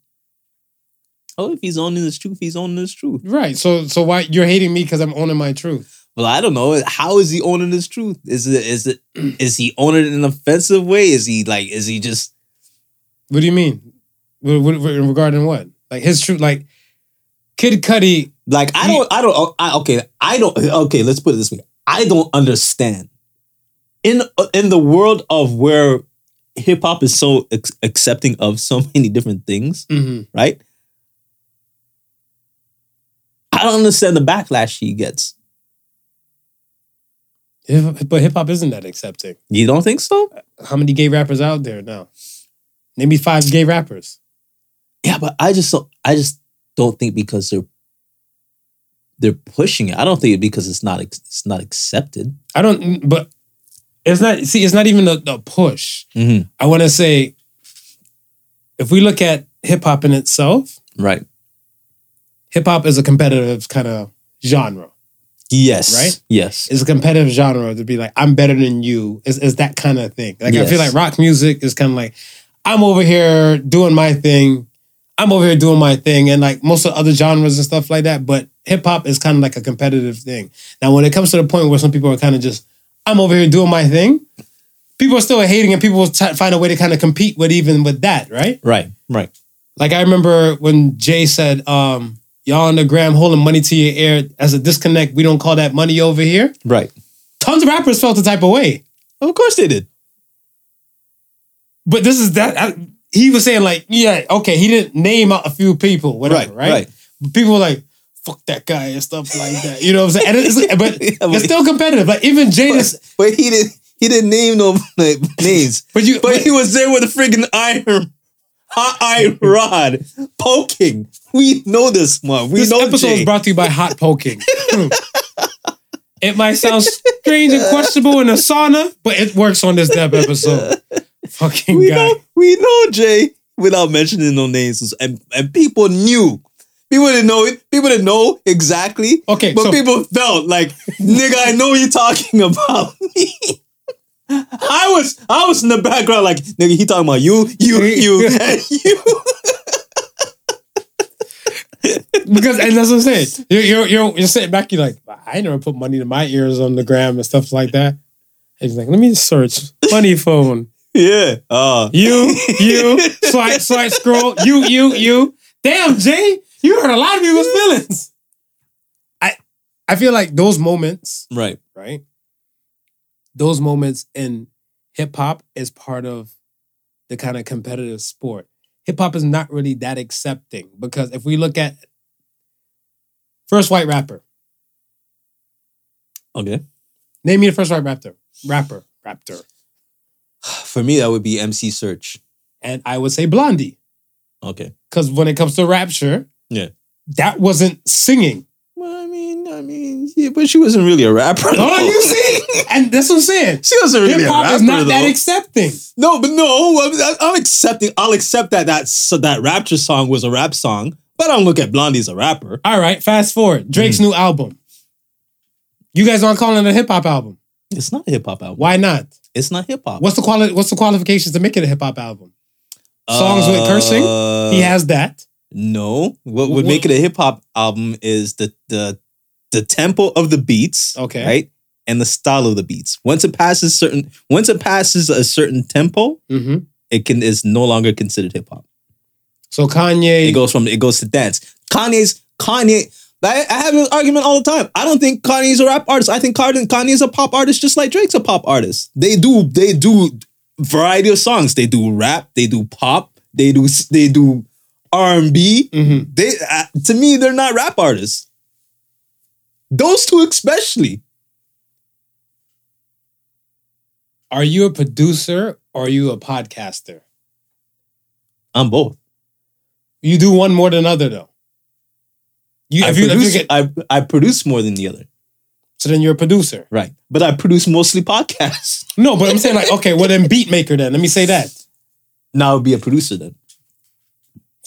Oh, 1.37 1.53
if 1.53 1.59
he's 1.61 1.77
owning 1.77 2.03
his 2.03 2.17
truth, 2.17 2.37
he's 2.39 2.55
owning 2.55 2.77
his 2.77 2.93
truth. 2.93 3.21
Right. 3.23 3.55
So 3.55 3.85
so 3.85 4.03
why 4.03 4.21
you're 4.21 4.45
hating 4.45 4.73
me 4.73 4.83
because 4.83 5.01
I'm 5.01 5.13
owning 5.13 5.37
my 5.37 5.53
truth? 5.53 6.07
Well, 6.15 6.25
I 6.25 6.41
don't 6.41 6.55
know. 6.55 6.81
How 6.87 7.19
is 7.19 7.29
he 7.29 7.41
owning 7.41 7.71
his 7.71 7.87
truth? 7.87 8.17
Is 8.25 8.47
it 8.47 8.65
is 8.65 8.87
it 8.87 8.99
is 9.39 9.57
he 9.57 9.73
owning 9.77 10.05
it 10.05 10.07
in 10.07 10.13
an 10.13 10.25
offensive 10.25 10.85
way? 10.85 11.09
Is 11.09 11.25
he 11.25 11.43
like 11.43 11.69
is 11.69 11.85
he 11.85 11.99
just 11.99 12.33
What 13.29 13.41
do 13.41 13.45
you 13.45 13.51
mean? 13.51 13.93
What, 14.39 14.61
what, 14.61 14.81
regarding 14.81 15.45
what? 15.45 15.67
Like 15.91 16.03
his 16.03 16.21
truth, 16.21 16.41
like 16.41 16.65
Kid 17.57 17.81
Cudi. 17.81 18.31
Like 18.47 18.71
I 18.75 18.87
don't, 18.87 19.11
I 19.11 19.21
don't. 19.21 19.33
Oh, 19.35 19.55
I, 19.59 19.75
okay, 19.79 20.01
I 20.21 20.37
don't. 20.37 20.57
Okay, 20.57 21.03
let's 21.03 21.19
put 21.19 21.33
it 21.33 21.37
this 21.37 21.51
way. 21.51 21.59
I 21.85 22.05
don't 22.05 22.29
understand 22.33 23.09
in 24.07 24.21
in 24.53 24.69
the 24.69 24.77
world 24.79 25.25
of 25.29 25.53
where 25.55 25.99
hip 26.55 26.81
hop 26.83 27.03
is 27.03 27.13
so 27.17 27.47
ex- 27.51 27.71
accepting 27.83 28.35
of 28.39 28.59
so 28.59 28.81
many 28.95 29.09
different 29.09 29.45
things, 29.45 29.85
Mhm. 29.87 30.27
right? 30.33 30.61
I 33.51 33.63
don't 33.63 33.75
understand 33.75 34.15
the 34.15 34.21
backlash 34.21 34.79
he 34.79 34.93
gets. 34.93 35.33
But 38.07 38.21
hip 38.21 38.33
hop 38.33 38.49
isn't 38.49 38.69
that 38.69 38.85
accepting. 38.85 39.35
You 39.49 39.67
don't 39.67 39.83
think 39.83 39.99
so? 39.99 40.29
How 40.65 40.77
many 40.77 40.93
gay 40.93 41.09
rappers 41.09 41.41
out 41.41 41.63
there 41.63 41.81
now? 41.81 42.07
Maybe 42.95 43.17
five 43.17 43.49
gay 43.51 43.63
rappers. 43.65 44.19
Yeah, 45.03 45.17
but 45.19 45.35
I 45.39 45.53
just 45.53 45.71
don't. 45.71 45.87
I 46.05 46.15
just 46.15 46.39
don't 46.75 46.97
think 46.97 47.13
because 47.13 47.49
they're 47.49 47.65
they're 49.19 49.33
pushing 49.33 49.89
it. 49.89 49.97
I 49.97 50.05
don't 50.05 50.19
think 50.21 50.35
it 50.35 50.39
because 50.41 50.67
it's 50.69 50.83
not 50.83 51.01
it's 51.01 51.45
not 51.45 51.61
accepted. 51.61 52.37
I 52.55 52.61
don't, 52.61 53.07
but 53.09 53.29
it's 54.07 54.21
not. 54.21 54.39
See, 54.39 54.63
it's 54.63 54.73
not 54.73 54.87
even 54.87 55.07
a, 55.07 55.17
the 55.17 55.39
push. 55.39 56.05
Mm-hmm. 56.15 56.47
I 56.59 56.65
want 56.65 56.81
to 56.81 56.89
say, 56.89 57.35
if 58.77 58.91
we 58.91 59.01
look 59.01 59.21
at 59.21 59.45
hip 59.63 59.83
hop 59.83 60.05
in 60.05 60.13
itself, 60.13 60.79
Right. 60.97 61.23
hip 62.49 62.65
hop 62.65 62.85
is 62.85 62.97
a 62.97 63.03
competitive 63.03 63.67
kind 63.69 63.87
of 63.87 64.11
genre. 64.45 64.89
Yes. 65.49 65.93
Right? 65.95 66.21
Yes. 66.27 66.67
It's 66.69 66.81
a 66.81 66.85
competitive 66.85 67.31
genre 67.31 67.73
to 67.73 67.83
be 67.83 67.95
like, 67.97 68.11
I'm 68.15 68.35
better 68.35 68.55
than 68.55 68.83
you. 68.83 69.21
Is 69.25 69.37
is 69.39 69.55
that 69.57 69.75
kind 69.75 69.97
of 69.99 70.13
thing? 70.13 70.35
Like 70.39 70.55
I 70.55 70.65
feel 70.65 70.79
like 70.79 70.93
rock 70.93 71.17
music 71.19 71.63
is 71.63 71.73
kind 71.73 71.91
of 71.91 71.95
like, 71.95 72.13
I'm 72.65 72.83
over 72.83 73.01
here 73.01 73.57
doing 73.57 73.93
my 73.93 74.13
thing. 74.13 74.67
I'm 75.19 75.31
over 75.31 75.45
here 75.45 75.55
doing 75.55 75.79
my 75.79 75.95
thing, 75.95 76.29
and 76.29 76.39
like 76.41 76.63
most 76.63 76.85
of 76.85 76.93
the 76.93 76.99
other 76.99 77.11
genres 77.11 77.57
and 77.57 77.65
stuff 77.65 77.89
like 77.89 78.03
that. 78.03 78.23
But 78.25 78.49
hip 78.65 78.83
hop 78.85 79.07
is 79.07 79.17
kind 79.17 79.35
of 79.37 79.41
like 79.41 79.55
a 79.57 79.61
competitive 79.61 80.17
thing. 80.19 80.51
Now, 80.79 80.93
when 80.93 81.05
it 81.05 81.13
comes 81.13 81.31
to 81.31 81.41
the 81.41 81.47
point 81.47 81.69
where 81.69 81.79
some 81.79 81.91
people 81.91 82.11
are 82.11 82.17
kind 82.17 82.35
of 82.35 82.41
just, 82.41 82.66
I'm 83.07 83.21
over 83.21 83.33
here 83.33 83.49
doing 83.49 83.69
my 83.69 83.85
thing. 83.85 84.25
People 84.99 85.17
are 85.17 85.21
still 85.21 85.39
hating, 85.41 85.71
and 85.71 85.81
people 85.81 85.97
will 85.99 86.07
t- 86.07 86.33
find 86.33 86.53
a 86.53 86.57
way 86.57 86.67
to 86.67 86.75
kind 86.75 86.91
of 86.91 86.99
compete 86.99 87.37
with 87.37 87.51
even 87.51 87.83
with 87.83 88.01
that, 88.01 88.29
right? 88.29 88.59
Right. 88.63 88.91
Right. 89.07 89.29
Like 89.77 89.93
I 89.93 90.01
remember 90.01 90.55
when 90.55 90.97
Jay 90.97 91.25
said, 91.25 91.65
um, 91.67 92.17
"Y'all 92.45 92.67
on 92.67 92.75
the 92.75 92.83
gram 92.83 93.13
holding 93.13 93.39
money 93.39 93.61
to 93.61 93.75
your 93.75 93.93
ear 93.95 94.29
as 94.39 94.53
a 94.53 94.59
disconnect. 94.59 95.13
We 95.13 95.23
don't 95.23 95.39
call 95.39 95.55
that 95.55 95.73
money 95.73 96.01
over 96.01 96.21
here." 96.21 96.53
Right. 96.65 96.91
Tons 97.39 97.63
of 97.63 97.69
rappers 97.69 98.01
felt 98.01 98.17
the 98.17 98.23
type 98.23 98.43
of 98.43 98.49
way. 98.49 98.83
Of 99.21 99.33
course 99.35 99.55
they 99.55 99.67
did. 99.67 99.87
But 101.85 102.03
this 102.03 102.19
is 102.19 102.33
that 102.33 102.57
I, 102.57 102.75
he 103.11 103.29
was 103.29 103.45
saying 103.45 103.61
like, 103.63 103.85
yeah, 103.87 104.25
okay, 104.29 104.57
he 104.57 104.67
didn't 104.67 104.95
name 104.95 105.31
out 105.31 105.47
a 105.47 105.49
few 105.49 105.75
people, 105.77 106.19
whatever, 106.19 106.53
right? 106.53 106.55
Right, 106.55 106.71
right. 106.71 106.87
But 107.21 107.33
People 107.33 107.53
were 107.53 107.59
like, 107.59 107.83
fuck 108.27 108.45
that 108.45 108.65
guy 108.65 108.87
and 108.89 109.01
stuff 109.01 109.33
like 109.35 109.53
that. 109.63 109.81
You 109.81 109.93
know 109.93 110.05
what 110.05 110.15
I'm 110.17 110.21
saying? 110.21 110.77
But 110.77 111.01
Yeah, 111.01 111.15
but- 111.19 111.35
it's 111.35 111.45
still 111.45 111.63
competitive. 111.65 112.07
Like 112.07 112.23
even 112.23 112.49
Jada's, 112.49 112.99
But 113.17 113.33
he 113.33 113.49
didn't. 113.49 113.73
He 113.99 114.07
didn't 114.09 114.29
name 114.29 114.57
no 114.59 114.77
like, 114.97 115.17
names. 115.41 115.81
but 115.93 116.03
you, 116.03 116.19
But 116.21 116.37
he 116.41 116.51
was 116.51 116.71
there 116.73 116.91
with 116.91 117.01
a 117.03 117.07
freaking 117.07 117.47
iron, 117.51 118.13
hot 118.69 118.97
iron 119.01 119.39
rod 119.41 120.05
poking. 120.37 121.07
We 121.33 121.63
know 121.65 121.89
this 121.89 122.21
one. 122.21 122.51
We 122.51 122.59
this 122.59 122.69
know 122.69 122.81
episode 122.81 123.07
Jay. 123.07 123.13
is 123.19 123.25
brought 123.25 123.43
to 123.45 123.49
you 123.49 123.55
by 123.55 123.69
Hot 123.69 123.97
Poking. 123.97 124.39
it 126.21 126.37
might 126.37 126.53
sound 126.55 126.83
strange 126.83 127.53
and 127.53 127.63
questionable 127.69 128.19
in 128.19 128.29
a 128.29 128.33
sauna, 128.33 128.95
but 129.03 129.19
it 129.19 129.35
works 129.35 129.63
on 129.63 129.75
this 129.75 129.89
Deb 129.89 130.13
episode. 130.13 130.81
Fucking 131.29 131.77
we 131.79 131.89
guy. 131.89 131.95
know. 131.95 132.15
We 132.35 132.55
know 132.55 132.91
Jay 132.91 133.31
without 133.57 133.89
mentioning 133.91 134.35
no 134.35 134.47
names, 134.47 134.93
and 134.99 135.19
and 135.35 135.53
people 135.53 135.89
knew. 135.89 136.41
People 136.89 137.07
didn't 137.07 137.27
know 137.27 137.43
it. 137.45 137.69
People 137.69 137.89
didn't 137.89 138.05
know 138.05 138.39
exactly. 138.45 139.21
Okay, 139.27 139.53
but 139.53 139.63
so- 139.63 139.71
people 139.71 140.03
felt 140.05 140.47
like, 140.47 140.69
nigga, 140.99 141.33
I 141.45 141.51
know 141.53 141.73
you're 141.73 141.89
talking 141.89 142.41
about 142.41 142.93
me. 143.15 143.33
I 144.29 144.91
was 144.95 145.19
I 145.29 145.47
was 145.47 145.63
in 145.63 145.69
the 145.69 145.81
background 145.81 146.23
like, 146.25 146.37
nigga, 146.37 146.75
he 146.77 146.85
talking 146.85 147.07
about 147.07 147.21
you, 147.21 147.47
you, 147.59 147.81
you, 147.83 148.27
and 148.41 148.61
you. 148.71 149.21
Because 152.33 152.59
and 152.59 152.75
that's 152.75 152.89
what 152.89 152.95
I'm 152.97 153.01
saying. 153.01 153.27
You're 153.49 153.61
you're 153.61 153.87
you're, 153.87 154.17
you're 154.17 154.27
sitting 154.27 154.51
back. 154.51 154.71
You're 154.71 154.81
like, 154.81 154.97
I 155.25 155.39
never 155.41 155.57
put 155.59 155.75
money 155.75 155.99
to 155.99 156.05
my 156.05 156.25
ears 156.25 156.59
on 156.59 156.75
the 156.75 156.83
gram 156.83 157.15
and 157.15 157.25
stuff 157.25 157.53
like 157.53 157.71
that. 157.71 157.93
And 157.93 157.99
he's 158.69 158.75
like, 158.77 158.87
let 158.89 158.99
me 158.99 159.13
search 159.13 159.59
money 159.91 160.15
phone. 160.17 160.67
Yeah. 160.93 161.35
Uh, 161.49 161.89
You 161.93 162.35
you 162.59 162.99
swipe 163.23 163.61
swipe 163.61 163.91
scroll. 163.91 164.35
You 164.43 164.65
you 164.65 164.93
you. 164.95 165.35
Damn, 165.63 165.97
Jay, 165.97 166.39
you 166.67 166.81
hurt 166.81 166.91
a 166.91 166.97
lot 166.97 167.15
of 167.15 167.21
people's 167.21 167.47
feelings. 167.51 168.13
I 169.21 169.37
I 169.87 169.95
feel 169.95 170.13
like 170.13 170.35
those 170.35 170.59
moments, 170.59 171.27
right. 171.33 171.59
right? 171.75 172.03
Those 173.35 173.61
moments 173.61 174.05
in 174.13 174.47
hip 174.93 175.15
hop 175.15 175.43
is 175.55 175.69
part 175.69 176.05
of 176.05 176.33
the 177.09 177.17
kind 177.17 177.37
of 177.37 177.45
competitive 177.45 178.01
sport. 178.01 178.47
Hip 178.85 178.99
hop 178.99 179.15
is 179.15 179.23
not 179.23 179.51
really 179.51 179.73
that 179.75 179.97
accepting 179.97 180.69
because 180.79 181.11
if 181.13 181.23
we 181.25 181.37
look 181.37 181.57
at 181.57 181.75
first 183.47 183.69
white 183.71 183.87
rapper, 183.87 184.23
Okay. 186.35 186.61
name 187.23 187.39
me 187.39 187.47
the 187.47 187.53
first 187.55 187.71
white 187.71 187.83
rapper, 187.83 188.15
rapper, 188.47 188.85
rapper, 189.03 189.39
For 190.43 190.83
me, 190.83 190.99
that 190.99 191.09
would 191.09 191.23
be 191.23 191.39
MC 191.39 191.69
Serch. 191.69 192.19
and 192.61 192.81
I 192.85 192.97
would 192.97 193.11
say 193.11 193.25
Blondie 193.25 193.77
Okay. 194.43 194.73
because 194.89 195.09
when 195.11 195.27
it 195.27 195.35
comes 195.37 195.55
to 195.55 195.65
Rapture, 195.65 196.27
Yeah. 196.49 196.69
that 197.17 197.39
wasn't 197.39 197.87
singing. 197.87 198.45
Well, 198.75 199.03
I 199.03 199.07
mean, 199.07 199.47
I 199.51 199.61
mean, 199.61 200.07
yeah, 200.15 200.29
but 200.29 200.47
she 200.47 200.59
wasn't 200.59 200.85
really 200.85 201.03
a 201.03 201.11
rapper. 201.11 201.49
Oh, 201.51 201.83
you 201.83 202.01
see, 202.01 202.63
and 202.69 202.91
that's 202.91 203.09
what 203.09 203.15
I'm 203.15 203.21
saying. 203.21 203.61
She 203.63 203.75
wasn't 203.81 204.03
really 204.07 204.21
Hip 204.23 204.29
a 204.29 204.33
hop 204.33 204.43
rapper 204.43 204.55
is 204.55 204.61
not 204.61 204.77
though. 204.79 204.85
that 204.89 205.09
accepting. 205.09 205.71
no, 205.97 206.21
but 206.21 206.29
no, 206.31 206.81
I'm, 206.83 207.15
I'm 207.19 207.35
accepting. 207.39 207.89
I'll 207.97 208.11
accept 208.13 208.51
that 208.51 208.67
that 208.67 208.87
so 208.87 209.17
that 209.17 209.41
Rapture 209.41 209.77
song 209.77 210.09
was 210.09 210.23
a 210.23 210.29
rap 210.29 210.53
song, 210.53 210.95
but 211.17 211.29
I 211.29 211.35
don't 211.35 211.45
look 211.45 211.57
at 211.59 211.71
Blondie 211.71 211.97
as 211.99 212.07
a 212.07 212.15
rapper. 212.15 212.61
All 212.63 212.79
right, 212.79 213.01
fast 213.01 213.33
forward. 213.33 213.71
Drake's 213.71 213.99
new 213.99 214.13
album. 214.13 214.59
You 215.93 216.05
guys 216.05 216.23
aren't 216.23 216.37
calling 216.37 216.63
it 216.65 216.69
a 216.69 216.73
hip 216.73 216.87
hop 216.87 217.05
album. 217.07 217.39
It's 217.71 217.91
not 217.91 218.07
a 218.07 218.11
hip 218.11 218.25
hop 218.25 218.41
album. 218.43 218.57
Why 218.57 218.77
not? 218.77 219.07
It's 219.33 219.49
not 219.51 219.65
hip 219.65 219.81
hop. 219.85 220.01
What's 220.03 220.15
the 220.15 220.21
quali- 220.21 220.53
What's 220.53 220.69
the 220.69 220.75
qualifications 220.75 221.33
to 221.33 221.39
make 221.39 221.57
it 221.57 221.63
a 221.63 221.67
hip 221.67 221.81
hop 221.81 221.97
album? 221.97 222.33
Songs 223.09 223.47
with 223.47 223.65
cursing? 223.67 224.03
Uh, 224.03 224.51
he 224.51 224.61
has 224.61 224.85
that. 224.87 225.25
No. 225.51 226.17
What 226.23 226.49
would 226.49 226.65
make 226.65 226.85
it 226.85 226.91
a 226.91 226.95
hip 226.95 227.17
hop 227.17 227.43
album 227.55 227.95
is 228.01 228.35
the 228.35 228.53
the 228.69 228.99
the 229.51 229.63
tempo 229.63 230.11
of 230.15 230.29
the 230.29 230.37
beats. 230.37 230.97
Okay. 230.97 231.25
right, 231.25 231.51
and 231.85 232.01
the 232.01 232.05
style 232.05 232.47
of 232.47 232.55
the 232.55 232.63
beats. 232.63 232.99
Once 233.03 233.23
it 233.23 233.37
passes 233.37 233.77
certain, 233.77 234.11
once 234.29 234.49
it 234.49 234.59
passes 234.59 235.09
a 235.09 235.23
certain 235.23 235.63
tempo, 235.63 236.19
hmm 236.29 236.57
it 236.89 237.03
can 237.05 237.21
is 237.21 237.43
no 237.43 237.65
longer 237.65 237.91
considered 237.91 238.31
hip 238.33 238.47
hop. 238.49 238.65
So 239.51 239.67
Kanye. 239.67 240.29
It 240.29 240.31
goes 240.33 240.51
from 240.51 240.67
it 240.67 240.79
goes 240.79 240.99
to 240.99 241.05
dance. 241.05 241.55
Kanye's 241.71 242.21
Kanye. 242.39 242.93
I, 243.23 243.45
I 243.49 243.53
have 243.53 243.73
an 243.73 243.87
argument 243.91 244.25
all 244.25 244.41
the 244.41 244.49
time. 244.49 244.69
I 244.75 244.85
don't 244.85 244.99
think 244.99 245.23
Kanye's 245.23 245.59
a 245.59 245.65
rap 245.65 245.85
artist. 245.89 246.09
I 246.09 246.19
think 246.19 246.37
Kanye 246.37 246.65
Kanye's 246.67 247.01
a 247.01 247.07
pop 247.07 247.33
artist, 247.33 247.61
just 247.61 247.75
like 247.75 247.91
Drake's 247.91 248.13
a 248.13 248.19
pop 248.19 248.47
artist. 248.47 248.91
They 248.95 249.15
do 249.15 249.43
they 249.43 249.73
do 249.73 250.11
variety 250.59 251.09
of 251.09 251.19
songs. 251.19 251.55
They 251.55 251.65
do 251.65 251.91
rap, 251.91 252.29
they 252.35 252.47
do 252.47 252.65
pop, 252.65 253.19
they 253.33 253.51
do 253.51 253.67
they 253.91 254.07
do 254.07 254.45
R 254.91 255.17
and 255.19 255.33
B. 255.33 255.69
Mhm. 255.71 256.15
They 256.15 256.33
uh, 256.49 256.65
to 256.85 256.93
me 256.93 257.17
they're 257.17 257.33
not 257.33 257.53
rap 257.53 257.77
artists. 257.77 258.29
Those 259.69 260.05
two 260.05 260.25
especially. 260.29 261.01
Are 264.31 264.43
you 264.43 264.65
a 264.65 264.71
producer 264.73 265.57
or 265.73 265.85
are 265.85 265.89
you 265.89 266.11
a 266.11 266.17
podcaster? 266.17 267.01
I'm 268.53 268.69
both. 268.69 268.97
You 270.01 270.17
do 270.17 270.33
one 270.33 270.53
more 270.53 270.69
than 270.69 270.85
other 270.85 271.09
though. 271.09 271.29
You, 272.69 272.85
I, 272.85 272.89
if 272.89 272.97
you, 272.97 273.05
if 273.05 273.11
you 273.11 273.15
produce, 273.17 273.33
get, 273.33 273.45
I, 273.49 273.69
I 273.89 274.01
produce 274.01 274.45
more 274.45 274.61
than 274.61 274.73
the 274.75 274.89
other. 274.89 275.05
so 275.77 275.87
then 275.89 276.01
you're 276.01 276.13
a 276.13 276.17
producer. 276.17 276.67
Right. 276.69 276.91
But 277.09 277.23
I 277.23 277.33
produce 277.35 277.67
mostly 277.67 278.01
podcasts. 278.01 278.85
No, 278.97 279.15
but 279.15 279.29
I'm 279.29 279.37
saying 279.37 279.55
like, 279.55 279.71
okay, 279.77 279.93
well 279.93 280.09
then 280.09 280.27
beat 280.27 280.51
maker 280.51 280.75
then. 280.75 280.91
Let 280.91 281.01
me 281.01 281.07
say 281.07 281.25
that. 281.27 281.47
Now 282.33 282.49
I'll 282.49 282.59
be 282.59 282.73
a 282.73 282.77
producer 282.79 283.15
then. 283.15 283.35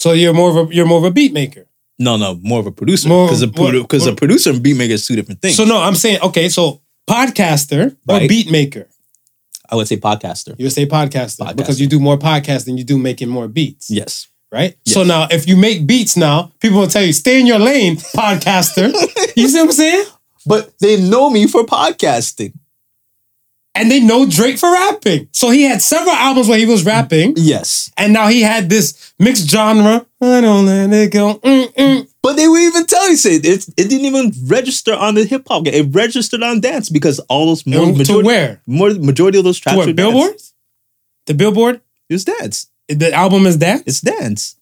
So 0.01 0.13
you're 0.13 0.33
more 0.33 0.49
of 0.49 0.57
a 0.69 0.73
you're 0.75 0.87
more 0.87 0.97
of 0.97 1.03
a 1.03 1.11
beat 1.11 1.31
maker. 1.31 1.67
No, 1.99 2.17
no, 2.17 2.29
more 2.41 2.59
of 2.59 2.65
a 2.65 2.71
producer. 2.71 3.07
Because 3.07 3.43
a, 3.43 3.47
what- 3.47 3.73
produ- 3.75 4.11
a 4.11 4.15
producer 4.15 4.49
and 4.49 4.63
beat 4.63 4.75
maker 4.75 4.93
is 4.93 5.05
two 5.05 5.15
different 5.15 5.41
things. 5.41 5.55
So 5.55 5.63
no, 5.63 5.77
I'm 5.87 5.93
saying 5.95 6.19
okay, 6.29 6.49
so 6.49 6.81
podcaster 7.07 7.91
or 8.09 8.15
Right. 8.15 8.27
beat 8.29 8.49
maker. 8.49 8.87
I 9.69 9.75
would 9.75 9.87
say 9.87 9.97
podcaster. 9.97 10.57
You 10.57 10.65
would 10.65 10.73
say 10.73 10.85
podcaster, 10.87 11.37
Podcaster. 11.45 11.55
because 11.55 11.79
you 11.79 11.87
do 11.87 11.99
more 11.99 12.17
podcasts 12.17 12.65
than 12.65 12.77
you 12.79 12.83
do 12.83 12.97
making 12.97 13.29
more 13.29 13.47
beats. 13.47 13.89
Yes. 13.91 14.27
Right? 14.51 14.75
Yes. 14.85 14.93
So 14.95 15.03
now 15.03 15.27
if 15.29 15.47
you 15.47 15.55
make 15.55 15.85
beats 15.87 16.17
now, 16.17 16.51
people 16.59 16.79
will 16.79 16.87
tell 16.87 17.03
you, 17.03 17.13
stay 17.13 17.39
in 17.39 17.45
your 17.45 17.59
lane, 17.59 17.95
podcaster. 17.95 18.87
you 19.37 19.47
see 19.47 19.59
what 19.59 19.65
I'm 19.67 19.71
saying? 19.71 20.05
But 20.45 20.73
they 20.79 20.99
know 20.99 21.29
me 21.29 21.45
for 21.47 21.63
podcasting. 21.63 22.53
And 23.73 23.89
they 23.89 24.01
know 24.01 24.25
Drake 24.29 24.57
for 24.57 24.69
rapping. 24.71 25.29
So 25.31 25.49
he 25.49 25.63
had 25.63 25.81
several 25.81 26.13
albums 26.13 26.49
where 26.49 26.57
he 26.59 26.65
was 26.65 26.85
rapping, 26.85 27.33
Yes. 27.37 27.89
and 27.97 28.11
now 28.11 28.27
he 28.27 28.41
had 28.41 28.69
this 28.69 29.13
mixed 29.17 29.47
genre. 29.49 30.05
I 30.21 30.41
don't 30.41 30.65
let 30.65 30.91
it 30.91 31.11
go. 31.11 31.35
mm, 31.35 31.73
mm. 31.73 32.07
But 32.21 32.33
they 32.35 32.47
would 32.47 32.61
even 32.61 32.85
tell 32.85 33.09
you, 33.09 33.15
say 33.15 33.35
it, 33.35 33.45
it 33.45 33.89
didn't 33.89 34.05
even 34.05 34.31
register 34.45 34.93
on 34.93 35.15
the 35.15 35.23
hip 35.23 35.47
hop. 35.47 35.65
It 35.67 35.87
registered 35.95 36.43
on 36.43 36.59
dance 36.59 36.89
because 36.89 37.19
all 37.29 37.47
those 37.47 37.65
more 37.65 37.83
And 37.85 37.93
to 37.93 37.97
majority, 37.99 38.27
where? 38.27 38.61
more 38.67 38.93
majority 38.93 39.37
of 39.39 39.43
those 39.45 39.57
tracks 39.57 39.77
were 39.77 39.93
Billboard? 39.93 40.31
dance. 40.31 40.53
The 41.27 41.33
Billboard? 41.33 41.81
It 42.09 42.13
was 42.13 42.25
dance. 42.25 42.67
The 42.89 43.13
album 43.13 43.47
is 43.47 43.55
dance. 43.57 43.83
It's 43.87 44.01
dance. 44.01 44.57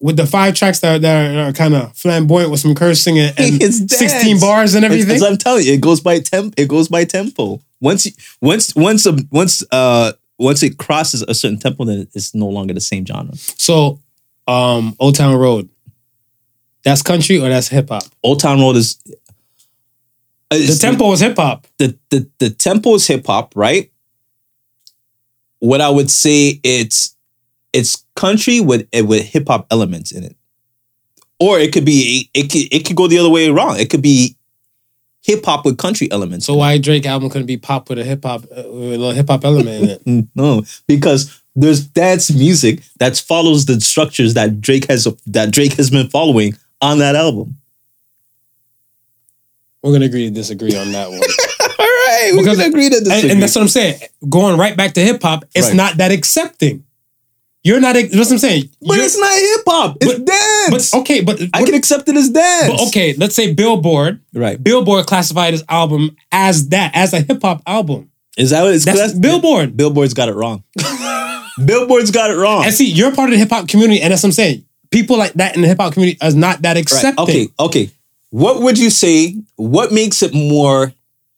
with 0.00 0.16
the 0.16 0.26
five 0.26 0.54
tracks 0.54 0.80
that, 0.80 1.02
that 1.02 1.36
are 1.48 1.52
kind 1.52 1.74
of 1.74 1.94
flamboyant 1.96 2.50
with 2.50 2.60
some 2.60 2.74
cursing 2.74 3.18
and, 3.18 3.38
and 3.38 3.90
16 3.90 4.40
bars 4.40 4.74
and 4.74 4.84
everything. 4.84 5.16
as 5.16 5.22
I'm 5.22 5.36
telling 5.36 5.64
you, 5.66 5.74
it 5.74 5.80
goes 5.80 6.00
by 6.00 6.20
temp. 6.20 6.54
It 6.56 6.68
goes 6.68 6.88
by 6.88 7.04
tempo. 7.04 7.60
Once 7.80 8.06
you, 8.06 8.12
once 8.40 8.74
once 8.74 9.06
a, 9.06 9.16
once 9.30 9.64
uh 9.70 10.12
once 10.38 10.62
it 10.62 10.78
crosses 10.78 11.22
a 11.22 11.34
certain 11.34 11.58
tempo, 11.58 11.84
then 11.84 12.08
it's 12.14 12.34
no 12.34 12.46
longer 12.48 12.74
the 12.74 12.80
same 12.80 13.04
genre. 13.06 13.34
So, 13.36 14.00
um, 14.46 14.94
Old 14.98 15.14
Town 15.14 15.34
Road, 15.36 15.68
that's 16.84 17.02
country 17.02 17.38
or 17.38 17.48
that's 17.48 17.68
hip 17.68 17.88
hop? 17.88 18.04
Old 18.22 18.40
Town 18.40 18.60
Road 18.60 18.76
is 18.76 18.98
The 20.50 20.78
tempo 20.80 21.12
is 21.12 21.20
hip 21.20 21.36
hop. 21.36 21.66
the 21.78 21.98
the 22.10 22.28
the 22.38 22.50
tempo 22.50 22.94
is 22.94 23.06
hip 23.06 23.26
hop, 23.26 23.52
right? 23.56 23.90
What 25.58 25.80
I 25.80 25.88
would 25.88 26.10
say 26.10 26.60
it's 26.62 27.16
it's 27.72 28.04
country 28.14 28.60
with 28.60 28.86
with 28.94 29.24
hip 29.24 29.48
hop 29.48 29.66
elements 29.70 30.12
in 30.12 30.22
it, 30.24 30.36
or 31.40 31.58
it 31.58 31.72
could 31.72 31.84
be 31.84 32.30
it 32.34 32.50
could 32.50 32.72
it 32.72 32.86
could 32.86 32.96
go 32.96 33.08
the 33.08 33.18
other 33.18 33.30
way 33.30 33.48
around. 33.48 33.80
It 33.80 33.90
could 33.90 34.02
be 34.02 34.36
hip 35.26 35.44
hop 35.44 35.64
with 35.64 35.76
country 35.76 36.10
elements. 36.12 36.46
So 36.46 36.54
why 36.54 36.78
Drake 36.78 37.04
album 37.04 37.28
couldn't 37.30 37.46
be 37.46 37.56
pop 37.56 37.88
with 37.90 37.98
a 37.98 38.04
hip 38.04 38.24
hop 38.24 38.44
uh, 38.44 38.62
with 38.70 39.02
a 39.02 39.12
hip 39.12 39.28
hop 39.28 39.44
element 39.44 39.82
in 40.06 40.18
it? 40.20 40.26
No, 40.34 40.62
because 40.86 41.42
there's 41.54 41.88
that's 41.90 42.30
music 42.32 42.82
that 42.98 43.16
follows 43.18 43.66
the 43.66 43.80
structures 43.80 44.34
that 44.34 44.60
Drake 44.60 44.86
has 44.88 45.06
that 45.26 45.50
Drake 45.50 45.72
has 45.74 45.90
been 45.90 46.08
following 46.08 46.56
on 46.80 46.98
that 46.98 47.16
album. 47.16 47.56
We're 49.82 49.92
gonna 49.92 50.06
agree 50.06 50.24
to 50.28 50.30
disagree 50.34 50.76
on 50.76 50.92
that 50.92 51.08
one. 51.10 51.20
All 51.78 51.86
right, 51.86 52.30
we're 52.32 52.42
Because- 52.42 52.58
can 52.58 52.68
agree 52.68 52.88
to 52.90 52.96
and, 52.96 53.04
disagree. 53.04 53.30
and 53.30 53.42
that's 53.42 53.54
what 53.54 53.62
I'm 53.62 53.68
saying. 53.68 54.00
Going 54.28 54.56
right 54.58 54.76
back 54.76 54.94
to 54.94 55.00
hip 55.00 55.22
hop, 55.22 55.44
it's 55.54 55.68
Right. 55.68 55.76
not 55.76 55.96
that 55.98 56.10
accepting. 56.12 56.84
You're 57.66 57.80
not. 57.80 57.94
That's 57.94 58.14
what 58.14 58.30
I'm 58.30 58.38
saying. 58.38 58.70
but 58.80 58.94
You're- 58.94 59.06
it's 59.06 59.18
not 59.18 59.32
hip 59.34 59.62
hop. 59.66 59.96
It's 60.00 60.12
But- 60.14 60.24
dance. 60.26 60.90
But 60.92 60.98
okay, 61.00 61.20
but 61.20 61.40
I 61.52 61.64
can 61.64 61.74
accept 61.74 62.08
it 62.08 62.16
as 62.16 62.28
dance. 62.30 62.68
but 62.72 62.80
okay. 62.88 63.14
Let's 63.18 63.34
say 63.34 63.52
Billboard. 63.52 64.20
right. 64.34 64.62
Billboard 64.62 65.06
classified 65.06 65.52
his 65.52 65.64
album 65.68 66.16
as 66.30 66.68
that, 66.68 66.92
as 66.94 67.12
a 67.12 67.20
hip 67.22 67.42
hop 67.42 67.62
album. 67.66 68.10
Is 68.38 68.50
that 68.50 68.62
what 68.62 68.72
it's 68.74 68.84
That's 68.84 68.98
that's- 68.98 69.18
Billboard. 69.18 69.76
Billboard's 69.76 70.14
got 70.14 70.28
it 70.28 70.34
wrong. 70.36 70.62
Billboard's 71.64 72.10
got 72.10 72.30
it 72.30 72.34
wrong. 72.36 72.64
And 72.64 72.74
see, 72.74 72.86
you're 72.90 73.14
part 73.14 73.30
of 73.30 73.32
the 73.32 73.38
hip 73.38 73.50
hop 73.50 73.66
community, 73.68 74.00
and 74.02 74.12
that's 74.12 74.22
what 74.22 74.28
I'm 74.28 74.32
saying. 74.32 74.64
People 74.90 75.16
like 75.18 75.32
that 75.34 75.56
in 75.56 75.62
the 75.62 75.68
hip 75.68 75.78
hop 75.80 75.92
community 75.94 76.18
is 76.22 76.34
not 76.34 76.62
that 76.62 76.74
Right. 76.74 76.82
accepting. 76.82 77.22
Okay, 77.24 77.48
okay. 77.58 77.90
What 78.30 78.62
would 78.62 78.78
you 78.78 78.90
say? 78.90 79.36
What 79.56 79.90
makes 79.92 80.22
it 80.22 80.34
more 80.34 80.92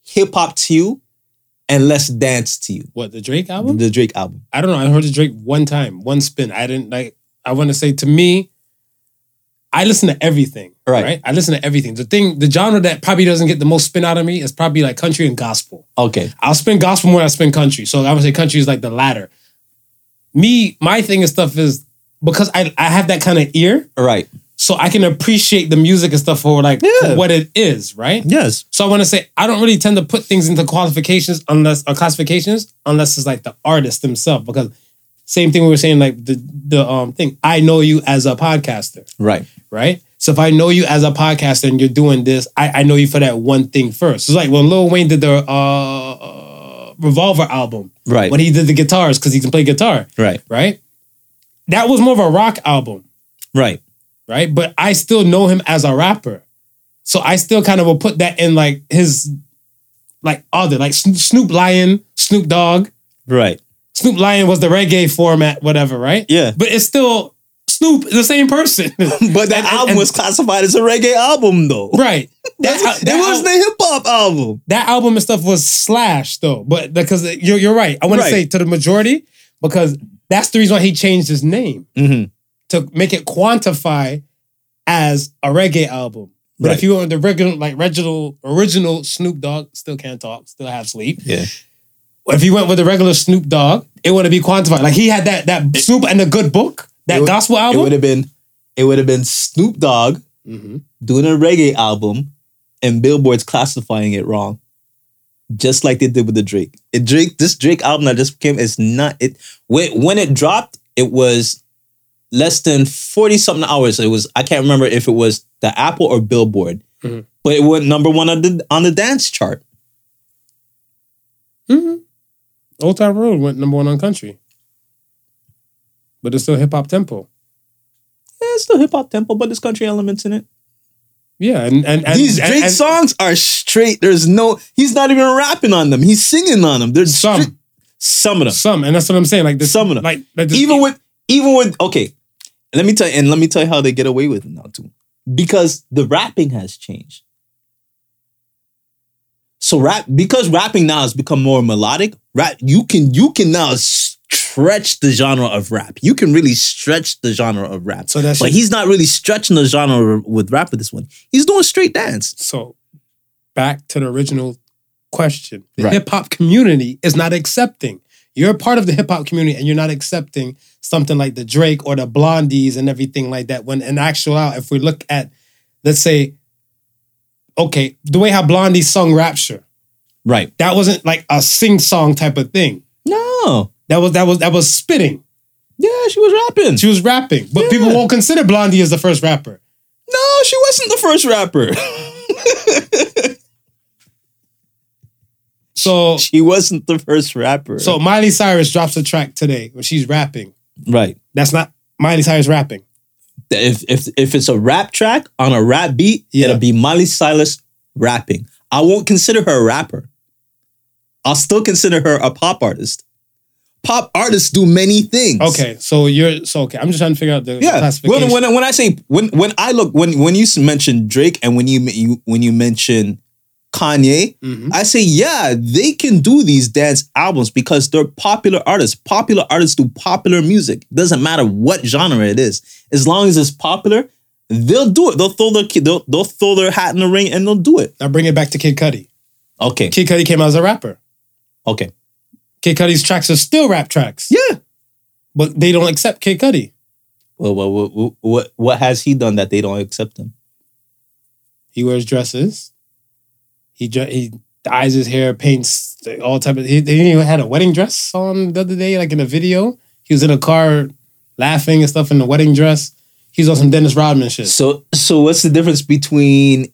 hip 0.05 0.33
hop 0.33 0.55
to 0.57 0.73
you 0.73 1.01
and 1.69 1.87
Let's 1.87 2.07
dance 2.07 2.57
to 2.59 2.73
you? 2.73 2.83
What 2.93 3.11
the 3.11 3.21
Drake 3.21 3.49
album? 3.49 3.77
The 3.77 3.89
Drake 3.89 4.15
album. 4.15 4.45
I 4.51 4.59
don't 4.59 4.71
know. 4.71 4.77
I 4.77 4.89
heard 4.91 5.03
the 5.03 5.11
Drake 5.11 5.31
one 5.43 5.65
time, 5.65 6.01
one 6.03 6.19
spin. 6.19 6.51
I 6.51 6.67
didn't 6.67 6.89
like. 6.89 7.15
I 7.45 7.53
want 7.53 7.69
to 7.69 7.73
say 7.73 7.93
to 7.93 8.05
me, 8.05 8.49
I 9.71 9.85
listen 9.85 10.09
to 10.09 10.23
everything. 10.23 10.73
Right. 10.87 11.03
Right. 11.03 11.21
I 11.23 11.31
listen 11.31 11.53
to 11.53 11.63
everything. 11.63 11.93
The 11.93 12.03
thing, 12.03 12.39
the 12.39 12.49
genre 12.49 12.79
that 12.79 13.03
probably 13.03 13.25
doesn't 13.25 13.47
get 13.47 13.59
the 13.59 13.65
most 13.65 13.85
spin 13.85 14.03
out 14.03 14.17
of 14.17 14.25
me 14.25 14.41
is 14.41 14.51
probably 14.51 14.81
like 14.81 14.97
country 14.97 15.27
and 15.27 15.37
gospel. 15.37 15.87
Okay. 15.97 16.31
I'll 16.39 16.55
spin 16.55 16.79
gospel 16.79 17.11
more 17.11 17.19
than 17.19 17.25
I 17.25 17.29
spin 17.29 17.51
country. 17.51 17.85
So 17.85 18.03
I 18.03 18.13
would 18.13 18.23
say 18.23 18.31
country 18.31 18.59
is 18.59 18.67
like 18.67 18.81
the 18.81 18.89
latter. 18.89 19.29
Me, 20.33 20.77
my 20.81 21.01
thing 21.01 21.21
and 21.21 21.29
stuff 21.29 21.57
is 21.57 21.85
because 22.23 22.49
I, 22.53 22.73
I 22.77 22.85
have 22.85 23.07
that 23.07 23.21
kind 23.21 23.37
of 23.37 23.49
ear, 23.53 23.87
right. 23.97 24.27
So 24.61 24.75
I 24.75 24.89
can 24.89 25.05
appreciate 25.05 25.69
the 25.69 25.77
music 25.77 26.11
and 26.11 26.19
stuff 26.19 26.41
for 26.41 26.61
like 26.61 26.81
Yeah. 26.83 27.15
what 27.15 27.31
it 27.31 27.49
is, 27.55 27.95
right? 27.95 28.21
Yes. 28.25 28.65
So 28.71 28.83
I 28.85 28.89
want 28.89 29.01
to 29.01 29.05
say 29.05 29.29
I 29.37 29.47
don't 29.47 29.61
really 29.61 29.77
tend 29.77 29.95
to 29.95 30.03
put 30.03 30.25
things 30.25 30.49
into 30.49 30.65
qualifications 30.65 31.43
unless 31.47 31.81
or 31.87 31.95
classifications 31.95 32.73
unless 32.85 33.17
it's 33.17 33.25
like 33.25 33.43
the 33.43 33.55
artist 33.63 34.01
themselves. 34.01 34.45
Because 34.45 34.69
same 35.23 35.51
thing 35.53 35.63
we 35.63 35.69
were 35.69 35.77
saying, 35.77 35.99
like 35.99 36.25
the 36.25 36.35
the 36.67 36.85
um 36.85 37.13
thing. 37.13 37.37
I 37.41 37.61
know 37.61 37.79
you 37.79 38.01
as 38.05 38.25
a 38.25 38.35
podcaster, 38.35 39.09
Right. 39.17 39.45
right? 39.71 40.01
So 40.17 40.33
if 40.33 40.39
I 40.39 40.49
know 40.49 40.67
you 40.67 40.83
as 40.83 41.03
a 41.05 41.11
podcaster 41.11 41.69
and 41.69 41.79
you're 41.79 41.87
doing 42.03 42.25
this, 42.25 42.45
I, 42.57 42.81
I 42.81 42.83
know 42.83 42.95
you 42.95 43.07
for 43.07 43.19
that 43.21 43.37
one 43.37 43.69
thing 43.69 43.93
first. 43.93 44.27
It's 44.27 44.35
like 44.35 44.49
when 44.51 44.67
Lil 44.69 44.89
Wayne 44.89 45.07
did 45.07 45.21
the 45.21 45.35
uh, 45.47 46.11
uh 46.13 46.93
Revolver 46.99 47.47
album, 47.49 47.91
Right. 48.05 48.29
when 48.29 48.41
he 48.41 48.51
did 48.51 48.67
the 48.67 48.73
guitars 48.73 49.17
because 49.17 49.31
he 49.31 49.39
can 49.39 49.51
play 49.51 49.63
guitar, 49.63 50.07
right. 50.17 50.41
right? 50.49 50.81
That 51.69 51.87
was 51.87 52.01
more 52.01 52.11
of 52.11 52.19
a 52.19 52.29
rock 52.29 52.59
album 52.65 53.05
Right. 53.55 53.81
Right? 54.29 54.53
But 54.53 54.73
I 54.77 54.93
still 54.93 55.23
know 55.25 55.47
him 55.47 55.61
as 55.65 55.83
a 55.83 55.93
rapper. 55.95 56.43
So 57.03 57.19
I 57.21 57.35
still 57.37 57.63
kind 57.63 57.81
of 57.81 57.87
will 57.87 57.97
put 57.97 58.19
that 58.19 58.39
in 58.39 58.53
like 58.55 58.83
his 58.89 59.29
like 60.21 60.43
other, 60.53 60.77
like 60.77 60.93
Snoop 60.93 61.49
Lion, 61.51 62.03
Snoop 62.15 62.47
Dogg. 62.47 62.89
Right. 63.27 63.59
Snoop 63.93 64.17
Lion 64.19 64.47
was 64.47 64.59
the 64.59 64.67
reggae 64.67 65.13
format, 65.13 65.61
whatever, 65.63 65.97
right? 65.97 66.25
Yeah. 66.29 66.51
But 66.55 66.67
it's 66.69 66.85
still 66.85 67.35
Snoop, 67.67 68.03
the 68.09 68.23
same 68.23 68.47
person. 68.47 68.91
But 68.97 69.49
that 69.49 69.59
And- 69.59 69.67
album 69.67 69.89
and- 69.91 69.97
was 69.99 70.11
classified 70.11 70.63
as 70.63 70.75
a 70.75 70.81
reggae 70.81 71.15
album, 71.15 71.67
though. 71.67 71.89
right. 71.91 72.29
That, 72.61 72.77
that 73.03 73.15
it 73.15 73.17
was 73.17 73.37
al- 73.37 73.43
the 73.43 73.49
hip 73.51 73.75
hop 73.79 74.05
album. 74.05 74.61
that 74.67 74.89
album 74.89 75.13
and 75.13 75.23
stuff 75.23 75.43
was 75.45 75.65
slash 75.67 76.39
though. 76.39 76.63
But 76.65 76.93
because 76.93 77.23
you're 77.37 77.57
you're 77.57 77.73
right. 77.73 77.97
I 78.01 78.05
want 78.07 78.19
Right. 78.21 78.25
to 78.29 78.31
say 78.35 78.45
to 78.47 78.57
the 78.57 78.65
majority, 78.65 79.23
because 79.61 79.97
that's 80.29 80.49
the 80.49 80.59
reason 80.59 80.75
why 80.75 80.81
he 80.81 80.91
changed 80.91 81.29
his 81.29 81.41
name. 81.41 81.87
Mm-hmm. 81.95 82.25
To 82.69 82.87
make 82.93 83.13
it 83.13 83.25
quantify 83.25 84.21
as 84.87 85.31
a 85.43 85.49
reggae 85.49 85.87
album. 85.87 86.31
But 86.59 86.69
Right. 86.69 86.77
if 86.77 86.83
you 86.83 86.95
want 86.95 87.09
the 87.09 87.17
regular, 87.19 87.55
like 87.55 87.75
original, 87.75 88.37
original 88.43 89.03
Snoop 89.03 89.39
Dogg, 89.39 89.69
still 89.73 89.95
can't 89.97 90.19
talk, 90.19 90.47
still 90.47 90.67
have 90.67 90.89
sleep. 90.89 91.19
Yeah. 91.23 91.45
If 92.27 92.43
you 92.43 92.53
went 92.53 92.67
with 92.67 92.77
the 92.77 92.85
regular 92.85 93.13
Snoop 93.13 93.47
Dogg, 93.47 93.85
it 94.03 94.11
would 94.11 94.29
be 94.29 94.39
quantified. 94.39 94.81
Like 94.83 94.93
he 94.93 95.07
had 95.07 95.25
that 95.25 95.45
that 95.47 95.75
Snoop 95.77 96.03
and 96.05 96.19
the 96.19 96.25
Good 96.25 96.51
Book, 96.51 96.87
that 97.07 97.17
It 97.17 97.21
would- 97.21 97.27
gospel 97.27 97.55
It 97.57 97.61
album. 97.61 97.81
would 97.83 97.91
have 97.91 98.01
been 98.01 98.29
it 98.75 98.83
would 98.85 98.97
have 98.97 99.07
been 99.07 99.25
Snoop 99.25 99.77
Dogg 99.79 100.21
Mhm. 100.47 100.81
doing 101.03 101.25
a 101.25 101.29
reggae 101.37 101.73
album 101.73 102.31
and 102.81 103.01
Billboard's 103.01 103.43
classifying 103.43 104.13
it 104.13 104.25
wrong. 104.25 104.59
Just 105.55 105.83
like 105.83 105.99
they 105.99 106.07
did 106.07 106.25
with 106.27 106.35
the 106.35 106.43
Drake. 106.43 106.75
It 106.93 107.03
Drake, 107.05 107.37
this 107.39 107.55
Drake 107.55 107.81
album 107.81 108.05
that 108.05 108.15
just 108.17 108.39
came 108.39 108.59
is 108.59 108.77
not 108.77 109.15
it 109.19 109.35
when 109.67 110.01
when 110.01 110.17
it 110.17 110.33
dropped, 110.33 110.77
it 110.95 111.11
was 111.11 111.63
less 112.31 112.61
than 112.61 112.85
40 112.85 113.37
something 113.37 113.63
hours. 113.63 113.99
It 113.99 114.07
was 114.07 114.27
I 114.35 114.43
can't 114.43 114.61
remember 114.61 114.85
if 114.85 115.07
it 115.07 115.11
was 115.11 115.45
the 115.61 115.77
Apple 115.79 116.05
or 116.07 116.21
Billboard. 116.21 116.81
Mhm. 117.03 117.25
But 117.43 117.53
it 117.53 117.63
went 117.63 117.85
number 117.85 118.09
one 118.09 118.29
on 118.29 118.41
the 118.41 118.65
on 118.69 118.83
the 118.83 118.91
dance 118.91 119.29
chart. 119.29 119.63
Mhm. 121.69 122.01
Old 122.81 122.97
Town 122.97 123.15
Road 123.15 123.39
went 123.39 123.57
number 123.57 123.77
one 123.77 123.87
on 123.87 123.99
country, 123.99 124.37
but 126.23 126.33
it's 126.33 126.43
still 126.43 126.55
hip 126.55 126.71
hop 126.73 126.87
tempo. 126.87 127.27
Yeah, 128.41 128.47
it's 128.53 128.63
still 128.63 128.77
hip 128.79 128.91
hop 128.91 129.09
tempo, 129.11 129.35
but 129.35 129.47
there's 129.49 129.59
country 129.59 129.85
elements 129.85 130.25
in 130.25 130.33
it. 130.33 130.45
Yeah, 131.39 131.63
and 131.65 131.85
and, 131.85 132.05
and 132.05 132.19
These 132.19 132.39
and- 132.39 132.49
Drake 132.49 132.63
and 132.65 132.71
songs 132.73 133.15
are 133.19 133.35
straight. 133.35 134.01
There's 134.01 134.27
no. 134.27 134.59
He's 134.75 134.93
not 134.93 135.11
even 135.11 135.35
rapping 135.35 135.73
on 135.73 135.89
them. 135.89 136.01
He's 136.01 136.25
singing 136.25 136.63
on 136.65 136.79
them. 136.81 136.93
There's 136.93 137.15
Some. 137.15 137.41
stri- 137.41 137.55
Some 138.01 138.37
of 138.41 138.45
them. 138.45 138.53
Some, 138.53 138.83
and 138.83 138.95
that's 138.95 139.07
what 139.09 139.17
I'm 139.17 139.25
saying. 139.25 139.43
Like 139.43 139.57
this, 139.57 139.71
Some 139.71 139.89
of 139.89 139.95
them. 139.95 140.03
like, 140.03 140.21
like 140.35 140.49
this- 140.49 140.57
even 140.57 140.81
with 140.81 140.99
even 141.27 141.55
with 141.55 141.75
okay 141.81 142.13
let 142.73 142.85
me 142.85 142.93
tell 142.93 143.07
you 143.07 143.13
and 143.17 143.29
let 143.29 143.39
me 143.39 143.47
tell 143.47 143.63
you 143.63 143.67
how 143.69 143.81
they 143.81 143.91
get 143.91 144.05
away 144.05 144.27
with 144.27 144.45
it 144.45 144.51
now 144.51 144.63
too 144.73 144.89
because 145.33 145.85
the 145.91 146.05
rapping 146.05 146.49
has 146.51 146.77
changed 146.77 147.23
so 149.59 149.79
rap 149.79 150.05
because 150.15 150.49
rapping 150.49 150.87
now 150.87 151.01
has 151.01 151.13
become 151.13 151.41
more 151.41 151.61
melodic 151.61 152.13
rap 152.33 152.55
you 152.59 152.85
can 152.85 153.13
you 153.13 153.31
can 153.33 153.51
now 153.51 153.73
stretch 153.75 154.99
the 155.01 155.11
genre 155.11 155.47
of 155.47 155.71
rap 155.71 155.97
you 156.01 156.13
can 156.15 156.33
really 156.33 156.53
stretch 156.53 157.19
the 157.21 157.33
genre 157.33 157.67
of 157.67 157.85
rap 157.85 158.09
So 158.09 158.21
that's 158.21 158.39
but 158.39 158.51
he's 158.51 158.71
not 158.71 158.87
really 158.87 159.05
stretching 159.05 159.55
the 159.55 159.65
genre 159.65 160.21
with 160.25 160.51
rap 160.51 160.71
with 160.71 160.79
this 160.79 160.93
one 160.93 161.07
he's 161.31 161.45
doing 161.45 161.63
straight 161.63 161.93
dance 161.93 162.35
So 162.37 162.75
back 163.55 163.85
to 163.89 163.99
the 163.99 164.07
original 164.07 164.57
question. 165.11 165.63
The 165.75 165.83
Right. 165.85 165.93
hip 165.93 166.09
hop 166.09 166.29
community 166.29 166.99
is 167.01 167.15
not 167.15 167.33
accepting. 167.33 167.99
You're 168.39 168.51
a 168.51 168.57
part 168.57 168.77
of 168.77 168.85
the 168.85 168.93
hip 168.93 169.09
hop 169.09 169.25
community 169.27 169.57
and 169.57 169.67
you're 169.67 169.75
not 169.75 169.89
accepting 169.89 170.55
something 170.81 171.17
like 171.17 171.35
the 171.35 171.43
Drake 171.45 171.85
or 171.85 171.95
the 171.95 172.07
Blondies 172.07 172.77
and 172.77 172.87
everything 172.89 173.29
like 173.29 173.47
that. 173.47 173.65
When 173.65 173.81
in 173.81 173.97
actual, 173.97 174.37
out, 174.37 174.57
if 174.57 174.71
we 174.71 174.79
look 174.79 175.03
at, 175.09 175.29
let's 175.83 175.99
say, 175.99 176.35
okay, 177.57 177.97
the 178.05 178.17
way 178.19 178.29
how 178.29 178.41
Blondie 178.45 178.81
sung 178.81 179.13
Rapture, 179.13 179.63
right 180.25 180.55
that 180.57 180.75
wasn't 180.75 181.05
like 181.05 181.25
a 181.29 181.41
sing 181.41 181.79
song 181.79 182.15
type 182.15 182.37
of 182.37 182.51
thing. 182.51 182.83
no 183.05 183.71
That 183.89 183.97
was 183.97 184.11
that 184.13 184.23
was 184.23 184.39
that 184.39 184.51
was 184.53 184.73
spitting. 184.73 185.23
yeah 185.77 186.07
she 186.09 186.19
was 186.19 186.33
rapping 186.47 186.77
She 186.77 186.87
was 186.87 187.01
rapping, 187.01 187.47
but 187.53 187.69
people 187.69 187.87
won't 187.89 188.09
consider 188.09 188.43
Blondie 188.43 188.81
as 188.81 188.89
the 188.89 188.97
first 188.97 189.21
rapper. 189.23 189.59
no 190.11 190.43
she 190.43 190.55
wasn't 190.67 190.91
the 190.91 190.97
first 190.97 191.25
rapper 191.25 191.71
So 195.79 196.17
she 196.17 196.41
wasn't 196.41 196.87
the 196.87 196.99
first 196.99 197.35
rapper 197.35 197.79
so 197.79 197.99
Miley 197.99 198.29
Cyrus 198.31 198.71
drops 198.71 198.95
a 198.97 199.03
track 199.03 199.35
today 199.35 199.69
where 199.73 199.83
she's 199.83 200.07
rapping. 200.07 200.53
right 200.87 201.17
That's 201.33 201.53
not 201.53 201.71
Miley 201.99 202.21
Cyrus 202.23 202.47
rapping. 202.47 202.83
if 203.51 203.83
if 203.89 204.07
if 204.17 204.35
it's 204.35 204.49
a 204.49 204.57
rap 204.59 204.91
track 204.91 205.27
on 205.39 205.53
a 205.53 205.63
rap 205.63 205.95
beat, 205.95 206.25
Yeah. 206.31 206.45
it'll 206.45 206.59
be 206.59 206.71
Miley 206.71 207.05
Cyrus 207.05 207.57
rapping. 207.95 208.47
I 208.71 208.81
won't 208.81 209.07
consider 209.07 209.41
her 209.43 209.61
a 209.61 209.63
rapper. 209.63 210.09
I'll 211.25 211.35
still 211.35 211.61
consider 211.63 211.99
her 212.01 212.15
a 212.17 212.31
pop 212.31 212.61
artist. 212.63 213.03
Pop 213.81 214.11
artists 214.13 214.49
do 214.51 214.65
many 214.65 215.01
things. 215.03 215.41
Okay, 215.41 215.77
so 215.79 216.07
you're 216.07 216.45
so 216.45 216.63
okay. 216.63 216.77
I'm 216.77 216.87
just 216.87 216.99
trying 216.99 217.13
to 217.13 217.19
figure 217.19 217.33
out 217.33 217.45
the 217.45 217.59
Yeah. 217.61 217.79
classification. 217.79 218.29
When, 218.29 218.43
when 218.43 218.53
when 218.55 218.63
I 218.63 218.71
say 218.71 218.97
when 219.07 219.29
when 219.29 219.53
I 219.57 219.71
look 219.71 219.93
when 219.93 220.19
when 220.19 220.35
you 220.35 220.45
mention 220.57 221.07
Drake 221.07 221.39
and 221.43 221.55
when 221.55 221.67
you, 221.67 221.79
you 221.81 222.21
when 222.25 222.41
you 222.43 222.51
mention 222.51 223.19
Kanye, 223.71 224.35
Mhm. 224.39 224.69
I 224.73 224.83
say 224.83 225.01
yeah, 225.01 225.53
they 225.57 225.91
can 225.93 226.19
do 226.21 226.43
these 226.43 226.67
dance 226.67 227.03
albums 227.15 227.49
because 227.51 227.89
they're 227.89 228.05
popular 228.05 228.61
artists. 228.65 228.95
Popular 228.95 229.45
artists 229.49 229.75
do 229.75 229.87
popular 229.95 230.41
music. 230.41 230.85
Doesn't 230.93 231.21
matter 231.21 231.45
what 231.45 231.85
genre 231.85 232.25
it 232.25 232.39
is. 232.39 232.61
As 232.91 233.07
long 233.07 233.27
as 233.27 233.37
it's 233.37 233.51
popular, 233.51 234.09
they'll 234.49 234.89
do 234.89 235.11
it. 235.11 235.17
They'll 235.17 235.29
throw 235.29 235.51
their 235.51 235.63
they'll, 235.65 236.03
they'll 236.07 236.23
throw 236.23 236.55
their 236.55 236.71
hat 236.71 236.95
in 236.95 236.99
the 236.99 237.07
ring 237.07 237.31
and 237.31 237.45
they'll 237.45 237.55
do 237.55 237.77
it. 237.79 237.95
Now 237.99 238.07
bring 238.07 238.25
it 238.25 238.33
back 238.35 238.49
to 238.51 238.57
Kid 238.57 238.75
Cudi. 238.75 239.07
Okay. 239.61 239.89
Kid 239.89 240.07
Cudi 240.07 240.25
came 240.25 240.41
out 240.41 240.47
as 240.47 240.55
a 240.55 240.61
rapper. 240.63 240.97
Okay. 241.67 241.91
Kid 242.61 242.75
Cudi's 242.77 243.03
tracks 243.03 243.29
are 243.29 243.35
still 243.37 243.69
rap 243.69 243.87
tracks, 243.87 244.29
Yeah. 244.31 244.57
but 245.35 245.59
they 245.59 245.71
don't 245.71 245.87
accept 245.89 246.21
Kid 246.21 246.39
Cudi. 246.39 246.71
Well, 247.37 247.53
well, 247.55 247.71
what, 247.71 248.13
what 248.21 248.51
what 248.55 248.79
has 248.79 249.03
he 249.03 249.13
done 249.13 249.35
that 249.35 249.49
they 249.51 249.61
don't 249.61 249.79
accept 249.79 250.17
him? 250.17 250.33
He 251.69 251.83
wears 251.83 252.03
dresses. 252.03 252.71
He 253.79 253.87
he 253.87 254.33
dyes 254.63 254.93
his 254.93 255.07
hair, 255.07 255.33
paints 255.33 255.95
all 256.21 256.37
type 256.39 256.57
of. 256.57 256.65
He, 256.65 256.81
he 256.81 257.11
even 257.11 257.25
had 257.25 257.39
a 257.39 257.47
wedding 257.47 257.71
dress 257.71 258.11
on 258.13 258.51
the 258.51 258.59
other 258.59 258.75
day, 258.75 258.97
like 258.97 259.13
in 259.13 259.21
a 259.21 259.25
video. 259.25 259.79
He 260.03 260.13
was 260.13 260.21
in 260.21 260.29
a 260.29 260.37
car 260.37 260.89
laughing 261.37 261.79
and 261.81 261.89
stuff 261.89 262.11
in 262.11 262.19
the 262.19 262.25
wedding 262.25 262.53
dress. 262.53 262.91
He's 263.31 263.47
on 263.47 263.55
some 263.55 263.69
Dennis 263.69 263.95
Rodman 263.95 264.27
shit. 264.27 264.49
So 264.49 264.83
so 264.93 265.21
what's 265.21 265.43
the 265.43 265.49
difference 265.49 265.81
between 265.81 266.73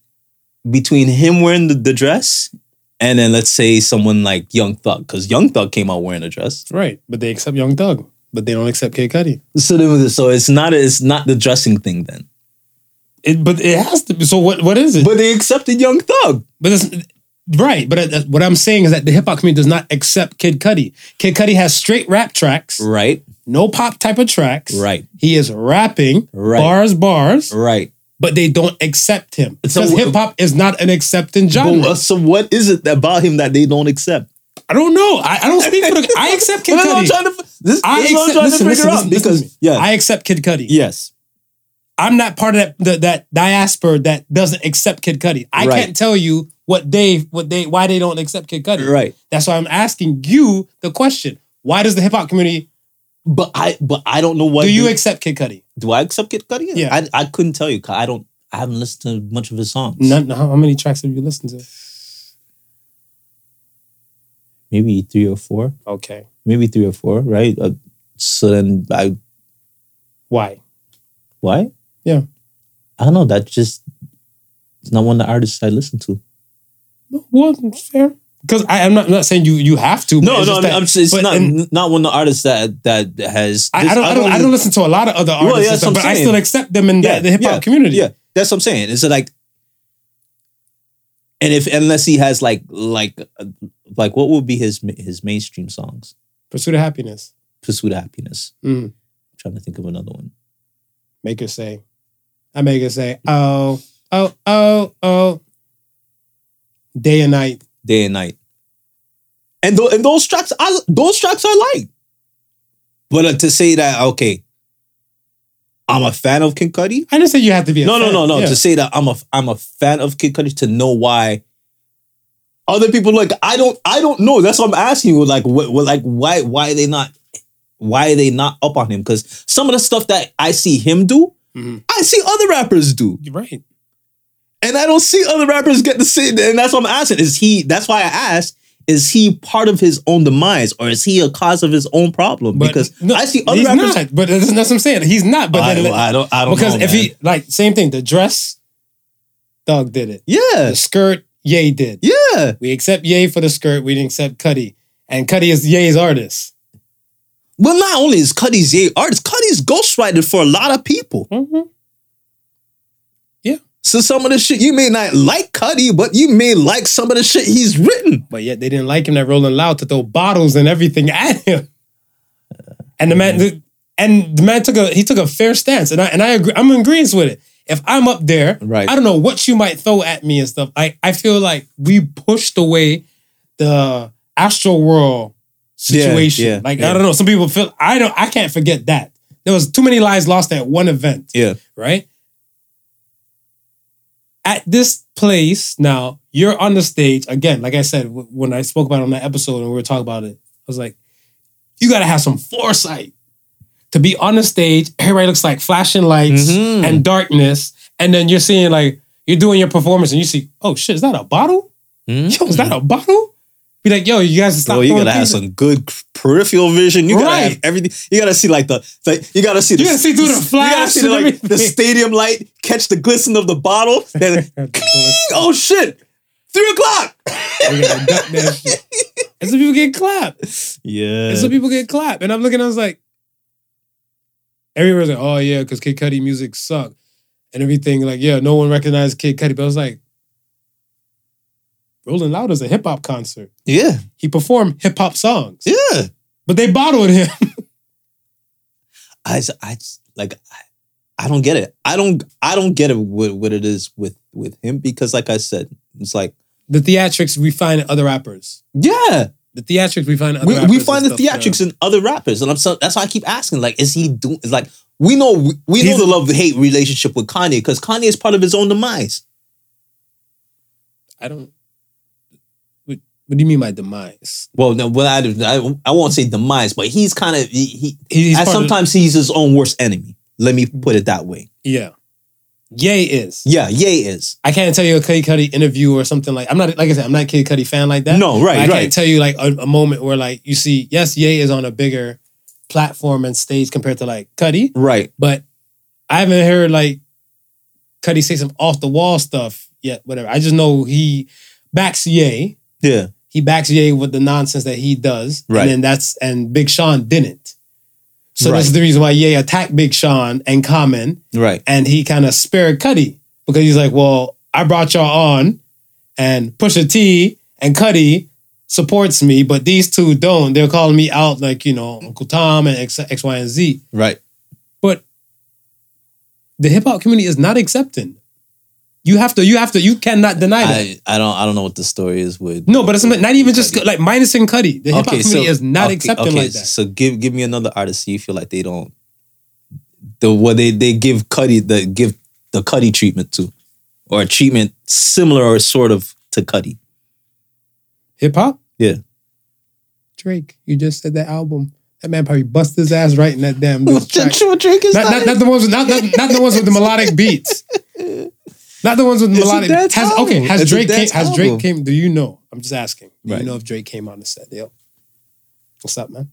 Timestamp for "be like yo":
213.86-214.20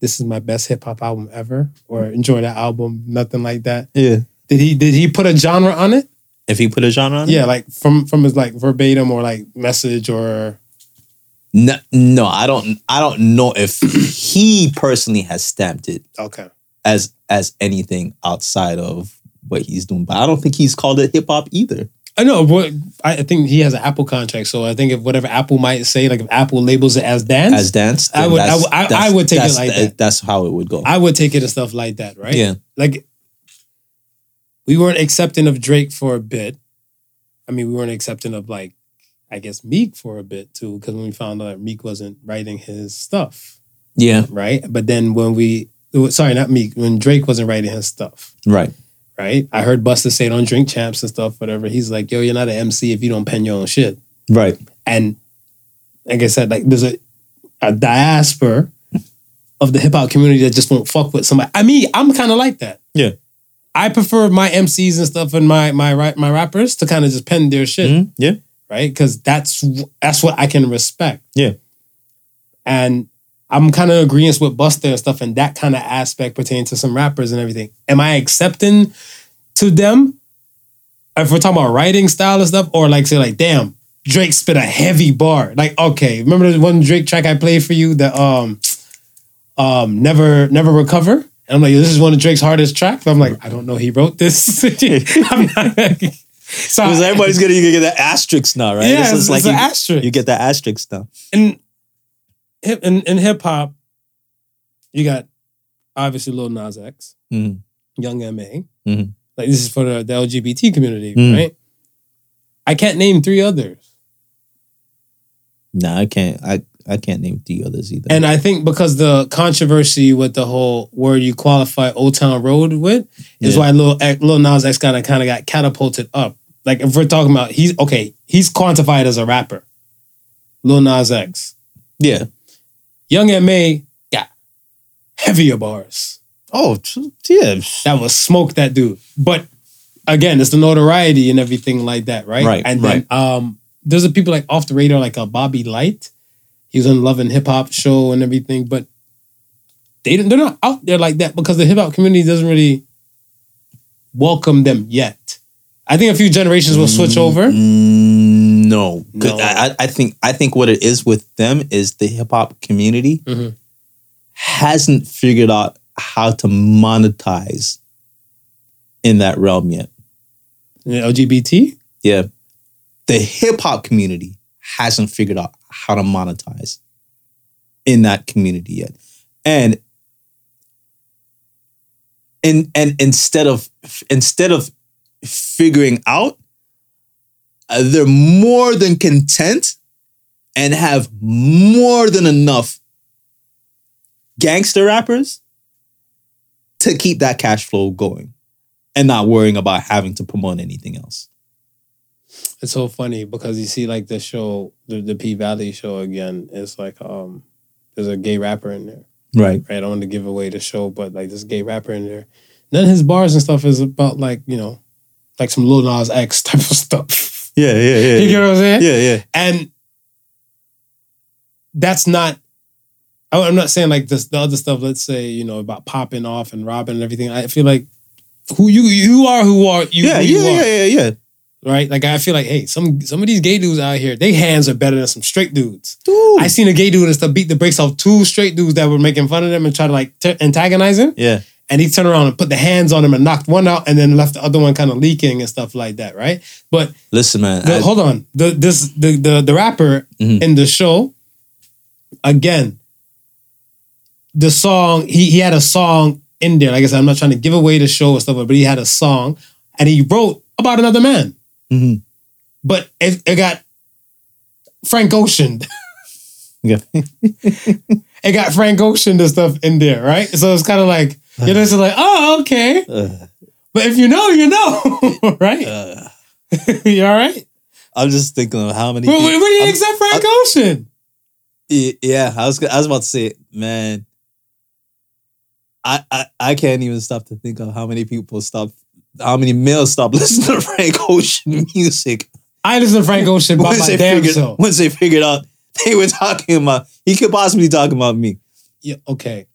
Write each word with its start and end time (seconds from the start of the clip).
This 0.00 0.18
is 0.20 0.26
my 0.26 0.40
best 0.40 0.66
hip 0.68 0.82
hop 0.84 1.00
album 1.02 1.28
ever," 1.32 1.70
or 1.88 2.04
enjoy 2.06 2.40
that 2.42 2.56
album? 2.56 3.04
Nothing 3.06 3.42
like 3.44 3.62
that. 3.62 3.88
Yeah. 3.94 4.18
Did 4.48 4.60
he? 4.60 4.74
Did 4.74 4.92
he 4.92 5.08
put 5.08 5.24
a 5.24 5.36
genre 5.36 5.72
on 5.72 5.94
it? 5.94 6.08
If 6.48 6.58
he 6.58 6.68
put 6.68 6.84
a 6.84 6.90
genre 6.90 7.20
on 7.20 7.28
it? 7.28 7.32
Yeah, 7.32 7.44
like 7.46 7.70
from 7.70 8.06
from 8.06 8.24
his 8.24 8.36
like 8.36 8.52
verbatim 8.54 9.10
or 9.10 9.22
like 9.22 9.46
message 9.54 10.10
or 10.10 10.58
No, 11.54 11.76
no, 11.92 12.26
I 12.26 12.46
don't 12.48 12.80
I 12.88 12.98
don't 13.00 13.36
know 13.36 13.52
if 13.56 13.78
he 13.80 14.72
personally 14.74 15.22
has 15.22 15.44
stamped 15.44 15.88
it 15.88 16.04
okay. 16.18 16.48
as 16.84 17.12
as 17.30 17.54
anything 17.60 18.14
outside 18.24 18.78
of 18.80 19.16
what 19.54 19.62
he's 19.62 19.86
doing. 19.86 20.04
But 20.04 20.16
I 20.18 20.26
don't 20.26 20.40
think 20.40 20.54
he's 20.56 20.74
called 20.74 21.00
it 21.00 21.12
hip 21.12 21.26
hop 21.28 21.48
either. 21.50 21.88
I 22.16 22.22
know, 22.22 22.46
but 22.46 22.70
I 23.02 23.22
think 23.24 23.48
he 23.48 23.58
has 23.60 23.74
an 23.74 23.80
Apple 23.82 24.04
contract, 24.04 24.46
so 24.46 24.64
I 24.64 24.72
think 24.74 24.92
if 24.92 25.00
whatever 25.00 25.26
Apple 25.26 25.58
might 25.58 25.82
say, 25.84 26.08
like 26.08 26.20
if 26.20 26.28
Apple 26.30 26.62
labels 26.62 26.96
it 26.96 27.02
as 27.02 27.24
dance, 27.24 27.54
As 27.54 27.70
dance, 27.72 28.08
I 28.14 28.28
would- 28.28 28.40
I 28.40 28.54
would- 28.54 28.66
I- 28.72 29.06
I 29.08 29.10
would 29.10 29.26
take 29.26 29.42
it 29.42 29.54
like 29.54 29.74
that. 29.74 29.98
That's 29.98 30.20
how 30.20 30.46
it 30.46 30.52
would 30.52 30.68
go. 30.68 30.82
I 30.86 30.96
would 30.96 31.16
take 31.16 31.34
it 31.34 31.42
and 31.42 31.50
stuff 31.50 31.74
like 31.74 31.96
that, 31.96 32.16
right? 32.16 32.34
Yeah. 32.36 32.54
Like 32.76 33.04
we 34.66 34.76
weren't 34.76 34.98
accepting 34.98 35.46
of 35.48 35.60
Drake 35.60 35.92
for 35.92 36.14
a 36.14 36.20
bit. 36.20 36.56
I 37.48 37.52
mean, 37.52 37.68
we 37.68 37.74
weren't 37.74 37.90
accepting 37.90 38.32
of 38.32 38.48
like, 38.48 38.74
I 39.30 39.38
guess 39.40 39.64
Meek 39.64 39.96
for 39.96 40.18
a 40.18 40.24
bit 40.24 40.54
too, 40.54 40.78
because 40.78 40.94
when 40.94 41.04
we 41.06 41.10
found 41.10 41.42
out 41.42 41.46
that 41.46 41.60
Meek 41.60 41.82
wasn't 41.84 42.18
writing 42.24 42.58
his 42.58 42.94
stuff, 42.96 43.58
Yeah, 43.96 44.24
right? 44.30 44.64
But 44.68 44.86
then 44.86 45.14
when 45.14 45.34
we, 45.34 45.68
sorry, 46.10 46.34
not 46.34 46.48
Meek, 46.50 46.74
when 46.74 46.98
Drake 46.98 47.26
wasn't 47.26 47.48
writing 47.48 47.72
his 47.72 47.86
stuff, 47.86 48.34
right. 48.46 48.70
Right? 49.18 49.48
I 49.52 49.62
heard 49.62 49.84
Busta 49.84 50.10
say 50.10 50.28
don't 50.28 50.46
Drink 50.48 50.68
Champs 50.68 51.02
and 51.02 51.10
stuff, 51.10 51.40
whatever. 51.40 51.68
He's 51.68 51.90
like, 51.90 52.10
yo, 52.10 52.20
you're 52.20 52.34
not 52.34 52.48
an 52.48 52.56
MC 52.56 52.92
if 52.92 53.02
you 53.02 53.08
don't 53.10 53.24
pen 53.24 53.44
your 53.44 53.56
own 53.60 53.66
shit. 53.66 53.98
Right. 54.30 54.58
And 54.86 55.16
like 56.04 56.22
I 56.22 56.26
said, 56.28 56.50
like 56.50 56.64
there's 56.64 56.82
a, 56.84 56.98
a 57.62 57.72
diaspora 57.72 58.68
of 59.60 59.72
the 59.72 59.78
hip 59.78 59.92
hop 59.94 60.10
community 60.10 60.40
that 60.42 60.52
just 60.54 60.70
won't 60.70 60.88
fuck 60.88 61.14
with 61.14 61.24
somebody. 61.26 61.50
I 61.54 61.62
mean, 61.62 61.86
I'm 61.94 62.12
kind 62.12 62.30
of 62.32 62.36
like 62.38 62.58
that. 62.58 62.80
Yeah. 62.92 63.12
I 63.74 63.88
prefer 63.88 64.28
my 64.28 64.50
MCs 64.50 64.98
and 64.98 65.06
stuff 65.06 65.34
and 65.34 65.48
my 65.48 65.72
my 65.72 66.14
my 66.16 66.30
rappers 66.30 66.76
to 66.76 66.86
kind 66.86 67.04
of 67.04 67.10
just 67.10 67.26
pen 67.26 67.50
their 67.50 67.66
shit, 67.66 67.90
Mhm. 67.90 68.10
Yeah. 68.18 68.32
right? 68.70 68.88
Because 68.90 69.20
that's 69.20 69.64
that's 70.00 70.22
what 70.22 70.38
I 70.38 70.46
can 70.46 70.68
respect. 70.70 71.22
Yeah. 71.34 71.54
And 72.66 73.08
I'm 73.54 73.70
kind 73.70 73.90
of 73.92 74.02
agreeing 74.02 74.32
with 74.40 74.56
Busta 74.56 74.86
and 74.90 74.98
stuff, 74.98 75.20
and 75.20 75.36
that 75.36 75.54
kind 75.54 75.74
of 75.76 75.80
aspect 75.82 76.34
pertaining 76.34 76.64
to 76.66 76.76
some 76.76 76.94
rappers 76.96 77.30
and 77.32 77.40
everything. 77.40 77.70
Am 77.88 78.00
I 78.00 78.16
accepting 78.16 78.92
to 79.54 79.70
them? 79.70 80.18
If 81.16 81.30
we're 81.30 81.38
talking 81.38 81.56
about 81.58 81.72
writing 81.72 82.08
style 82.08 82.40
and 82.40 82.48
stuff, 82.48 82.68
or 82.74 82.88
like 82.88 83.06
say 83.06 83.18
like, 83.18 83.36
damn, 83.36 83.76
Drake 84.02 84.32
spit 84.32 84.56
a 84.56 84.60
heavy 84.60 85.12
bar. 85.12 85.54
Like, 85.56 85.78
okay, 85.78 86.22
remember 86.22 86.50
the 86.50 86.58
one 86.58 86.80
Drake 86.80 87.06
track 87.06 87.24
I 87.26 87.36
played 87.36 87.64
for 87.64 87.72
you, 87.74 87.94
the 87.94 88.12
um, 88.20 88.60
um, 89.56 90.02
never 90.02 90.48
never 90.48 90.72
recover. 90.72 91.12
And 91.46 91.56
I'm 91.56 91.60
like, 91.62 91.72
this 91.74 91.90
is 91.90 92.00
one 92.00 92.12
of 92.12 92.18
Drake's 92.18 92.40
hardest 92.40 92.76
tracks. 92.76 93.06
I'm 93.06 93.18
like, 93.18 93.44
I 93.44 93.48
don't 93.50 93.66
know 93.66 93.76
he 93.76 93.90
wrote 93.90 94.18
this. 94.18 94.64
I'm 95.30 95.46
not, 95.54 95.76
so 96.46 96.82
Because 96.84 97.00
everybody's 97.02 97.38
gonna 97.38 97.52
you 97.54 97.70
get 97.70 97.80
that 97.80 97.98
asterisk 98.00 98.56
now, 98.56 98.74
right? 98.74 98.86
Yeah, 98.88 99.02
This 99.02 99.12
is 99.12 99.28
it's- 99.28 99.44
like 99.44 99.44
you, 99.44 99.58
asterisk. 99.58 100.04
you 100.04 100.10
get 100.10 100.26
that 100.26 100.40
asterisk 100.40 100.90
now. 100.90 101.06
hip 101.32 101.60
in, 102.64 103.02
in 103.02 103.18
hip 103.18 103.42
hop, 103.42 103.74
you 104.92 105.04
got 105.04 105.26
obviously 105.96 106.32
Lil 106.32 106.50
Nas 106.50 106.78
X, 106.78 107.14
Mhm. 107.32 107.60
Young 107.98 108.22
M.A. 108.22 108.64
Mhm. 108.86 109.12
Like 109.36 109.48
this 109.48 109.60
is 109.62 109.68
for 109.68 109.84
the, 109.84 110.02
the 110.04 110.12
LGBT 110.14 110.72
community, 110.72 111.14
Mm. 111.14 111.34
right? 111.36 111.56
I 112.66 112.74
can't 112.74 112.98
name 112.98 113.20
three 113.22 113.40
others. 113.40 113.78
Nah, 115.72 115.98
I 115.98 116.06
can't. 116.06 116.40
I 116.42 116.62
I 116.86 116.98
can't 116.98 117.22
name 117.22 117.42
three 117.46 117.64
others 117.64 117.92
either. 117.92 118.08
And 118.10 118.26
I 118.26 118.36
think 118.36 118.64
because 118.64 118.96
the 118.96 119.26
controversy 119.30 120.12
with 120.12 120.34
the 120.34 120.44
whole 120.44 120.90
word 120.92 121.22
you 121.22 121.34
qualify 121.34 121.90
Old 121.92 122.14
Town 122.14 122.42
Road 122.42 122.74
with 122.74 123.06
is 123.40 123.54
Yeah. 123.54 123.60
why 123.60 123.70
Lil, 123.70 123.96
Lil 124.20 124.38
Nas 124.38 124.64
X 124.66 124.76
kind 124.78 124.94
of 124.96 125.02
kind 125.02 125.22
of 125.22 125.26
got 125.26 125.46
catapulted 125.46 126.10
up. 126.12 126.36
Like 126.66 126.80
if 126.80 126.94
we're 126.94 127.06
talking 127.06 127.32
about 127.32 127.52
he's 127.52 127.76
okay, 127.78 128.14
he's 128.26 128.50
quantified 128.52 129.06
as 129.06 129.16
a 129.16 129.24
rapper. 129.26 129.64
Lil 130.62 130.80
Nas 130.82 131.10
X. 131.10 131.54
yeah. 131.98 132.24
Young 133.14 133.30
M.A. 133.30 133.82
got 134.12 134.28
heavier 135.16 135.56
bars. 135.56 136.18
Oh, 136.52 136.78
yeah. 137.28 137.60
That 137.84 137.98
was 138.00 138.14
smoke 138.14 138.54
that 138.54 138.74
dude. 138.74 138.98
But 139.16 139.46
again, 140.06 140.40
it's 140.40 140.50
the 140.50 140.56
notoriety 140.56 141.30
and 141.30 141.38
everything 141.38 141.84
like 141.84 142.04
that, 142.06 142.26
right? 142.26 142.44
Right, 142.44 142.62
And 142.64 142.82
then 142.82 143.06
um 143.10 143.58
there's 143.84 144.04
a 144.04 144.10
people 144.10 144.32
like 144.32 144.46
off 144.48 144.66
the 144.66 144.74
radar, 144.74 144.98
like 144.98 145.16
a 145.16 145.26
Bobby 145.26 145.62
Light. 145.62 146.10
He 146.70 146.78
was 146.78 146.86
on 146.86 147.02
Love 147.02 147.18
and 147.20 147.30
Hip 147.30 147.46
Hop 147.46 147.70
show 147.72 148.12
and 148.12 148.22
everything, 148.22 148.64
but 148.64 148.84
they 150.02 150.16
they're 150.16 150.46
not 150.46 150.58
out 150.62 150.84
there 150.84 150.98
like 150.98 151.16
that 151.18 151.36
because 151.36 151.56
the 151.56 151.66
hip 151.70 151.78
hop 151.78 151.94
community 151.94 152.24
doesn't 152.26 152.48
really 152.48 152.82
welcome 154.12 154.64
them 154.64 154.86
yet. 154.88 155.18
I 155.86 155.96
think 155.98 156.12
a 156.12 156.16
few 156.16 156.30
generations 156.30 156.78
will 156.78 156.88
switch 156.88 157.16
over. 157.18 157.42
Mm, 157.50 158.64
no, 158.66 159.04
No. 159.12 159.36
I, 159.38 159.74
I- 159.78 159.86
think 159.86 160.16
I 160.22 160.32
think 160.32 160.56
what 160.56 160.68
it 160.68 160.82
is 160.82 161.04
with 161.04 161.26
them 161.36 161.68
is 161.70 161.94
the 161.94 162.06
hip 162.06 162.30
hop 162.30 162.58
community 162.62 163.18
Mhm. 163.18 163.54
hasn't 164.32 165.06
figured 165.06 165.50
out 165.50 165.76
how 165.96 166.30
to 166.32 166.46
monetize 166.46 167.78
in 169.02 169.18
that 169.18 169.36
realm 169.38 169.70
yet. 169.70 169.90
LGBT. 170.86 171.76
Yeah, 172.02 172.24
the 173.06 173.18
hip 173.18 173.60
hop 173.60 173.84
community 173.84 174.36
hasn't 174.78 175.10
figured 175.10 175.38
out 175.38 175.54
how 175.68 175.94
to 175.94 176.02
monetize 176.02 176.78
in 177.84 178.02
that 178.02 178.26
community 178.26 178.74
yet, 178.74 178.92
and 179.44 179.78
and 182.42 182.70
and 182.74 182.94
instead 183.00 183.46
of 183.46 183.68
instead 184.10 184.50
of 184.52 184.70
figuring 185.24 186.02
out, 186.06 186.38
uh, 187.68 187.82
they're 187.82 188.06
more 188.06 188.74
than 188.74 188.96
content 188.96 189.76
and 190.54 190.74
have 190.74 191.08
more 191.20 192.10
than 192.10 192.26
enough 192.26 192.80
gangster 194.38 194.84
rappers 194.84 195.40
to 196.80 196.96
keep 196.96 197.20
that 197.20 197.38
cash 197.38 197.64
flow 197.64 197.90
going 197.90 198.34
and 198.94 199.08
not 199.08 199.26
worrying 199.26 199.56
about 199.56 199.82
having 199.82 200.14
to 200.14 200.24
promote 200.24 200.60
anything 200.60 200.96
else. 200.96 201.28
It's 202.60 202.72
so 202.72 202.88
funny 202.88 203.24
because 203.24 203.58
you 203.58 203.66
see 203.66 203.86
like 203.86 204.06
the 204.06 204.18
show, 204.18 204.72
the, 204.86 205.00
the 205.00 205.14
P 205.14 205.34
Valley 205.34 205.72
show 205.72 205.98
again. 205.98 206.48
It's 206.52 206.78
like 206.78 207.00
um 207.00 207.44
there's 207.94 208.08
a 208.08 208.16
gay 208.16 208.38
rapper 208.38 208.72
in 208.72 208.86
there. 208.86 209.04
Right. 209.36 209.62
right? 209.68 209.76
I 209.76 209.80
don't 209.80 209.90
want 209.90 210.00
to 210.02 210.06
give 210.06 210.26
away 210.26 210.48
the 210.48 210.60
show, 210.60 210.90
but 210.90 211.12
like 211.12 211.30
this 211.30 211.44
gay 211.44 211.62
rapper 211.62 211.92
in 211.92 212.06
there. 212.06 212.26
None 212.72 212.84
of 212.84 212.90
his 212.90 213.02
bars 213.02 213.34
and 213.34 213.42
stuff 213.42 213.64
is 213.64 213.80
about 213.80 214.18
like, 214.18 214.42
you 214.46 214.56
know, 214.56 214.80
like 215.38 215.50
some 215.50 215.64
Lil 215.66 215.82
Nas 215.82 216.10
X 216.10 216.42
type 216.42 216.54
of 216.60 216.76
stuff. 216.76 217.52
Yeah, 217.56 217.72
yeah, 217.74 217.98
yeah. 217.98 218.16
you 218.18 218.28
get 218.28 218.40
what 218.40 218.50
I'm 218.50 218.56
saying? 218.56 218.82
Yeah, 218.82 218.98
yeah. 218.98 219.22
And 219.34 219.70
that's 221.74 222.06
not 222.06 222.38
I'm 223.32 223.54
not 223.56 223.70
saying 223.70 223.88
like 223.88 224.06
this 224.06 224.26
the 224.28 224.38
other 224.38 224.56
stuff, 224.56 224.80
let's 224.80 225.02
say, 225.02 225.26
you 225.26 225.44
know, 225.44 225.58
about 225.58 225.86
popping 225.86 226.24
off 226.24 226.52
and 226.52 226.64
robbing 226.64 226.96
and 226.96 227.04
everything. 227.04 227.30
I 227.30 227.48
feel 227.48 227.64
like 227.64 227.86
who 228.56 228.68
you 228.68 228.82
you 228.82 229.26
are 229.26 229.42
who 229.42 229.66
are 229.66 229.84
you, 229.84 230.06
Yeah, 230.06 230.18
who 230.18 230.24
you 230.24 230.38
yeah, 230.38 230.50
are, 230.50 230.64
yeah, 230.66 230.84
yeah, 230.84 230.84
yeah. 230.84 231.10
right? 231.72 231.90
Like 231.90 232.04
I 232.04 232.18
feel 232.18 232.34
like, 232.34 232.46
hey, 232.46 232.66
some 232.66 233.00
some 233.00 233.20
of 233.22 233.26
these 233.26 233.40
gay 233.40 233.58
dudes 233.58 233.80
out 233.80 233.98
here, 233.98 234.14
they 234.14 234.32
hands 234.34 234.68
are 234.68 234.74
better 234.74 234.96
than 234.96 235.06
some 235.08 235.22
straight 235.22 235.52
dudes. 235.52 235.96
Dude. 236.04 236.40
I 236.42 236.46
seen 236.46 236.68
a 236.68 236.72
gay 236.72 236.90
dude 236.90 237.06
and 237.06 237.14
stuff 237.14 237.34
beat 237.34 237.48
the 237.48 237.56
brakes 237.56 237.80
off 237.80 237.96
two 237.96 238.24
straight 238.24 238.54
dudes 238.54 238.74
that 238.74 238.88
were 238.88 238.98
making 239.00 239.26
fun 239.28 239.42
of 239.42 239.50
them 239.50 239.66
and 239.66 239.74
try 239.74 239.86
to 239.88 239.92
like 239.92 240.16
t- 240.20 240.36
antagonize 240.40 240.98
him. 240.98 241.14
yeah. 241.16 241.40
And 241.70 241.80
he 241.80 241.88
turned 241.88 242.06
around 242.08 242.26
and 242.26 242.36
put 242.38 242.50
the 242.50 242.56
hands 242.56 242.92
on 242.92 243.04
him 243.04 243.14
and 243.14 243.24
knocked 243.24 243.48
one 243.48 243.66
out 243.66 243.88
and 243.88 243.96
then 243.96 244.16
left 244.18 244.34
the 244.34 244.42
other 244.44 244.58
one 244.60 244.74
kind 244.74 244.90
of 244.90 244.98
leaking 244.98 245.40
and 245.40 245.48
stuff 245.48 245.74
like 245.74 245.96
that, 245.96 246.14
right? 246.14 246.42
But 246.70 246.92
Listen, 247.10 247.40
man. 247.40 247.64
the, 247.64 247.76
I- 247.76 247.80
hold 247.80 248.00
on, 248.00 248.26
the 248.34 248.50
this 248.50 248.88
the 248.90 249.16
the, 249.16 249.40
the 249.40 249.54
rapper 249.54 250.06
Mhm. 250.20 250.42
in 250.42 250.54
the 250.56 250.66
show, 250.66 251.14
again, 252.22 252.78
the 254.34 254.50
song 254.50 255.06
he 255.08 255.30
he 255.30 255.38
had 255.38 255.54
a 255.54 255.60
song 255.60 256.20
in 256.40 256.58
there. 256.58 256.70
Like 256.70 256.82
I 256.82 256.86
said, 256.86 256.98
I'm 256.98 257.06
not 257.06 257.16
trying 257.16 257.30
to 257.30 257.36
give 257.38 257.54
away 257.54 257.78
the 257.78 257.86
show 257.88 258.12
or 258.12 258.20
stuff, 258.20 258.36
but 258.36 258.50
he 258.50 258.62
had 258.64 258.78
a 258.78 258.84
song 258.86 259.38
and 259.78 259.88
he 259.88 260.02
wrote 260.02 260.42
about 260.58 260.78
another 260.78 261.00
man, 261.00 261.34
Mhm. 261.72 262.02
but 262.62 262.88
it, 263.00 263.22
it 263.26 263.36
got 263.36 263.62
Frank 264.84 265.12
Ocean. 265.14 265.60
Yeah. 266.66 266.78
it 266.94 268.32
got 268.32 268.54
Frank 268.54 268.80
Ocean 268.80 269.20
and 269.20 269.28
stuff 269.28 269.58
in 269.62 269.78
there, 269.78 270.02
right? 270.02 270.26
So 270.26 270.54
it's 270.54 270.62
kind 270.66 270.80
of 270.80 270.86
like 270.88 271.18
you're 271.38 271.54
just 271.54 271.72
like, 271.74 271.94
oh, 271.96 272.38
okay. 272.40 272.84
Uh, 272.88 273.26
But 273.72 273.86
if 273.86 273.96
you 273.98 274.08
know, 274.08 274.28
you 274.28 274.48
know, 274.48 275.36
right? 275.40 275.66
uh, 275.66 276.08
you 276.84 277.04
all 277.04 277.14
right? 277.16 277.44
I'm 277.96 278.10
just 278.10 278.34
thinking 278.34 278.60
of 278.68 278.74
how 278.74 278.92
many. 278.92 279.06
What, 279.06 279.20
what, 279.22 279.28
people- 279.28 279.40
what 279.40 279.48
do 279.48 279.54
you 279.54 279.68
accept 279.70 279.98
Frank 279.98 280.24
Ocean? 280.26 280.90
Yeah, 281.68 282.32
I 282.36 282.46
was 282.46 282.62
I 282.62 282.76
was 282.76 282.86
about 282.86 283.02
to 283.02 283.08
say, 283.08 283.32
man. 283.52 284.06
I, 285.84 286.04
I 286.10 286.26
I 286.40 286.54
can't 286.54 286.82
even 286.82 287.00
stop 287.00 287.26
to 287.26 287.36
think 287.36 287.60
of 287.60 287.74
how 287.74 287.86
many 287.86 288.04
people 288.04 288.40
stop, 288.40 288.70
how 289.20 289.36
many 289.36 289.52
males 289.52 289.92
stop 289.92 290.14
listening 290.20 290.60
to 290.60 290.66
Frank 290.66 290.96
Ocean 291.10 291.66
music 291.74 292.28
I 292.62 292.78
listen 292.78 293.00
to 293.00 293.04
Frank 293.06 293.28
Ocean 293.28 293.58
by 293.58 293.64
once 293.64 293.80
my 293.80 293.96
damn 293.96 294.16
figured 294.18 294.34
self. 294.34 294.58
once 294.58 294.78
they 294.78 294.88
figured 294.88 295.22
out 295.22 295.44
they 295.84 295.94
were 295.94 296.06
talking 296.06 296.62
about 296.62 296.86
he 297.04 297.14
could 297.16 297.30
possibly 297.30 297.68
talk 297.68 297.92
about 297.92 298.16
me, 298.16 298.38
Yeah, 298.80 298.96
okay. 299.06 299.46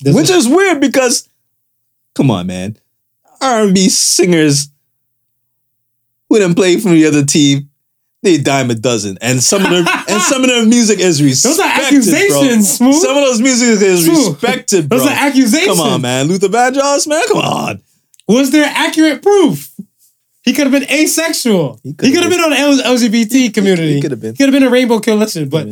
There's 0.00 0.16
which 0.16 0.30
a- 0.30 0.34
is 0.34 0.48
weird 0.48 0.80
because, 0.80 1.28
come 2.14 2.30
on, 2.30 2.46
man, 2.46 2.76
R&B 3.40 3.88
singers 3.88 4.68
who 6.28 6.38
didn't 6.38 6.54
play 6.56 6.76
for 6.78 6.90
the 6.90 7.06
other 7.06 7.24
team. 7.24 7.70
They 8.20 8.36
dime 8.36 8.68
a 8.68 8.74
dozen, 8.74 9.16
and 9.20 9.40
some 9.40 9.64
of 9.64 9.70
their 9.70 9.84
and 10.08 10.20
some 10.22 10.42
of 10.42 10.48
their 10.50 10.66
music 10.66 10.98
is 10.98 11.22
respected. 11.22 11.50
those 11.50 11.60
are 11.60 11.76
bro. 11.76 11.84
accusations, 11.86 12.72
Smooth. 12.72 12.94
Some 12.96 13.16
of 13.16 13.22
those 13.24 13.40
music 13.40 13.80
is 13.80 14.06
Smooth. 14.06 14.32
respected, 14.42 14.88
bro. 14.88 14.98
Those 14.98 15.06
are 15.06 15.14
accusations. 15.14 15.78
Come 15.78 15.86
on, 15.86 16.00
man. 16.02 16.26
Luther 16.26 16.48
Vandross, 16.48 17.06
man. 17.06 17.22
Come 17.28 17.38
on. 17.38 17.80
Was 18.26 18.50
there 18.50 18.64
accurate 18.74 19.22
proof? 19.22 19.70
He 20.42 20.52
could 20.52 20.66
have 20.66 20.72
been 20.72 20.90
asexual. 20.90 21.78
He 21.84 21.92
could 21.94 22.14
have 22.24 22.28
been 22.30 22.40
on 22.40 22.50
the 22.50 22.56
LGBT 22.56 23.54
community. 23.54 23.94
He 23.94 24.00
could've 24.02 24.20
been. 24.20 24.32
He 24.34 24.36
could 24.36 24.52
have 24.52 24.60
been 24.60 24.68
a 24.68 24.70
rainbow 24.70 24.98
coalition. 24.98 25.48
But 25.48 25.68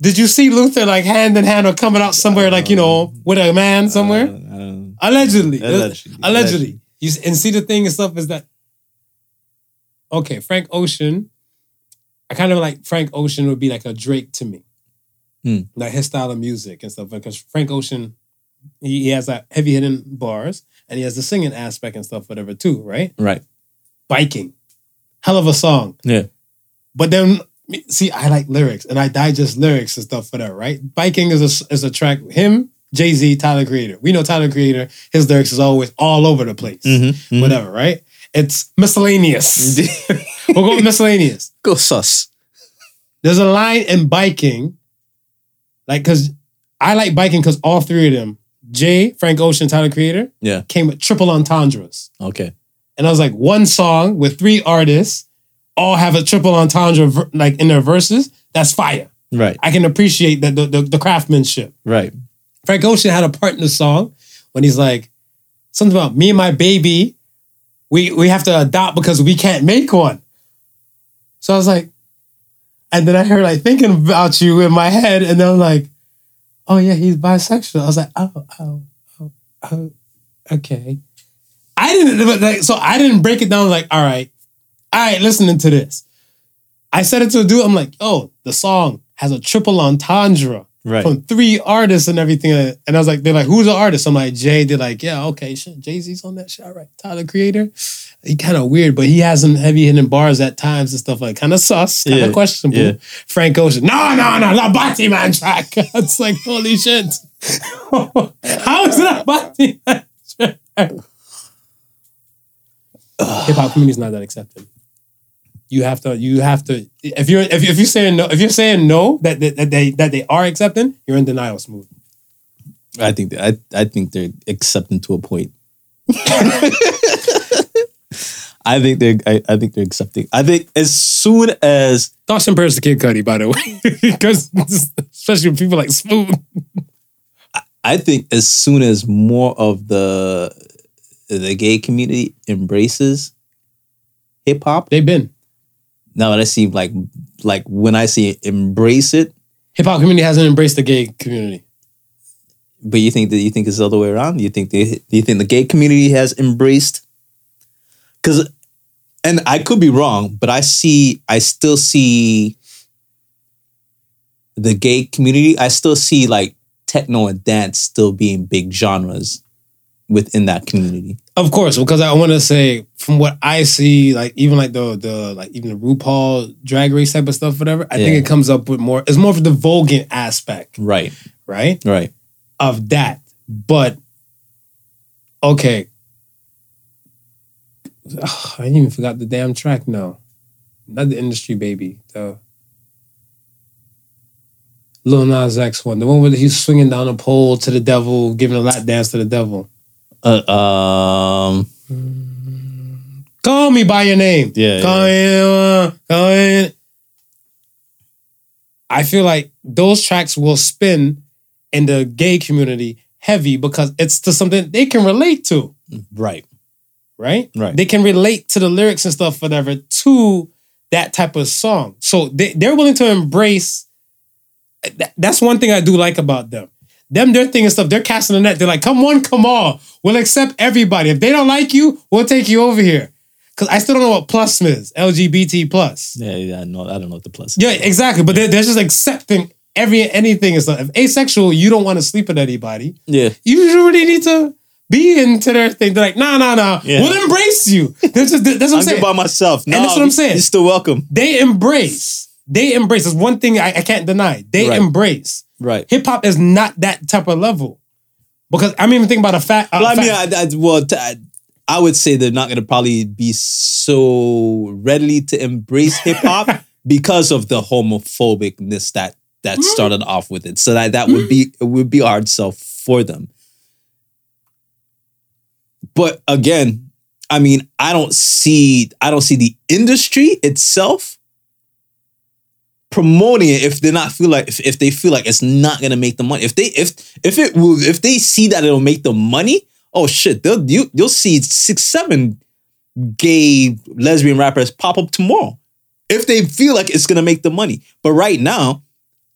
did 0.00 0.18
you 0.18 0.26
see 0.26 0.50
Luther 0.50 0.84
like 0.86 1.04
hand 1.04 1.36
in 1.38 1.44
hand 1.44 1.66
or 1.66 1.74
coming 1.74 2.02
out 2.02 2.14
somewhere 2.14 2.50
like 2.50 2.68
you 2.70 2.76
know 2.76 3.12
with 3.24 3.38
a 3.38 3.52
man 3.52 3.88
somewhere? 3.90 4.22
I 4.24 4.26
don't- 4.26 4.46
I 4.52 4.56
don't- 4.58 4.96
Allegedly. 5.02 5.60
Allegedly. 5.60 6.18
Allegedly. 6.22 6.80
You 7.00 7.10
and 7.26 7.36
see 7.36 7.50
the 7.50 7.60
thing 7.60 7.84
and 7.84 7.92
stuff 7.92 8.16
is 8.16 8.26
that 8.28 8.46
okay, 10.12 10.40
Frank 10.40 10.68
Ocean. 10.70 11.30
I 12.30 12.34
kind 12.34 12.50
of 12.52 12.58
like 12.58 12.84
Frank 12.84 13.10
Ocean 13.12 13.46
would 13.48 13.58
be 13.60 13.68
like 13.68 13.84
a 13.84 13.92
Drake 13.92 14.32
to 14.32 14.44
me. 14.44 14.64
Hmm. 15.44 15.60
Like 15.76 15.92
his 15.92 16.06
style 16.06 16.30
of 16.30 16.38
music 16.38 16.82
and 16.82 16.90
stuff. 16.90 17.10
Because 17.10 17.36
Frank 17.36 17.70
Ocean, 17.70 18.16
he, 18.80 19.04
he 19.04 19.08
has 19.10 19.26
that 19.26 19.46
heavy 19.50 19.74
hitting 19.74 20.02
bars 20.06 20.64
and 20.88 20.98
he 20.98 21.04
has 21.04 21.14
the 21.14 21.22
singing 21.22 21.52
aspect 21.52 21.94
and 21.94 22.04
stuff, 22.04 22.28
whatever, 22.28 22.52
too, 22.54 22.80
right? 22.82 23.12
Right. 23.18 23.42
Biking. 24.08 24.54
Hell 25.20 25.38
of 25.38 25.46
a 25.46 25.54
song. 25.54 25.98
Yeah. 26.02 26.24
But 26.96 27.10
then 27.12 27.40
see, 27.88 28.10
I 28.10 28.28
like 28.28 28.46
lyrics 28.48 28.84
and 28.84 28.98
I 28.98 29.08
digest 29.08 29.56
lyrics 29.56 29.96
and 29.96 30.04
stuff 30.04 30.28
for 30.28 30.38
that, 30.38 30.52
right? 30.54 30.80
Biking 30.94 31.30
is 31.30 31.40
a 31.42 31.72
is 31.72 31.84
a 31.84 31.90
track. 31.90 32.18
Him, 32.30 32.70
Jay 32.94 33.12
Z, 33.14 33.36
Tyler 33.36 33.64
Creator. 33.66 33.98
We 34.00 34.12
know 34.12 34.22
Tyler 34.22 34.50
Creator. 34.50 34.88
His 35.12 35.28
lyrics 35.28 35.52
is 35.52 35.58
always 35.60 35.92
all 35.98 36.26
over 36.26 36.44
the 36.44 36.54
place. 36.54 36.82
Mhm, 36.84 37.10
mhm. 37.30 37.40
Whatever, 37.40 37.70
right? 37.70 38.02
It's 38.34 38.72
miscellaneous. 38.76 39.78
we'll 40.48 40.64
go 40.68 40.76
with 40.76 40.84
miscellaneous. 40.84 41.52
Go 41.62 41.74
sus. 41.74 42.28
There's 43.22 43.38
a 43.38 43.44
line 43.46 43.82
in 43.82 44.08
biking, 44.08 44.76
like 45.88 46.02
because 46.04 46.30
I 46.80 46.94
like 46.94 47.14
biking 47.14 47.40
because 47.40 47.58
all 47.62 47.80
three 47.80 48.06
of 48.08 48.12
them, 48.12 48.38
Jay, 48.70 49.12
Frank 49.12 49.40
Ocean, 49.40 49.68
Tyler 49.68 49.90
Creator, 49.90 50.30
Yeah. 50.40 50.62
came 50.68 50.86
with 50.88 51.00
triple 51.00 51.30
entendres. 51.30 52.10
Okay. 52.20 52.52
And 52.98 53.06
I 53.06 53.10
was 53.10 53.18
like, 53.18 53.32
one 53.32 53.66
song 53.66 54.18
with 54.18 54.38
three 54.38 54.62
artists 54.62 55.26
all 55.76 55.96
have 55.96 56.14
a 56.14 56.22
triple 56.22 56.54
entendre 56.54 57.08
like 57.32 57.60
in 57.60 57.68
their 57.68 57.80
verses. 57.80 58.30
That's 58.52 58.72
fire. 58.72 59.10
Right. 59.32 59.56
I 59.62 59.70
can 59.70 59.84
appreciate 59.84 60.40
the 60.40 60.50
the, 60.50 60.66
the, 60.66 60.82
the 60.82 60.98
craftsmanship. 60.98 61.74
Right. 61.84 62.12
Frank 62.64 62.84
Ocean 62.84 63.10
had 63.10 63.24
a 63.24 63.28
part 63.28 63.54
in 63.54 63.60
the 63.60 63.68
song 63.68 64.14
when 64.52 64.64
he's 64.64 64.78
like 64.78 65.10
something 65.72 65.96
about 65.96 66.16
me 66.16 66.30
and 66.30 66.36
my 66.36 66.50
baby. 66.50 67.14
We 67.90 68.10
we 68.10 68.28
have 68.28 68.42
to 68.44 68.60
adopt 68.60 68.96
because 68.96 69.22
we 69.22 69.34
can't 69.34 69.64
make 69.64 69.92
one. 69.92 70.20
So 71.38 71.54
I 71.54 71.56
was 71.56 71.68
like, 71.68 71.90
and 72.90 73.06
then 73.06 73.14
I 73.14 73.22
heard 73.22 73.42
like 73.42 73.60
thinking 73.60 73.90
about 73.90 74.40
you 74.40 74.60
in 74.60 74.72
my 74.72 74.88
head, 74.88 75.22
and 75.22 75.38
then 75.38 75.48
I'm 75.48 75.58
like, 75.58 75.86
oh 76.66 76.78
yeah, 76.78 76.94
he's 76.94 77.16
bisexual. 77.16 77.82
I 77.82 77.86
was 77.86 77.96
like, 77.96 78.10
oh 78.16 78.46
oh 78.58 78.82
oh, 79.20 79.32
oh 79.70 79.92
okay. 80.50 80.98
I 81.76 81.92
didn't 81.92 82.40
like 82.40 82.62
so 82.62 82.74
I 82.74 82.98
didn't 82.98 83.22
break 83.22 83.42
it 83.42 83.50
down 83.50 83.70
like 83.70 83.86
all 83.90 84.02
right, 84.02 84.30
all 84.96 85.12
right, 85.12 85.20
listening 85.20 85.58
to 85.58 85.70
this. 85.70 86.04
I 86.92 87.02
said 87.02 87.20
it 87.22 87.30
to 87.32 87.40
a 87.40 87.44
dude. 87.44 87.64
I'm 87.64 87.74
like, 87.74 87.92
oh, 88.00 88.30
the 88.44 88.52
song 88.52 89.02
has 89.16 89.30
a 89.32 89.38
triple 89.40 89.80
entendre 89.80 90.66
Right. 90.84 91.02
from 91.02 91.22
three 91.22 91.58
artists 91.58 92.06
and 92.06 92.16
everything. 92.16 92.52
And 92.86 92.96
I 92.96 93.00
was 93.00 93.08
like, 93.08 93.22
they're 93.24 93.32
like, 93.34 93.46
who's 93.48 93.66
the 93.66 93.72
artist? 93.74 94.06
I'm 94.06 94.14
like, 94.14 94.34
Jay. 94.34 94.62
They're 94.62 94.78
like, 94.78 95.02
yeah, 95.02 95.24
okay, 95.26 95.56
shit. 95.56 95.80
Jay 95.80 95.98
Z's 96.00 96.24
on 96.24 96.36
that 96.36 96.48
shit. 96.48 96.64
All 96.64 96.72
right, 96.72 96.86
Tyler 97.02 97.24
Creator. 97.24 97.72
He 98.22 98.36
kind 98.36 98.56
of 98.56 98.70
weird, 98.70 98.94
but 98.94 99.06
he 99.06 99.18
has 99.18 99.40
some 99.40 99.56
heavy 99.56 99.86
hitting 99.86 100.06
bars 100.06 100.40
at 100.40 100.56
times 100.56 100.92
and 100.92 101.00
stuff 101.00 101.20
like 101.20 101.36
kind 101.36 101.52
of 101.52 101.58
sus, 101.58 102.04
kind 102.04 102.20
of 102.20 102.26
Yeah, 102.28 102.32
questionable. 102.32 102.78
yeah. 102.78 102.92
Frank 103.26 103.58
Ocean, 103.58 103.84
no, 103.84 104.14
no, 104.14 104.38
no, 104.38 104.54
the 104.54 104.70
Bati 104.72 105.08
Man 105.08 105.32
track. 105.32 105.66
it's 105.76 106.20
like, 106.20 106.36
holy 106.44 106.76
shit. 106.76 107.06
How 107.90 108.84
is 108.86 108.96
that 108.98 109.24
Bati 109.26 109.80
Man 109.86 110.04
track? 110.38 110.58
Hip 113.18 113.56
hop 113.56 113.72
community's 113.72 113.98
not 113.98 114.12
that 114.12 114.22
accepting. 114.22 114.66
You 115.68 115.82
have 115.82 116.00
to. 116.02 116.16
You 116.16 116.40
have 116.40 116.64
to. 116.64 116.88
If 117.02 117.28
you're 117.28 117.42
if, 117.42 117.62
if 117.62 117.76
you're 117.76 117.86
saying 117.86 118.16
no, 118.16 118.26
if 118.26 118.40
you're 118.40 118.48
saying 118.48 118.86
no 118.86 119.18
that, 119.22 119.40
that, 119.40 119.56
that 119.56 119.70
they 119.70 119.90
that 119.92 120.12
they 120.12 120.24
are 120.26 120.44
accepting, 120.44 120.94
you're 121.06 121.16
in 121.16 121.24
denial. 121.24 121.58
Smooth. 121.58 121.88
I 123.00 123.12
think 123.12 123.30
that, 123.30 123.40
I 123.42 123.80
I 123.80 123.84
think 123.84 124.12
they're 124.12 124.30
accepting 124.46 125.00
to 125.00 125.14
a 125.14 125.18
point. 125.18 125.52
I 128.64 128.80
think 128.80 128.98
they're 128.98 129.16
I, 129.26 129.42
I 129.48 129.56
think 129.56 129.74
they're 129.74 129.84
accepting. 129.84 130.28
I 130.32 130.42
think 130.42 130.68
as 130.76 130.94
soon 130.94 131.50
as 131.62 132.12
Thoughts 132.26 132.48
and 132.48 132.56
prayers 132.56 132.74
to 132.74 132.80
Kid 132.80 132.98
Cudi, 132.98 133.24
by 133.24 133.38
the 133.38 133.48
way, 133.48 133.80
because 134.02 134.50
especially 135.12 135.50
with 135.50 135.58
people 135.58 135.78
like 135.78 135.90
Smooth. 135.90 136.34
I 137.84 137.96
think 137.96 138.26
as 138.32 138.48
soon 138.48 138.82
as 138.82 139.06
more 139.06 139.54
of 139.58 139.86
the 139.86 140.52
the 141.28 141.54
gay 141.54 141.78
community 141.78 142.34
embraces 142.48 143.32
hip 144.44 144.64
hop, 144.64 144.90
They've 144.90 145.06
been 145.06 145.30
now 146.16 146.30
that 146.30 146.40
I 146.40 146.44
see 146.44 146.66
like 146.66 146.92
like 147.44 147.62
when 147.66 147.94
I 147.94 148.06
see 148.06 148.38
embrace 148.42 149.14
it, 149.14 149.34
hip 149.74 149.86
hop 149.86 150.00
community 150.00 150.22
hasn't 150.22 150.46
embraced 150.46 150.76
the 150.76 150.82
gay 150.82 151.14
community. 151.18 151.62
but 152.82 153.00
you 153.00 153.10
think 153.10 153.30
that 153.30 153.36
you 153.36 153.50
think 153.50 153.68
it's 153.68 153.78
the 153.78 153.86
other 153.86 153.98
way 153.98 154.10
around? 154.10 154.40
You 154.40 154.48
think 154.48 154.70
they 154.70 154.84
do 154.84 155.16
you 155.16 155.22
think 155.22 155.38
the 155.38 155.44
gay 155.44 155.64
community 155.64 156.10
has 156.10 156.32
embraced? 156.38 157.06
Because, 158.22 158.50
and 159.22 159.40
I 159.46 159.60
could 159.60 159.78
be 159.78 159.90
wrong, 159.90 160.34
but 160.34 160.50
I 160.50 160.60
see 160.60 161.20
I 161.28 161.38
still 161.38 161.76
see 161.76 162.56
the 164.56 164.74
gay 164.74 165.04
community. 165.04 165.58
I 165.58 165.68
still 165.68 165.96
see 165.96 166.26
like 166.26 166.56
techno 166.86 167.26
and 167.26 167.44
dance 167.44 167.78
still 167.78 168.12
being 168.12 168.46
big 168.46 168.72
genres 168.72 169.42
within 170.08 170.46
that 170.46 170.66
community. 170.66 171.18
Of 171.36 171.50
course, 171.50 171.76
because 171.78 172.00
I 172.00 172.12
want 172.14 172.32
to 172.32 172.40
say 172.40 172.86
from 173.06 173.20
what 173.20 173.38
I 173.40 173.62
see, 173.62 174.14
like 174.14 174.32
even 174.34 174.58
like 174.58 174.72
the 174.72 174.96
the 174.96 175.32
like 175.32 175.50
even 175.52 175.70
the 175.70 175.76
RuPaul 175.76 176.56
drag 176.64 176.92
race 176.92 177.12
type 177.12 177.28
of 177.28 177.36
stuff, 177.36 177.60
whatever. 177.60 177.86
I 177.88 177.98
think 177.98 178.16
it 178.16 178.26
comes 178.26 178.50
up 178.50 178.68
with 178.68 178.80
more. 178.80 179.04
It's 179.06 179.16
more 179.16 179.30
of 179.30 179.44
the 179.44 179.52
vulgate 179.52 180.08
aspect, 180.10 180.76
Right. 180.76 181.12
right? 181.46 181.80
Right. 181.84 182.12
Of 182.58 182.88
that, 182.88 183.20
but 183.48 183.96
okay. 185.40 185.86
Ugh, 188.20 188.54
I 188.58 188.62
didn't 188.64 188.76
even 188.76 188.90
forgot 188.90 189.20
the 189.20 189.26
damn 189.26 189.54
track. 189.54 189.86
No, 189.86 190.18
not 190.88 191.08
the 191.08 191.16
industry 191.16 191.54
baby. 191.54 191.98
The 192.12 192.38
Lil 195.04 195.26
Nas 195.26 195.58
X 195.58 195.84
one, 195.84 196.00
the 196.00 196.08
one 196.08 196.22
where 196.22 196.32
he's 196.32 196.58
swinging 196.58 196.88
down 196.90 197.06
a 197.06 197.14
pole 197.14 197.56
to 197.58 197.70
the 197.70 197.78
devil, 197.78 198.34
giving 198.34 198.56
a 198.56 198.60
lap 198.60 198.84
dance 198.84 199.12
to 199.12 199.18
the 199.18 199.24
devil. 199.24 199.68
Uh, 200.24 200.42
um. 200.50 201.70
Call 203.46 203.70
me 203.70 203.84
by 203.84 204.02
your 204.02 204.16
name. 204.16 204.52
Yeah, 204.56 204.82
Call 204.82 205.06
me, 205.06 205.40
uh, 205.40 205.90
call 206.10 206.28
me. 206.30 206.72
I 208.90 209.04
feel 209.04 209.22
like 209.24 209.52
those 209.62 210.02
tracks 210.02 210.36
will 210.36 210.56
spin 210.56 211.22
in 211.70 211.86
the 211.86 212.04
gay 212.04 212.38
community 212.40 212.98
heavy 213.18 213.56
because 213.56 213.92
it's 214.00 214.18
to 214.22 214.32
something 214.32 214.68
they 214.72 214.86
can 214.86 215.04
relate 215.04 215.44
to, 215.44 215.76
Right. 216.12 216.44
right? 217.18 217.48
Right. 217.54 217.76
They 217.76 217.84
can 217.84 218.02
relate 218.02 218.48
to 218.48 218.58
the 218.58 218.68
lyrics 218.68 219.04
and 219.04 219.14
stuff, 219.14 219.40
whatever, 219.40 219.76
to 219.76 220.50
that 220.90 221.12
type 221.12 221.36
of 221.36 221.46
song. 221.46 221.94
So 222.00 222.28
they, 222.30 222.52
they're 222.54 222.74
willing 222.74 222.94
to 222.94 223.08
embrace. 223.08 223.86
that- 224.96 225.12
That's 225.16 225.40
one 225.40 225.60
thing 225.60 225.70
I 225.70 225.80
do 225.80 225.96
like 225.96 226.18
about 226.18 226.50
them. 226.50 226.68
Them, 227.10 227.32
their 227.32 227.46
thing 227.46 227.62
and 227.62 227.72
stuff, 227.72 227.88
they're 227.88 228.02
casting 228.02 228.34
the 228.34 228.40
net. 228.40 228.58
They're 228.58 228.66
like, 228.66 228.82
come 228.82 229.04
on, 229.04 229.20
come 229.22 229.46
on. 229.46 229.78
We'll 230.02 230.16
accept 230.16 230.56
everybody. 230.58 231.10
If 231.10 231.20
they 231.20 231.30
don't 231.30 231.46
like 231.46 231.72
you, 231.72 232.00
we'll 232.10 232.24
take 232.26 232.48
you 232.48 232.62
over 232.64 232.82
here. 232.82 233.12
Because 233.56 233.68
I 233.68 233.78
still 233.78 233.94
don't 233.94 234.02
know 234.02 234.10
what 234.10 234.28
plus 234.28 234.60
is, 234.60 234.92
LGBT 234.96 235.70
plus. 235.70 236.16
Yeah. 236.18 236.36
Yeah. 236.36 236.64
No, 236.64 236.84
I 236.84 236.98
don't 236.98 237.08
know 237.08 237.14
what 237.16 237.24
the 237.24 237.30
plus. 237.30 237.56
is. 237.56 237.62
Yeah, 237.62 237.70
exactly. 237.70 238.22
But 238.22 238.34
they're, 238.34 238.48
they're 238.48 238.62
just 238.62 238.78
accepting 238.78 239.50
every 239.74 240.10
anything 240.10 240.54
and 240.54 240.62
stuff. 240.62 240.78
If 240.80 240.90
asexual, 240.96 241.52
you 241.54 241.70
don't 241.70 241.84
want 241.84 241.98
to 241.98 242.02
sleep 242.02 242.28
with 242.28 242.36
anybody. 242.38 242.96
Yeah. 243.06 243.30
You 243.44 243.62
really 243.86 244.04
need 244.04 244.22
to 244.24 244.54
be 244.90 245.18
into 245.20 245.52
their 245.54 245.70
thing. 245.70 245.94
They're 245.94 246.04
like, 246.04 246.16
nah, 246.16 246.36
nah, 246.36 246.54
nah. 246.54 246.80
Yeah. 246.84 247.00
We'll 247.00 247.22
embrace 247.22 247.66
you. 247.66 247.94
That's, 248.02 248.30
just, 248.30 248.44
that's 248.44 248.60
what 248.60 248.72
I'm 248.72 248.76
I'm 248.76 248.82
saying. 248.82 249.02
by 249.02 249.12
myself. 249.14 249.66
No, 249.66 249.80
that's 249.80 249.94
what 249.96 250.02
I'm 250.02 250.10
saying. 250.10 250.32
You're 250.32 250.40
still 250.42 250.64
welcome. 250.64 251.06
they 251.10 251.40
embrace. 251.40 252.28
They 252.46 252.74
embrace. 252.74 253.04
That's 253.04 253.16
one 253.16 253.40
thing 253.40 253.58
I, 253.58 253.68
I 253.68 253.80
can't 253.82 254.06
deny. 254.06 254.44
They 254.50 254.68
Right. 254.68 254.78
embrace. 254.78 255.44
Right. 255.58 255.86
Hip 255.90 256.04
hop 256.06 256.24
is 256.26 256.38
not 256.38 256.78
that 256.82 257.08
type 257.08 257.26
of 257.26 257.38
level. 257.38 257.80
Because 258.50 258.74
I'm 258.78 258.92
even 258.92 259.08
thinking 259.08 259.24
about 259.24 259.34
a 259.34 259.40
fact. 259.40 259.72
Well, 259.72 259.84
I 259.84 259.94
mean, 259.96 260.10
I, 260.10 260.42
I, 260.42 260.48
well, 260.54 260.84
t- 260.84 260.96
I, 261.68 261.78
would 261.78 261.96
say 261.96 262.16
they're 262.16 262.30
not 262.30 262.48
going 262.48 262.60
to 262.60 262.66
probably 262.66 263.04
be 263.04 263.32
so 263.32 264.70
readily 264.70 265.20
to 265.22 265.42
embrace 265.42 265.96
hip 266.04 266.18
hop 266.18 266.64
because 266.86 267.30
of 267.30 267.48
the 267.48 267.60
homophobicness 267.60 268.92
that 268.92 269.16
that 269.42 269.58
mm. 269.58 269.62
started 269.62 270.02
off 270.02 270.30
with 270.30 270.46
it. 270.46 270.58
So 270.58 270.74
that 270.74 270.92
that 270.92 271.08
would 271.08 271.28
be 271.28 271.52
it 271.60 271.64
would 271.64 271.90
be 271.90 272.00
a 272.00 272.06
hard 272.06 272.28
sell 272.28 272.52
for 272.52 273.02
them. 273.02 273.28
But 275.94 276.22
again, 276.28 276.90
I 277.30 277.38
mean, 277.38 277.68
I 277.78 277.92
don't 277.92 278.14
see 278.14 278.90
I 279.00 279.10
don't 279.10 279.22
see 279.22 279.36
the 279.36 279.56
industry 279.68 280.38
itself 280.42 281.18
promoting 282.90 283.48
it 283.48 283.62
if 283.62 283.80
they're 283.80 283.92
not 283.92 284.12
feel 284.12 284.30
like 284.30 284.48
if, 284.48 284.60
if 284.60 284.78
they 284.78 284.90
feel 284.90 285.12
like 285.12 285.26
it's 285.26 285.42
not 285.42 285.80
gonna 285.80 285.96
make 285.96 286.16
the 286.16 286.22
money. 286.22 286.44
If 286.44 286.54
they 286.54 286.66
if 286.66 287.18
if 287.24 287.38
it 287.38 287.56
will 287.56 287.80
if 287.80 288.02
they 288.02 288.18
see 288.18 288.48
that 288.48 288.64
it'll 288.64 288.80
make 288.80 289.02
the 289.02 289.12
money, 289.12 289.66
oh 289.96 290.06
shit, 290.06 290.42
they'll 290.44 290.64
you 290.70 290.90
you'll 290.94 291.08
see 291.08 291.40
six, 291.42 291.82
seven 291.82 292.40
gay 293.16 293.76
lesbian 293.88 294.38
rappers 294.38 294.70
pop 294.70 294.98
up 294.98 295.10
tomorrow. 295.10 295.58
If 296.08 296.26
they 296.26 296.44
feel 296.44 296.74
like 296.74 296.90
it's 296.90 297.06
gonna 297.06 297.22
make 297.22 297.42
the 297.42 297.50
money. 297.50 297.82
But 298.02 298.12
right 298.12 298.38
now, 298.40 298.82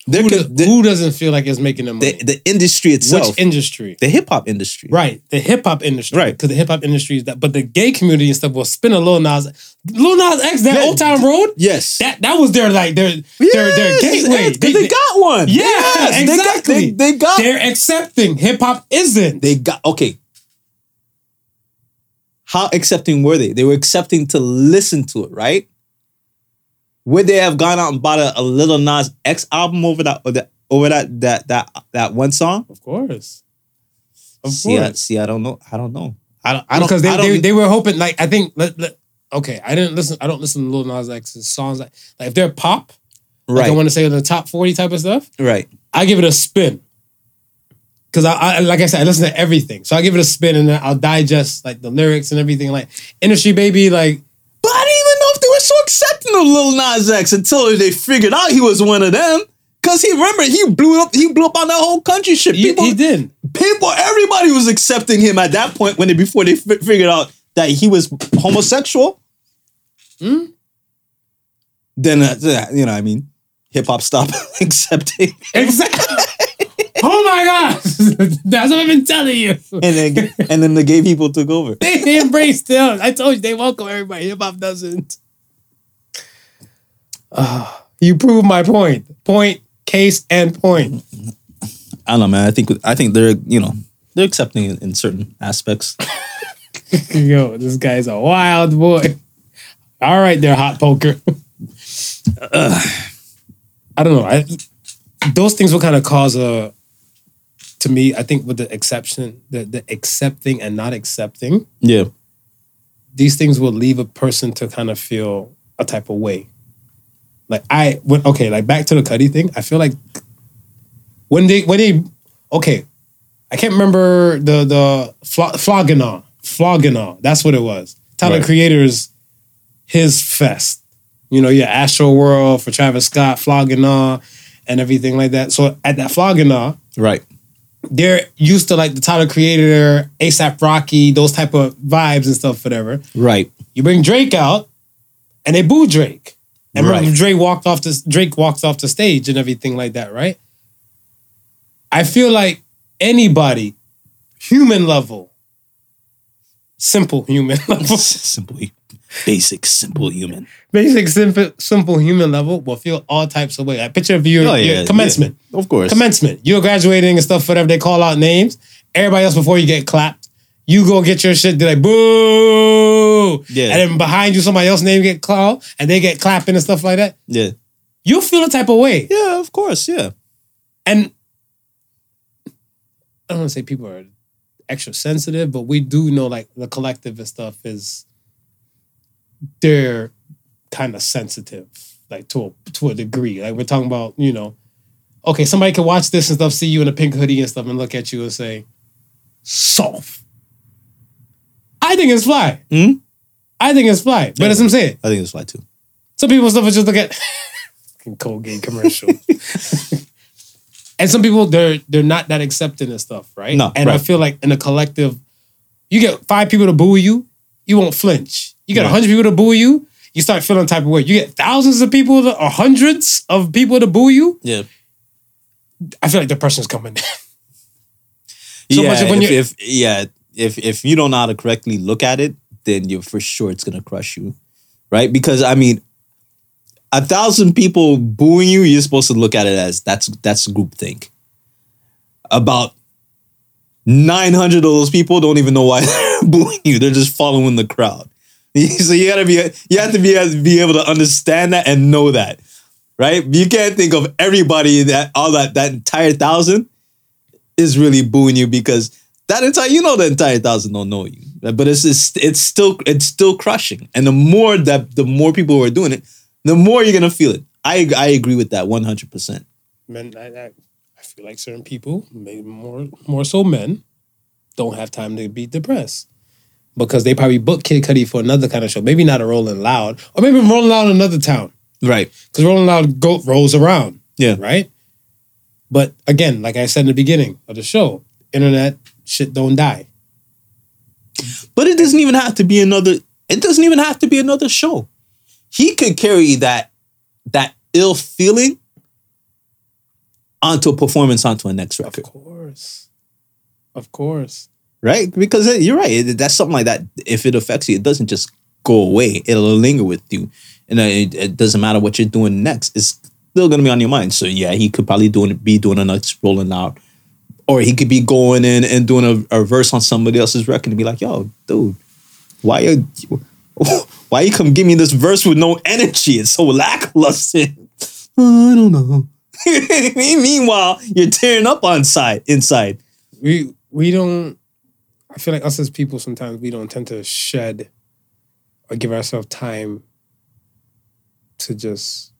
who, 0.06 0.20
con- 0.20 0.28
does, 0.28 0.48
the, 0.54 0.64
who 0.64 0.82
doesn't 0.82 1.12
feel 1.12 1.30
like 1.30 1.46
it's 1.46 1.58
making 1.58 1.84
them 1.86 1.96
money? 1.98 2.12
the, 2.12 2.24
the 2.24 2.42
industry 2.44 2.92
itself, 2.92 3.28
Which 3.28 3.38
industry? 3.38 3.96
the 4.00 4.08
hip 4.08 4.28
hop 4.28 4.48
industry. 4.48 4.88
Right, 4.90 5.20
the 5.30 5.38
hip 5.40 5.64
hop 5.64 5.82
industry, 5.82 6.16
Right. 6.18 6.32
Because 6.32 6.48
the 6.48 6.54
hip 6.54 6.68
hop 6.68 6.82
industry 6.84 7.16
is 7.18 7.24
that, 7.24 7.38
but 7.38 7.52
the 7.52 7.62
gay 7.62 7.92
community 7.92 8.26
and 8.28 8.36
stuff 8.36 8.52
will 8.52 8.64
spin 8.64 8.92
a 8.92 8.98
Lil 8.98 9.20
Nas, 9.20 9.76
Lil 9.92 10.16
Nas 10.16 10.42
X, 10.42 10.62
that 10.62 10.76
Yeah. 10.76 10.84
Old 10.84 10.96
Town 10.98 11.22
Road. 11.22 11.50
Yes. 11.56 11.98
That 11.98 12.22
that 12.22 12.34
was 12.36 12.52
their 12.52 12.70
like 12.70 12.94
their 12.94 13.11
their 13.11 13.22
their 13.38 13.90
Yes, 13.90 14.00
gateway. 14.00 14.30
yes, 14.30 14.56
'cause 14.58 14.72
they, 14.72 14.88
got 14.88 15.20
one. 15.20 15.48
yeah, 15.48 15.64
Yes, 15.64 16.18
they 16.20 16.26
got- 16.26 16.38
exactly. 16.38 16.90
They 16.92 17.12
they 17.12 17.18
got, 17.18 17.38
They're 17.38 17.68
accepting. 17.70 18.36
Hip 18.38 18.61
hop 18.61 18.86
isn't. 18.90 19.42
they 19.42 19.56
got 19.56 19.84
okay. 19.84 20.16
How 22.51 22.68
accepting 22.72 23.22
were 23.22 23.38
they? 23.38 23.53
They 23.53 23.62
were 23.62 23.74
accepting 23.74 24.26
to 24.28 24.40
listen 24.40 25.05
to 25.05 25.22
it, 25.22 25.30
right? 25.30 25.68
Would 27.05 27.28
they 27.28 27.36
have 27.36 27.57
gone 27.57 27.78
out 27.78 27.92
and 27.92 28.03
bought 28.03 28.18
a, 28.18 28.32
a 28.36 28.42
Little 28.42 28.78
Nas 28.78 29.14
X 29.24 29.46
album 29.53 29.84
over 29.84 30.03
that 30.03 30.22
over 30.24 30.32
that 30.32 30.51
over 30.68 30.88
that 30.88 31.20
that 31.20 31.46
that, 31.46 31.70
that 31.92 32.12
one 32.14 32.32
song? 32.32 32.66
of 32.68 32.80
course, 32.80 33.44
of 34.42 34.51
see, 34.51 34.76
I, 34.76 34.86
course. 34.86 34.98
see, 34.98 35.18
I 35.18 35.26
don't 35.26 35.44
know. 35.44 35.61
I 35.70 35.76
don't 35.76 35.92
know. 35.92 36.16
I 36.44 36.55
don't. 36.55 36.66
I 36.68 36.78
don't 36.80 36.88
because 36.88 37.03
they, 37.03 37.11
I 37.11 37.18
don't, 37.18 37.28
they 37.28 37.38
they 37.38 37.53
were 37.53 37.68
hoping 37.68 37.98
like 37.98 38.20
I 38.20 38.26
think 38.26 38.53
let, 38.57 38.76
let- 38.80 38.98
okay 39.32 39.61
I 39.64 39.76
didn't 39.76 39.94
listen 39.94 40.16
I 40.20 40.26
don't 40.26 40.40
listen 40.40 40.64
to 40.64 40.76
Lil 40.76 40.86
Nas 40.86 41.09
X's 41.09 41.48
songs 41.48 41.78
like, 41.78 41.92
like 42.18 42.28
if 42.30 42.34
they're 42.34 42.51
pop 42.51 42.92
like 43.46 43.66
I 43.66 43.70
want 43.70 43.86
to 43.86 43.90
say 43.90 44.05
in 44.05 44.11
the 44.11 44.22
top 44.22 44.48
forty 44.48 44.74
type 44.74 44.90
of 44.90 44.98
stuff 44.98 45.30
right. 45.38 45.68
I 45.92 46.05
give 46.05 46.18
it 46.18 46.24
a 46.24 46.32
spin. 46.32 46.82
Cause 48.12 48.24
I, 48.24 48.32
I 48.56 48.58
like 48.61 48.80
I 48.80 48.86
said, 48.86 49.00
I 49.00 49.04
listen 49.04 49.28
to 49.28 49.36
everything. 49.38 49.84
So 49.84 49.94
I 49.94 50.02
give 50.02 50.14
it 50.16 50.20
a 50.20 50.24
spin 50.24 50.56
and 50.56 50.68
then 50.68 50.80
I'll 50.82 50.96
digest 50.96 51.64
like 51.64 51.80
the 51.80 51.90
lyrics 51.90 52.32
and 52.32 52.40
everything. 52.40 52.72
Like 52.72 52.88
industry 53.20 53.52
baby, 53.52 53.88
like 53.88 54.20
But 54.62 54.72
I 54.72 54.84
didn't 54.84 54.98
even 55.06 55.18
know 55.20 55.30
if 55.34 55.40
they 55.40 55.48
were 55.48 55.61
so 55.61 55.74
accepting 55.84 56.34
of 56.34 56.46
Lil 56.46 56.76
Nas 56.76 57.11
X 57.11 57.32
until 57.32 57.76
they 57.78 57.92
figured 57.92 58.32
out 58.32 58.50
he 58.50 58.61
was 58.61 58.82
one 58.82 59.02
of 59.04 59.12
them. 59.12 59.40
Cause 59.82 60.02
he 60.02 60.11
remember 60.12 60.42
he 60.42 60.70
blew 60.70 61.00
up. 61.00 61.14
He 61.14 61.32
blew 61.32 61.46
up 61.46 61.56
on 61.56 61.68
that 61.68 61.78
whole 61.80 62.00
country 62.00 62.34
shit. 62.34 62.54
He, 62.56 62.64
People, 62.64 62.84
he 62.84 62.94
did. 62.94 63.30
people, 63.54 63.90
everybody 63.90 64.50
was 64.50 64.66
accepting 64.68 65.20
him 65.20 65.38
at 65.38 65.52
that 65.52 65.74
point 65.76 65.96
when 65.96 66.08
they 66.08 66.14
before 66.14 66.44
they 66.44 66.56
fi- 66.56 66.78
figured 66.78 67.08
out 67.08 67.32
that 67.54 67.68
he 67.70 67.88
was 67.88 68.12
homosexual. 68.38 69.20
Hmm? 70.18 70.46
Then 71.96 72.22
uh, 72.22 72.66
you 72.72 72.86
know, 72.86 72.92
I 72.92 73.00
mean, 73.02 73.28
hip 73.70 73.86
hop 73.86 74.02
stopped 74.02 74.32
accepting, 74.61 75.32
Exactly. 75.54 76.16
Oh 77.03 77.24
my 77.24 77.44
gosh. 77.44 77.82
That's 78.44 78.70
what 78.70 78.80
I've 78.80 78.86
been 78.86 79.05
telling 79.05 79.36
you. 79.36 79.51
and 79.72 79.82
then 79.82 80.34
and 80.51 80.62
then 80.62 80.74
the 80.74 80.84
gay 80.84 81.03
people 81.03 81.32
took 81.32 81.51
over. 81.51 81.74
They 81.76 82.20
embraced 82.20 82.68
them. 82.68 82.98
I 83.01 83.12
told 83.12 83.36
you 83.36 83.40
they 83.40 83.55
welcome 83.55 83.88
everybody. 83.88 84.28
Hip 84.28 84.42
hop 84.42 84.57
doesn't. 84.57 85.16
Ah, 87.32 87.86
you 88.01 88.16
prove 88.16 88.44
my 88.44 88.62
point. 88.62 89.07
Point, 89.24 89.61
case, 89.86 90.26
and 90.30 90.61
point. 90.61 91.05
I 92.07 92.12
don't 92.12 92.20
know, 92.20 92.28
man. 92.28 92.46
I 92.46 92.51
think 92.51 92.70
I 92.84 92.94
think 92.94 93.14
they're 93.14 93.36
you 93.46 93.61
know 93.61 93.72
they're 94.14 94.26
accepting 94.26 94.64
in, 94.64 94.78
in 94.78 94.94
certain 94.94 95.34
aspects. 95.40 95.96
Yo, 97.14 97.57
this 97.57 97.76
guy's 97.76 98.09
a 98.09 98.18
wild 98.18 98.76
boy. 98.76 99.16
All 100.01 100.20
right, 100.20 100.40
there, 100.40 100.57
hot 100.57 100.80
poker. 100.80 101.20
I 103.96 104.03
don't 104.03 104.16
know. 104.16 104.24
I, 104.24 104.44
those 105.34 105.55
things 105.55 105.72
will 105.72 105.80
kind 105.80 105.94
of 105.94 106.03
cause 106.05 106.34
a, 106.36 106.72
to 107.80 107.88
me, 107.90 108.14
I 108.14 108.22
think 108.22 108.46
with 108.46 108.56
the 108.58 108.72
exception, 108.72 109.42
the, 109.50 109.64
the 109.64 109.84
accepting 109.88 110.60
and 110.62 110.76
not 110.76 110.92
accepting, 110.92 111.66
Yeah, 111.80 112.04
these 113.14 113.36
things 113.36 113.58
will 113.58 113.72
leave 113.72 113.98
a 113.98 114.04
person 114.04 114.52
to 114.52 114.68
kind 114.68 114.90
of 114.90 114.98
feel 114.98 115.52
a 115.78 115.84
type 115.84 116.08
of 116.10 116.16
way. 116.16 116.46
Like 117.48 117.64
I, 117.68 118.00
when, 118.04 118.24
okay, 118.24 118.48
like 118.50 118.66
back 118.66 118.86
to 118.86 118.94
the 118.94 119.02
Cudi 119.02 119.30
thing, 119.32 119.50
I 119.56 119.62
feel 119.62 119.78
like 119.78 119.92
when 121.28 121.46
they, 121.46 121.62
when 121.62 121.78
they, 121.78 122.02
okay, 122.52 122.84
I 123.50 123.56
can't 123.56 123.72
remember 123.72 124.38
the, 124.38 124.64
the 124.64 125.14
Flo- 125.24 125.52
Flog 125.52 125.88
Gnaw, 125.90 126.22
Floginaw, 126.42 127.20
that's 127.20 127.44
what 127.44 127.54
it 127.54 127.62
was. 127.62 127.96
Tyler 128.16 128.36
Right. 128.36 128.44
Creator's, 128.44 129.08
his 129.86 130.22
fest. 130.22 130.84
You 131.30 131.40
know, 131.40 131.48
yeah, 131.48 131.84
Astroworld 131.84 132.62
for 132.62 132.70
Travis 132.70 133.06
Scott, 133.06 133.38
Flog 133.38 133.70
Gnaw, 133.76 134.18
and 134.66 134.80
everything 134.80 135.16
like 135.16 135.30
that. 135.32 135.50
So 135.52 135.76
at 135.84 135.96
that 135.96 136.10
Flog 136.10 136.38
Gnaw, 136.38 136.74
right. 136.96 137.22
They're 137.82 138.26
used 138.36 138.68
to 138.68 138.76
like 138.76 138.94
the 138.94 139.00
Tyler 139.00 139.26
Creator, 139.26 140.10
ASAP 140.20 140.60
Rocky, 140.60 141.12
those 141.12 141.32
type 141.32 141.54
of 141.54 141.74
vibes 141.76 142.26
and 142.26 142.34
stuff, 142.34 142.64
whatever. 142.64 143.00
Right. 143.14 143.50
You 143.74 143.82
bring 143.82 144.02
Drake 144.02 144.34
out, 144.34 144.68
and 145.46 145.56
they 145.56 145.62
boo 145.62 145.86
Drake. 145.86 146.36
And 146.74 146.86
remember, 146.86 147.10
Drake 147.14 147.36
walked 147.36 147.66
off 147.66 147.82
the 147.82 148.00
Drake 148.06 148.36
walks 148.36 148.62
off 148.62 148.78
the 148.78 148.88
stage 148.88 149.28
and 149.28 149.36
everything 149.36 149.76
like 149.76 149.94
that, 149.94 150.12
right? 150.12 150.38
I 151.90 152.04
feel 152.04 152.30
like 152.30 152.62
anybody, 153.00 153.74
human 154.38 154.86
level, 154.86 155.32
simple 156.78 157.24
human 157.24 157.58
level, 157.68 157.96
simple, 157.96 158.58
basic, 159.26 159.66
simple 159.66 160.11
human. 160.11 160.46
basic 160.72 161.08
simple 161.08 161.50
simple 161.58 161.98
human 161.98 162.30
level 162.32 162.61
will 162.61 162.76
feel 162.76 163.04
all 163.08 163.26
types 163.26 163.58
of 163.58 163.66
way. 163.66 163.82
I 163.84 163.88
picture 163.88 164.14
of 164.14 164.26
you, 164.26 164.42
Oh, 164.48 164.54
your 164.54 164.76
yeah, 164.76 164.84
commencement, 164.86 165.36
yeah. 165.50 165.58
Of 165.58 165.68
course. 165.68 165.90
commencement. 165.92 166.40
You're 166.44 166.61
graduating 166.61 167.16
and 167.16 167.24
stuff, 167.24 167.48
whatever 167.48 167.66
they 167.68 167.78
call 167.78 168.02
out 168.02 168.18
names. 168.18 168.58
Everybody 168.94 169.24
else 169.24 169.34
before 169.34 169.58
you 169.58 169.66
get 169.66 169.86
clapped, 169.86 170.28
you 170.66 170.84
go 170.86 171.02
get 171.02 171.22
your 171.24 171.34
shit. 171.34 171.58
They're 171.58 171.74
like 171.74 171.82
boo, 171.82 173.44
Yeah. 173.48 173.70
and 173.72 173.90
then 173.90 173.98
behind 173.98 174.34
you 174.34 174.40
somebody 174.40 174.68
else's 174.68 174.84
name 174.84 175.02
get 175.02 175.22
called 175.22 175.64
and 175.78 175.88
they 175.90 176.00
get 176.00 176.20
clapping 176.20 176.54
and 176.54 176.62
stuff 176.64 176.82
like 176.84 176.96
that. 176.98 177.16
Yeah. 177.26 177.50
You 178.04 178.20
feel 178.20 178.44
a 178.44 178.48
type 178.48 178.68
of 178.68 178.78
way, 178.78 179.06
Yeah, 179.11 179.40
of 179.40 179.50
course. 179.52 179.86
Yeah. 179.88 180.11
and 180.86 181.11
I 183.28 183.34
don't 183.34 183.38
want 183.40 183.50
to 183.50 183.54
say 183.54 183.62
people 183.62 183.86
are 183.86 184.04
extra 184.68 184.92
sensitive, 184.94 185.50
but 185.52 185.62
we 185.62 185.80
do 185.80 186.11
know 186.11 186.26
like 186.26 186.48
the 186.56 186.66
collective 186.68 187.18
and 187.18 187.28
stuff 187.28 187.56
is 187.64 188.06
they're 189.61 190.12
kind 190.70 190.95
of 190.95 191.03
sensitive, 191.03 191.66
like 192.11 192.28
to 192.28 192.47
a 192.66 192.70
to 192.72 192.91
a 192.91 192.95
degree. 192.95 193.43
Like 193.43 193.55
we're 193.55 193.64
talking 193.64 193.86
about, 193.86 194.14
you 194.16 194.32
know, 194.32 194.57
okay, 195.26 195.45
somebody 195.45 195.72
can 195.72 195.84
watch 195.84 196.11
this 196.11 196.28
and 196.30 196.38
stuff, 196.38 196.53
see 196.53 196.66
you 196.66 196.82
in 196.82 196.88
a 196.88 196.93
pink 196.93 197.14
hoodie 197.14 197.41
and 197.41 197.49
stuff, 197.49 197.66
and 197.66 197.76
look 197.78 197.95
at 197.95 198.12
you 198.12 198.22
and 198.22 198.32
say, 198.32 198.64
soft. 199.43 200.22
I 201.82 201.97
think 201.97 202.12
it's 202.12 202.24
fly. 202.24 202.62
Hmm? 202.70 202.93
I 203.59 203.72
think 203.74 203.88
it's 203.88 204.03
fly. 204.03 204.30
But 204.30 204.41
Yeah. 204.41 204.49
as 204.49 204.61
I'm 204.61 204.68
saying, 204.68 204.99
I 205.03 205.09
think 205.09 205.22
it's 205.22 205.30
fly 205.32 205.45
too. 205.45 205.62
some 206.16 206.28
people 206.30 206.51
stuff 206.51 206.64
are 206.64 206.70
just 206.70 206.86
look 206.86 206.97
at 206.97 207.18
Colgate 208.18 208.62
commercial. 208.62 209.09
and 210.99 211.09
some 211.11 211.22
people 211.22 211.47
they're 211.47 211.78
they're 211.88 212.03
not 212.03 212.28
that 212.28 212.41
accepting 212.41 212.91
and 212.91 213.01
stuff, 213.01 213.30
right? 213.36 213.57
No, 213.57 213.72
and 213.76 213.91
I 213.91 213.99
feel 213.99 214.18
like 214.18 214.38
in 214.43 214.53
a 214.53 214.57
collective, 214.57 215.18
you 215.91 216.01
get 216.01 216.24
five 216.26 216.49
people 216.51 216.66
to 216.66 216.72
boo 216.72 216.97
you, 216.97 217.26
you 217.66 217.78
won't 217.78 217.95
flinch. 217.95 218.49
You 218.70 218.76
got 218.76 218.86
a 218.86 218.88
hundred 218.88 219.08
people 219.08 219.24
to 219.24 219.32
boo 219.32 219.50
you, 219.52 219.88
you 220.14 220.22
start 220.22 220.44
feeling 220.44 220.66
type 220.66 220.84
of 220.84 220.88
way. 220.90 221.00
You 221.00 221.18
get 221.18 221.30
thousands 221.34 221.80
of 221.80 221.90
people 221.90 222.22
to, 222.22 222.38
or 222.40 222.48
hundreds 222.48 223.24
of 223.28 223.52
people 223.52 223.80
to 223.80 223.86
boo 223.88 224.10
you. 224.10 224.38
Yeah. 224.42 224.62
I 226.00 226.08
feel 226.08 226.20
like 226.20 226.28
the 226.28 226.36
person's 226.36 226.66
coming. 226.68 226.96
So 228.72 228.82
yeah. 228.82 228.88
much 228.90 229.02
of 229.02 229.08
when 229.10 229.22
if, 229.22 229.30
you- 229.30 229.38
if 229.40 229.54
yeah, 229.58 230.04
if 230.36 230.56
if 230.58 230.84
you 230.84 230.94
don't 230.94 231.10
know 231.10 231.16
how 231.16 231.26
to 231.26 231.34
correctly 231.34 231.78
look 231.78 232.04
at 232.04 232.20
it, 232.20 232.36
then 232.62 232.88
you're 232.88 233.02
for 233.02 233.18
sure 233.18 233.50
it's 233.50 233.64
gonna 233.64 233.82
crush 233.82 234.16
you, 234.16 234.36
right? 234.92 235.12
Because 235.12 235.42
I 235.42 235.56
mean, 235.56 235.80
a 236.92 237.04
thousand 237.04 237.54
people 237.54 237.96
booing 237.96 238.48
you, 238.48 238.62
you're 238.62 238.80
supposed 238.82 239.08
to 239.08 239.14
look 239.14 239.34
at 239.34 239.46
it 239.48 239.58
as 239.58 239.80
that's 239.80 240.06
that's 240.22 240.46
groupthink. 240.46 241.08
About 242.30 242.74
nine 243.86 244.34
hundred 244.34 244.58
of 244.58 244.70
those 244.70 244.90
people 244.90 245.20
don't 245.20 245.38
even 245.38 245.54
know 245.54 245.64
why 245.64 245.80
they're 245.84 246.22
booing 246.30 246.60
you; 246.64 246.78
they're 246.78 246.90
just 246.92 247.16
following 247.16 247.56
the 247.56 247.66
crowd. 247.66 248.08
So 248.57 248.92
you 248.92 249.09
gotta 249.09 249.24
be 249.24 249.34
you 249.68 249.78
have 249.78 249.92
to 249.92 249.98
be 249.98 250.42
be 250.42 250.61
able 250.61 250.72
to 250.74 250.88
understand 250.88 251.53
that 251.53 251.68
and 251.68 251.90
know 251.90 252.11
that, 252.11 252.40
right? 252.98 253.24
You 253.24 253.48
can't 253.48 253.76
think 253.76 253.94
of 253.94 254.12
everybody 254.18 254.82
that 254.84 255.12
all 255.14 255.32
that 255.32 255.55
that 255.55 255.72
entire 255.72 256.12
thousand 256.12 256.68
is 257.57 257.78
really 257.78 258.03
booing 258.03 258.36
you 258.36 258.48
because 258.48 258.98
that 259.28 259.44
entire 259.44 259.68
you 259.68 259.82
know 259.82 259.96
the 259.96 260.07
entire 260.07 260.38
thousand 260.38 260.72
don't 260.72 260.88
know 260.88 261.07
you, 261.07 261.22
but 261.40 261.68
it's 261.68 261.84
it's, 261.84 262.16
it's 262.16 262.40
still 262.40 262.76
it's 262.86 263.05
still 263.05 263.36
crushing. 263.36 263.88
And 263.94 264.05
the 264.05 264.12
more 264.12 264.59
that 264.59 264.96
the 264.96 265.05
more 265.05 265.32
people 265.32 265.57
who 265.57 265.64
are 265.64 265.70
doing 265.70 265.92
it, 265.92 266.05
the 266.44 266.57
more 266.57 266.82
you're 266.82 266.92
gonna 266.92 267.11
feel 267.11 267.30
it. 267.30 267.44
I 267.64 267.88
I 267.96 268.09
agree 268.09 268.34
with 268.34 268.51
that 268.51 268.66
one 268.66 268.82
hundred 268.82 269.12
percent. 269.12 269.46
men, 269.86 270.12
I, 270.16 270.46
I, 270.46 271.03
feel 271.03 271.24
like 271.24 271.38
certain 271.38 271.62
people, 271.62 272.09
maybe 272.11 272.42
more 272.42 272.88
more 273.07 273.24
so 273.24 273.44
men, 273.44 273.84
don't 274.57 274.74
have 274.74 274.90
time 274.90 275.16
to 275.16 275.28
be 275.28 275.46
depressed 275.46 276.09
because 276.86 277.04
they 277.04 277.14
probably 277.14 277.38
booked 277.38 277.64
Kid 277.64 277.82
Cudi 277.84 278.06
for 278.08 278.20
another 278.20 278.48
kind 278.48 278.64
of 278.64 278.70
show. 278.70 278.80
Maybe 278.80 279.04
not 279.04 279.20
a 279.20 279.26
Rolling 279.26 279.60
Loud, 279.60 280.00
or 280.14 280.22
maybe 280.22 280.38
Rolling 280.40 280.68
Loud 280.68 280.86
in 280.90 280.96
another 280.96 281.18
town 281.18 281.52
Right. 281.82 282.10
because 282.30 282.44
Rolling 282.44 282.66
Loud 282.66 283.00
go, 283.00 283.18
rolls 283.20 283.54
around, 283.54 284.00
Yeah. 284.18 284.36
right? 284.38 284.70
But 285.70 285.92
again, 286.06 286.42
like 286.42 286.56
I 286.56 286.66
said 286.66 286.80
in 286.80 286.86
the 286.86 286.94
beginning 286.94 287.38
of 287.48 287.56
the 287.56 287.62
show, 287.62 288.02
internet 288.32 288.76
shit 289.04 289.32
don't 289.32 289.54
die. 289.56 289.86
But 291.54 291.66
it 291.68 291.78
doesn't 291.78 291.98
even 292.00 292.14
have 292.14 292.34
to 292.36 292.44
be 292.44 292.60
another. 292.60 292.96
It 293.28 293.40
doesn't 293.40 293.62
even 293.64 293.78
have 293.78 293.98
to 294.00 294.06
be 294.06 294.18
another 294.18 294.48
show. 294.48 294.88
He 295.50 295.74
could 295.74 295.96
carry 295.96 296.34
that 296.36 296.70
that 297.32 297.54
ill 297.72 297.94
feeling 297.94 298.58
onto 300.42 300.70
a 300.70 300.76
performance 300.76 301.24
onto 301.24 301.48
a 301.48 301.52
next 301.52 301.78
record. 301.80 302.04
Of 302.04 302.12
course, 302.12 302.88
of 303.74 303.92
course. 303.92 304.48
Right? 304.82 305.12
Because 305.14 305.58
you're 305.58 305.76
right. 305.76 306.02
That's 306.06 306.34
something 306.34 306.54
like 306.54 306.64
that. 306.64 306.82
If 307.06 307.26
it 307.26 307.34
affects 307.34 307.68
you, 307.68 307.76
it 307.76 307.82
doesn't 307.82 308.06
just 308.06 308.32
go 308.64 308.82
away. 308.82 309.22
It'll 309.26 309.42
linger 309.42 309.84
with 309.84 310.02
you, 310.10 310.30
and 310.68 310.78
uh, 310.78 310.84
it, 310.84 311.14
it 311.14 311.36
doesn't 311.36 311.60
matter 311.60 311.80
what 311.80 311.98
you're 311.98 312.08
doing 312.08 312.42
next. 312.42 312.76
It's 312.76 312.98
still 313.30 313.48
gonna 313.48 313.62
be 313.62 313.70
on 313.70 313.80
your 313.80 313.88
mind. 313.88 314.14
So 314.14 314.26
yeah, 314.26 314.52
he 314.52 314.70
could 314.70 314.86
probably 314.86 315.08
doing 315.08 315.34
be 315.36 315.58
doing 315.58 315.78
a 315.78 315.84
next 315.84 316.18
Rolling 316.22 316.48
Loud, 316.48 316.78
or 317.46 317.60
he 317.60 317.74
could 317.74 317.88
be 317.88 318.00
going 318.00 318.44
in 318.44 318.64
and 318.64 318.86
doing 318.86 319.26
a, 319.30 319.40
a 319.40 319.44
verse 319.44 319.72
on 319.72 319.80
somebody 319.80 320.18
else's 320.18 320.48
record 320.48 320.68
and 320.68 320.78
be 320.78 320.84
like, 320.84 321.00
"Yo, 321.00 321.30
dude, 321.46 321.76
why 322.42 322.60
you 322.60 322.88
why 324.08 324.22
you 324.22 324.32
come 324.32 324.54
give 324.54 324.66
me 324.66 324.74
this 324.74 324.92
verse 324.92 325.24
with 325.26 325.38
no 325.38 325.58
energy? 325.64 326.12
It's 326.12 326.30
so 326.30 326.44
lackluster." 326.44 327.46
I 328.18 328.54
don't 328.54 328.72
know. 328.72 329.08
Meanwhile, 329.96 330.80
you're 330.84 331.10
tearing 331.10 331.46
up 331.46 331.64
on 331.64 331.84
side 331.84 332.22
inside. 332.26 332.78
we 333.22 333.54
we 333.70 333.90
don't 333.90 334.38
i 335.14 335.18
feel 335.18 335.34
like 335.34 335.44
us 335.44 335.58
as 335.58 335.70
people 335.70 335.98
sometimes 335.98 336.40
we 336.40 336.50
don't 336.50 336.70
tend 336.70 336.86
to 336.86 337.02
shed 337.04 337.68
or 338.70 338.76
give 338.76 338.92
ourselves 338.92 339.26
time 339.26 339.82
to 341.38 341.54
just 341.54 342.12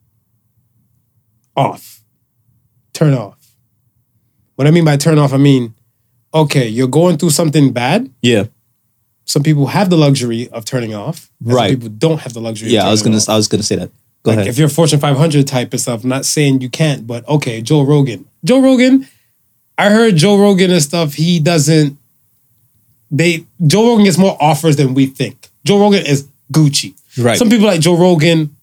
off 1.57 2.03
turn 2.93 3.14
off 3.14 3.57
what 4.57 4.66
i 4.66 4.70
mean 4.70 4.84
by 4.84 4.97
turn 4.97 5.18
off 5.18 5.32
i 5.32 5.36
mean 5.36 5.74
okay 6.34 6.66
you're 6.68 6.88
going 6.88 7.16
through 7.16 7.30
something 7.30 7.72
bad 7.72 8.11
Yeah, 8.22 8.45
some 9.24 9.43
people 9.43 9.66
have 9.68 9.91
the 9.91 9.97
luxury 9.97 10.49
of 10.51 10.64
turning 10.64 10.95
off 10.95 11.30
and 11.41 11.49
some 11.49 11.57
Right. 11.57 11.70
people 11.70 11.88
don't 11.88 12.20
have 12.20 12.32
the 12.34 12.41
luxury 12.41 12.70
yeah. 12.70 12.82
of 12.82 12.86
I 12.88 12.91
was 12.91 13.03
gonna 13.03 13.16
off. 13.16 13.28
I 13.28 13.36
was 13.36 13.49
gonna 13.49 13.62
say 13.62 13.76
that. 13.76 13.91
Go 14.22 14.30
like 14.32 14.38
ahead. 14.38 14.49
if 14.49 14.59
you're 14.59 14.68
Fortune 14.68 15.01
500 15.01 15.47
type 15.47 15.72
of 15.72 15.80
stuff, 15.80 16.03
I'm 16.03 16.09
not 16.11 16.24
saying 16.26 16.61
you 16.61 16.68
can't, 16.68 17.07
but 17.07 17.26
okay, 17.26 17.62
Joe 17.62 17.82
Rogan. 17.82 18.26
Joe 18.45 18.61
Rogan, 18.61 19.09
I 19.78 19.88
heard 19.91 20.16
Joe 20.16 20.36
Rogan 20.38 20.70
and 20.70 20.82
stuff, 20.82 21.14
he 21.14 21.41
doesn't, 21.41 21.97
they, 23.11 23.44
Joe 23.66 23.88
Rogan 23.88 24.04
gets 24.04 24.18
more 24.18 24.36
offers 24.40 24.76
than 24.76 24.94
we 24.94 25.06
think. 25.06 25.48
Joe 25.64 25.80
Rogan 25.80 26.04
is 26.06 26.28
Gucci. 26.52 26.94
Right. 27.18 27.36
Some 27.38 27.50
people 27.50 27.66
like 27.66 27.80
Joe 27.80 27.96
Rogan, 27.96 28.54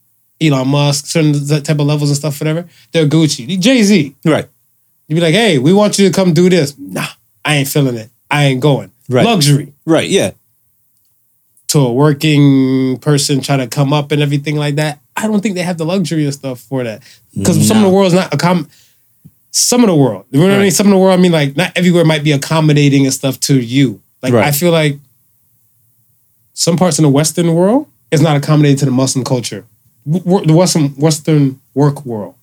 Elon 0.41 0.67
Musk, 0.67 1.07
certain 1.07 1.33
type 1.63 1.79
of 1.79 1.85
levels 1.85 2.09
and 2.09 2.17
stuff, 2.17 2.39
whatever, 2.39 2.67
they're 2.91 3.07
Gucci. 3.07 3.59
Jay 3.59 3.83
Z, 3.83 4.15
right. 4.25 4.47
you'd 5.07 5.15
be 5.15 5.21
like, 5.21 5.33
hey, 5.33 5.57
we 5.57 5.73
want 5.73 5.99
you 5.99 6.07
to 6.07 6.13
come 6.13 6.33
do 6.33 6.49
this. 6.49 6.77
Nah, 6.77 7.07
I 7.43 7.55
ain't 7.57 7.67
feeling 7.67 7.95
it. 7.95 8.09
I 8.31 8.45
ain't 8.45 8.61
going. 8.61 8.91
Right. 9.09 9.25
Luxury 9.25 9.73
Right. 9.85 10.09
Yeah. 10.09 10.31
to 11.69 11.79
a 11.79 11.91
working 11.93 12.97
person 12.99 13.41
trying 13.41 13.59
to 13.59 13.67
come 13.67 13.93
up 13.93 14.11
and 14.11 14.21
everything 14.21 14.55
like 14.55 14.75
that. 14.75 14.99
I 15.15 15.27
don't 15.27 15.41
think 15.41 15.55
they 15.55 15.63
have 15.63 15.77
the 15.77 15.85
luxury 15.85 16.25
of 16.27 16.33
stuff 16.33 16.59
for 16.59 16.83
that 16.83 17.01
because 17.35 17.67
some 17.67 17.77
of 17.77 17.83
the 17.83 17.89
world's 17.89 18.13
not 18.13 18.31
accom. 18.31 18.69
Some 19.51 19.81
of 19.81 19.87
the 19.87 19.95
world, 19.95 20.25
you 20.29 20.39
know 20.39 20.45
what 20.47 20.53
I 20.55 20.59
mean. 20.61 20.71
Some 20.71 20.87
of 20.87 20.91
the 20.91 20.97
world, 20.99 21.17
I 21.17 21.21
mean, 21.21 21.31
like 21.31 21.57
not 21.57 21.71
everywhere 21.75 22.05
might 22.05 22.23
be 22.23 22.31
accommodating 22.31 23.05
and 23.05 23.13
stuff 23.13 23.39
to 23.41 23.59
you. 23.59 24.01
Like 24.21 24.33
Right. 24.33 24.45
I 24.45 24.51
feel 24.51 24.71
like 24.71 24.97
some 26.53 26.77
parts 26.77 26.97
in 26.97 27.03
the 27.03 27.09
Western 27.09 27.53
world 27.53 27.87
is 28.11 28.21
not 28.21 28.35
accommodated 28.37 28.79
to 28.79 28.85
the 28.85 28.91
Muslim 28.91 29.23
culture, 29.23 29.65
the 30.05 30.53
Western 30.53 30.89
Western 30.95 31.59
work 31.73 32.05
world, 32.05 32.35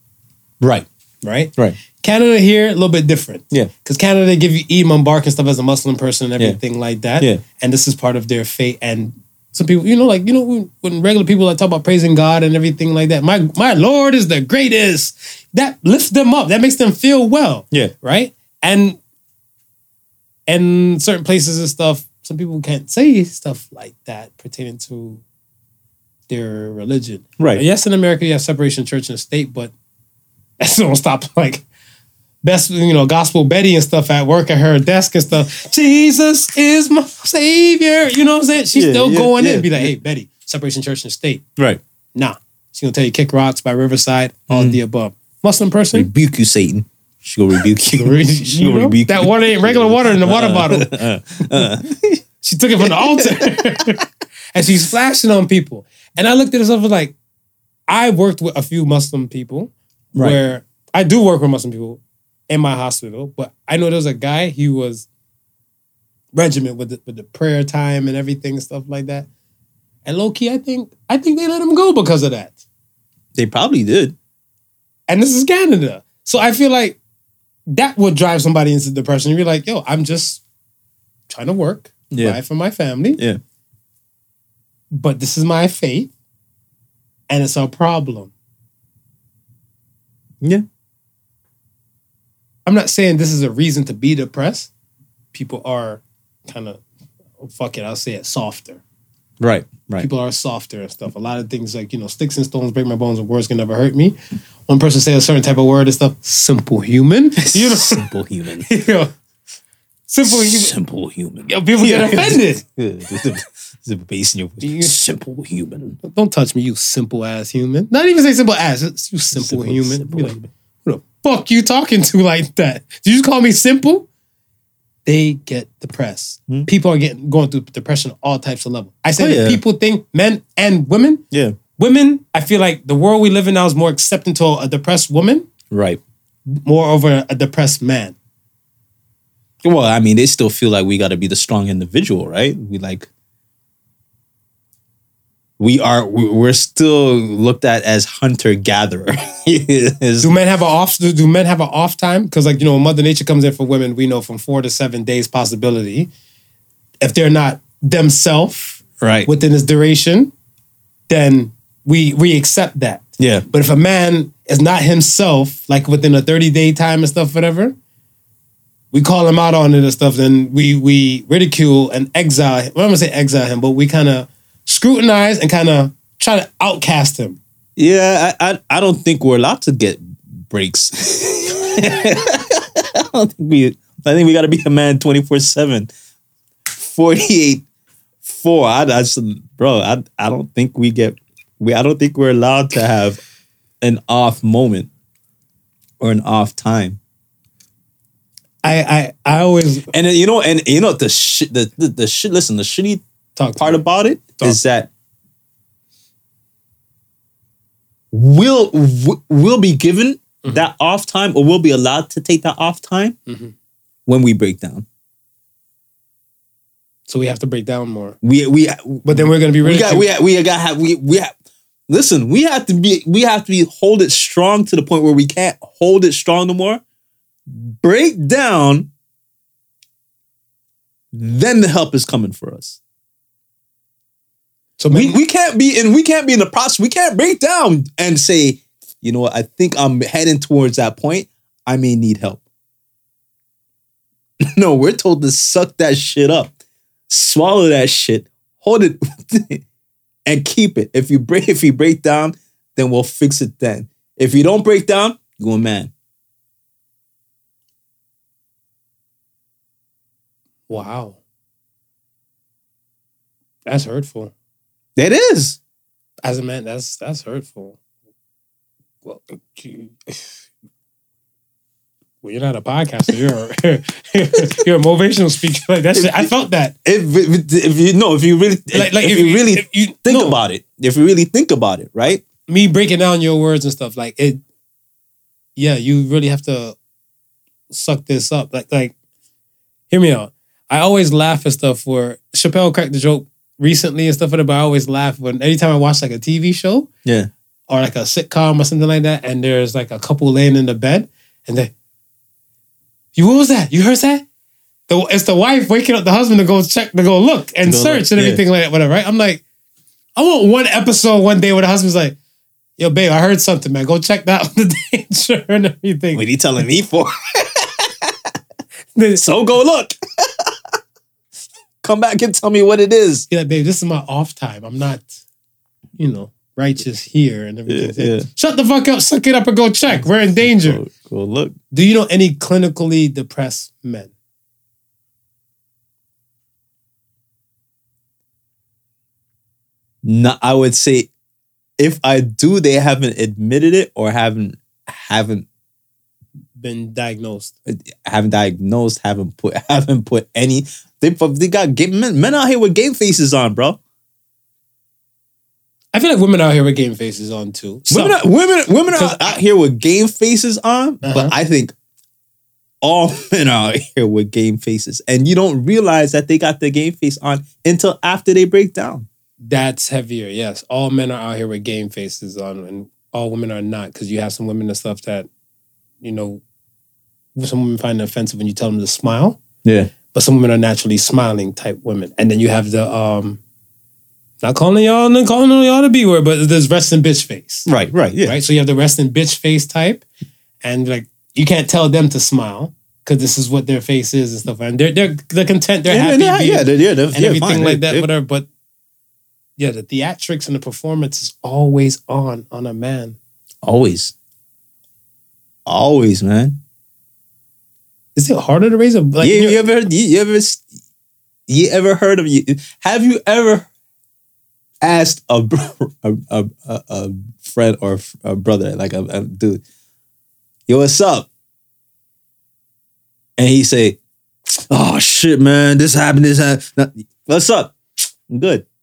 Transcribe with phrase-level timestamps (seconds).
[0.60, 0.86] Right.
[1.24, 1.52] right?
[1.56, 1.74] Right.
[2.02, 3.44] Canada here a little bit different.
[3.50, 3.68] Yeah.
[3.82, 6.48] Because Canada they give you Imam Bark and stuff as a Muslim person and Yeah.
[6.48, 7.22] everything like that.
[7.22, 7.38] Yeah.
[7.62, 8.78] And this is part of their fate.
[8.82, 9.12] And
[9.52, 12.14] some people, you know, like, you know, when, when regular people like talk about praising
[12.14, 15.16] God and everything like that, my my Lord is the greatest.
[15.54, 16.48] That lifts them up.
[16.48, 17.66] That makes them feel well.
[17.70, 17.88] Yeah.
[18.02, 18.34] Right?
[18.62, 18.98] And
[20.46, 25.20] and certain places and stuff, some people can't say stuff like that pertaining to
[26.28, 27.26] their religion.
[27.38, 27.60] Right.
[27.62, 29.72] Yes, in America you have separation of church and state, but
[30.58, 31.64] that still don't stop like
[32.42, 35.70] best you know gospel Betty and stuff at work at her desk and stuff.
[35.72, 38.08] Jesus is my savior.
[38.08, 38.64] You know what I'm saying?
[38.66, 39.86] She's Yeah, still yeah, going in and be like, yeah.
[39.88, 41.42] hey Betty, separation of church and state.
[41.58, 41.80] Right.
[42.14, 42.36] Nah,
[42.72, 44.70] she's gonna tell you kick rocks by Riverside, all Mm.
[44.72, 45.14] the above.
[45.42, 46.00] Muslim person.
[46.00, 46.86] Rebuke you, Satan.
[47.26, 48.24] She gonna rebuke you.
[48.24, 49.28] she gonna rebuke that you.
[49.28, 50.82] water ain't regular water in the water uh, bottle.
[50.92, 51.20] Uh,
[51.50, 51.82] uh.
[52.42, 54.06] she took it from the altar
[54.54, 55.86] and she's flashing on people.
[56.18, 57.14] And I looked at this and was like,
[57.88, 59.72] I worked with a few Muslim people
[60.12, 60.30] Right.
[60.30, 62.02] where I do work with Muslim people
[62.50, 65.08] in my hospital, but I know there was a guy, he was
[66.34, 69.26] regiment with the, with the prayer time and everything and stuff like that.
[70.04, 72.52] And low key, I think I think they let him go because of that.
[73.34, 74.14] They probably did.
[75.08, 76.04] And this is Canada.
[76.24, 77.00] So I feel like
[77.66, 79.30] that would drive somebody into depression.
[79.30, 80.42] You'd be like, yo, I'm just
[81.28, 82.26] trying to work, Yeah.
[82.32, 83.14] provide for my family.
[83.18, 83.38] Yeah.
[84.90, 86.14] But this is my faith.
[87.30, 88.32] And it's a problem.
[90.40, 90.60] Yeah.
[92.66, 94.72] I'm not saying this is a reason to be depressed.
[95.32, 96.02] People are
[96.48, 96.80] kind of,
[97.40, 98.82] oh, fuck it, I'll say it, softer.
[99.40, 99.64] Right.
[99.88, 100.02] Right.
[100.02, 101.16] People are softer and stuff.
[101.16, 103.48] A lot of things like, you know, sticks and stones break my bones and words
[103.48, 104.16] can never hurt me.
[104.66, 107.24] One person say a certain type of word and stuff, simple human.
[107.54, 108.62] You know, Simple human.
[108.70, 109.08] you know,
[110.06, 110.60] simple human.
[110.60, 111.48] Simple human.
[111.48, 112.62] Yo, people get offended.
[113.90, 114.90] A bass in your voice.
[114.90, 115.98] Simple human.
[116.14, 117.86] Don't touch me, you simple ass human.
[117.90, 118.80] Not even say simple ass,
[119.12, 119.98] you simple, Simple- human.
[119.98, 120.50] simple Be like, human.
[120.86, 122.82] who the fuck you talking to like that?
[123.02, 124.08] Did you just call me simple?
[125.04, 126.40] They get depressed.
[126.48, 126.64] Hmm?
[126.64, 128.94] People are getting going through depression all types of levels.
[129.04, 129.48] I said Oh, yeah.
[129.48, 131.26] people think men and women.
[131.30, 131.50] Yeah.
[131.78, 134.68] Women, I feel like the world we live in now is more accepting to a
[134.68, 136.00] depressed woman, Right.
[136.44, 138.14] more over a depressed man.
[139.64, 142.54] Well, I mean, they still feel like we got to be the strong individual, right?
[142.56, 143.08] We like,
[145.58, 149.06] we are, we- we're still looked at as hunter gatherer.
[149.46, 150.98] Do men have an off?
[150.98, 152.24] Do, do men have an off time?
[152.24, 154.70] Because like you know, Mother Nature comes in for women, we know from four to
[154.70, 156.08] seven days possibility.
[157.00, 159.26] If they're not themselves right.
[159.28, 160.32] within this duration,
[161.08, 161.52] then
[161.84, 163.02] we we accept that.
[163.18, 163.40] yeah.
[163.40, 167.34] But if a man is not himself, like within a thirty day time and stuff,
[167.34, 167.74] whatever,
[168.92, 170.14] we call him out on it and stuff.
[170.14, 172.70] Then we we ridicule and exile.
[172.74, 174.28] Well, I'm gonna say exile him, but we kind of
[174.64, 177.40] scrutinize and kind of try to outcast him.
[177.76, 178.32] Yeah.
[178.40, 179.98] I, I, I don't think we're allowed to get
[180.48, 180.90] breaks.
[181.78, 183.66] I don't think we,
[184.06, 185.88] I think we got to be a man 24 7,
[186.66, 187.62] 48
[188.20, 188.68] 4.
[188.68, 191.18] I, I just, bro, I, I don't think we get,
[191.58, 193.20] we, I don't think we're allowed to have
[193.82, 194.90] an off moment
[195.98, 197.00] or an off time.
[198.62, 202.06] I I I always And you know, and you know the shit, the, the the
[202.06, 202.32] shit.
[202.32, 203.00] Listen, the shitty
[203.34, 204.70] talk part about it is Talk.
[204.70, 204.90] that
[208.10, 208.70] we'll
[209.28, 210.56] we'll be given Mm-hmm.
[210.56, 213.54] that off time, or we'll be allowed to take that off time Mhm.
[214.04, 214.84] when we break down.
[217.08, 218.18] So we have to break down more.
[218.20, 218.68] We we
[219.06, 221.34] But then we're gonna be we really got we we got have we we have.
[221.88, 225.02] Listen, we have to be we have to be hold it strong to the point
[225.02, 226.80] where we can't hold it strong no more.
[227.46, 228.92] Break down,
[231.12, 232.80] then the help is coming for us.
[234.78, 236.80] so We, we can't be in we can't be in the process.
[236.80, 238.62] We can't break down and say,
[239.02, 241.28] you know what, I think I'm heading towards that point.
[241.66, 242.42] I may need help.
[244.56, 246.48] no, we're told to suck that shit up,
[247.08, 248.28] swallow that shit,
[248.58, 249.64] hold it,
[250.26, 250.90] and keep it.
[250.94, 252.34] If you break, if you break down,
[252.76, 253.88] then we'll fix it then.
[254.16, 255.92] If you don't break down, you a man.
[260.68, 261.18] Wow.
[263.64, 264.34] That's hurtful.
[264.96, 265.60] It is.
[266.22, 267.80] As a man, that's that's hurtful.
[269.02, 269.22] Well,
[269.54, 269.90] gee.
[272.24, 273.16] well, you're not a podcaster.
[273.16, 275.60] You're a, you're a motivational speaker.
[275.68, 276.12] Like that shit.
[276.14, 276.76] I felt that.
[276.84, 277.02] If,
[277.52, 280.28] if you know, if you really, Like, like if, you really if you think no,
[280.28, 282.24] about it, if you really think about it, right?
[282.48, 284.38] me breaking down your words and stuff like it.
[285.56, 286.76] Yeah, you really have to
[287.70, 288.52] suck this up.
[288.52, 288.94] Like, like,
[289.88, 290.32] hear me out.
[290.68, 293.26] I always laugh at stuff where Chappelle cracked the joke
[293.58, 296.18] recently and stuff like that, but I always laugh when anytime I watch like a
[296.18, 297.26] TV show Yeah.
[297.68, 300.66] or like a sitcom or something like that, and there's like a couple laying in
[300.66, 301.08] the bed,
[301.46, 301.72] and they,
[303.14, 303.72] you what was that?
[303.72, 304.26] You heard that?
[304.88, 307.72] The, it's the wife waking up the husband to go check, to go look and
[307.72, 308.26] go search look, and yeah.
[308.26, 308.92] everything like that, whatever.
[308.92, 309.06] Right?
[309.06, 309.44] I'm like,
[310.16, 312.16] I want one episode one day where the husband's like,
[312.76, 313.86] "Yo, babe, I heard something, man.
[313.86, 317.06] Go check that out the danger and everything." What are you telling me for?
[319.16, 319.92] So go look.
[321.82, 323.26] Come back and tell me what it is.
[323.30, 324.64] Like, babe, this is my off time.
[324.64, 325.00] I'm not,
[325.96, 328.06] you know, righteous here and everything.
[328.06, 328.22] Yeah, yeah.
[328.36, 330.04] Shut the fuck up, suck it up, and go check.
[330.04, 330.84] We're in danger.
[331.14, 331.52] Go look.
[331.72, 334.10] Do you know any clinically depressed men?
[340.02, 341.10] No, I would say
[341.78, 344.56] if I do, they haven't admitted it or haven't
[344.88, 345.46] haven't
[346.60, 347.60] Been diagnosed.
[347.68, 347.74] Uh,
[348.06, 350.64] haven't diagnosed, haven't put haven't put any.
[351.00, 353.80] They they got game, men, men out here with game faces on, bro.
[355.94, 357.80] I feel like women out here with game faces on too.
[357.94, 358.10] Women, Some.
[358.10, 361.14] are, women, women are 'Cause- out here with game faces on, Uh-huh.
[361.14, 361.72] but I think
[362.80, 366.60] all men are out here with game faces, and you don't realize that they got
[366.60, 369.08] their game face on until after they break down.
[369.38, 370.28] That's heavier.
[370.28, 373.92] Yes, all men are out here with game faces on, and all women are not.
[373.92, 375.28] Because you have some women and stuff that,
[376.00, 376.40] you know,
[377.44, 380.50] some women find it offensive when you tell them to smile, Yeah, but some women
[380.50, 382.12] are naturally smiling type women.
[382.18, 383.38] And then you have the um,
[384.44, 387.64] not calling y'all, not calling y'all the B word, but there's resting bitch face.
[387.66, 388.42] right, right, yeah, right?
[388.42, 390.04] So you have the resting bitch face type,
[390.62, 394.32] and like you can't tell them to smile because this is what their face is
[394.32, 394.60] and stuff.
[394.60, 397.28] And they're they're they're content, they're yeah, happy, yeah, yeah, they're, yeah, they're, and yeah,
[397.28, 397.64] everything fine.
[397.64, 398.26] like that, they- whatever.
[398.26, 398.46] But
[399.56, 403.16] yeah, the theatrics and the performance is always on on a man.
[403.62, 404.12] Always,
[405.64, 406.60] always, man.
[408.14, 409.26] Is it harder to raise a like?
[409.26, 410.38] you, you're- ever, you, you ever,
[411.46, 412.44] you ever heard of you?
[412.80, 413.66] Have you ever
[414.86, 415.46] asked a
[416.02, 416.50] a, a,
[416.88, 419.64] a, friend or a brother, like a, a dude,
[420.66, 421.30] yo, what's up?
[423.36, 423.98] And he say,
[424.70, 426.24] "Oh shit, man, this happened.
[426.24, 427.06] This happened.
[427.24, 427.76] What's up?
[428.30, 428.66] I'm good."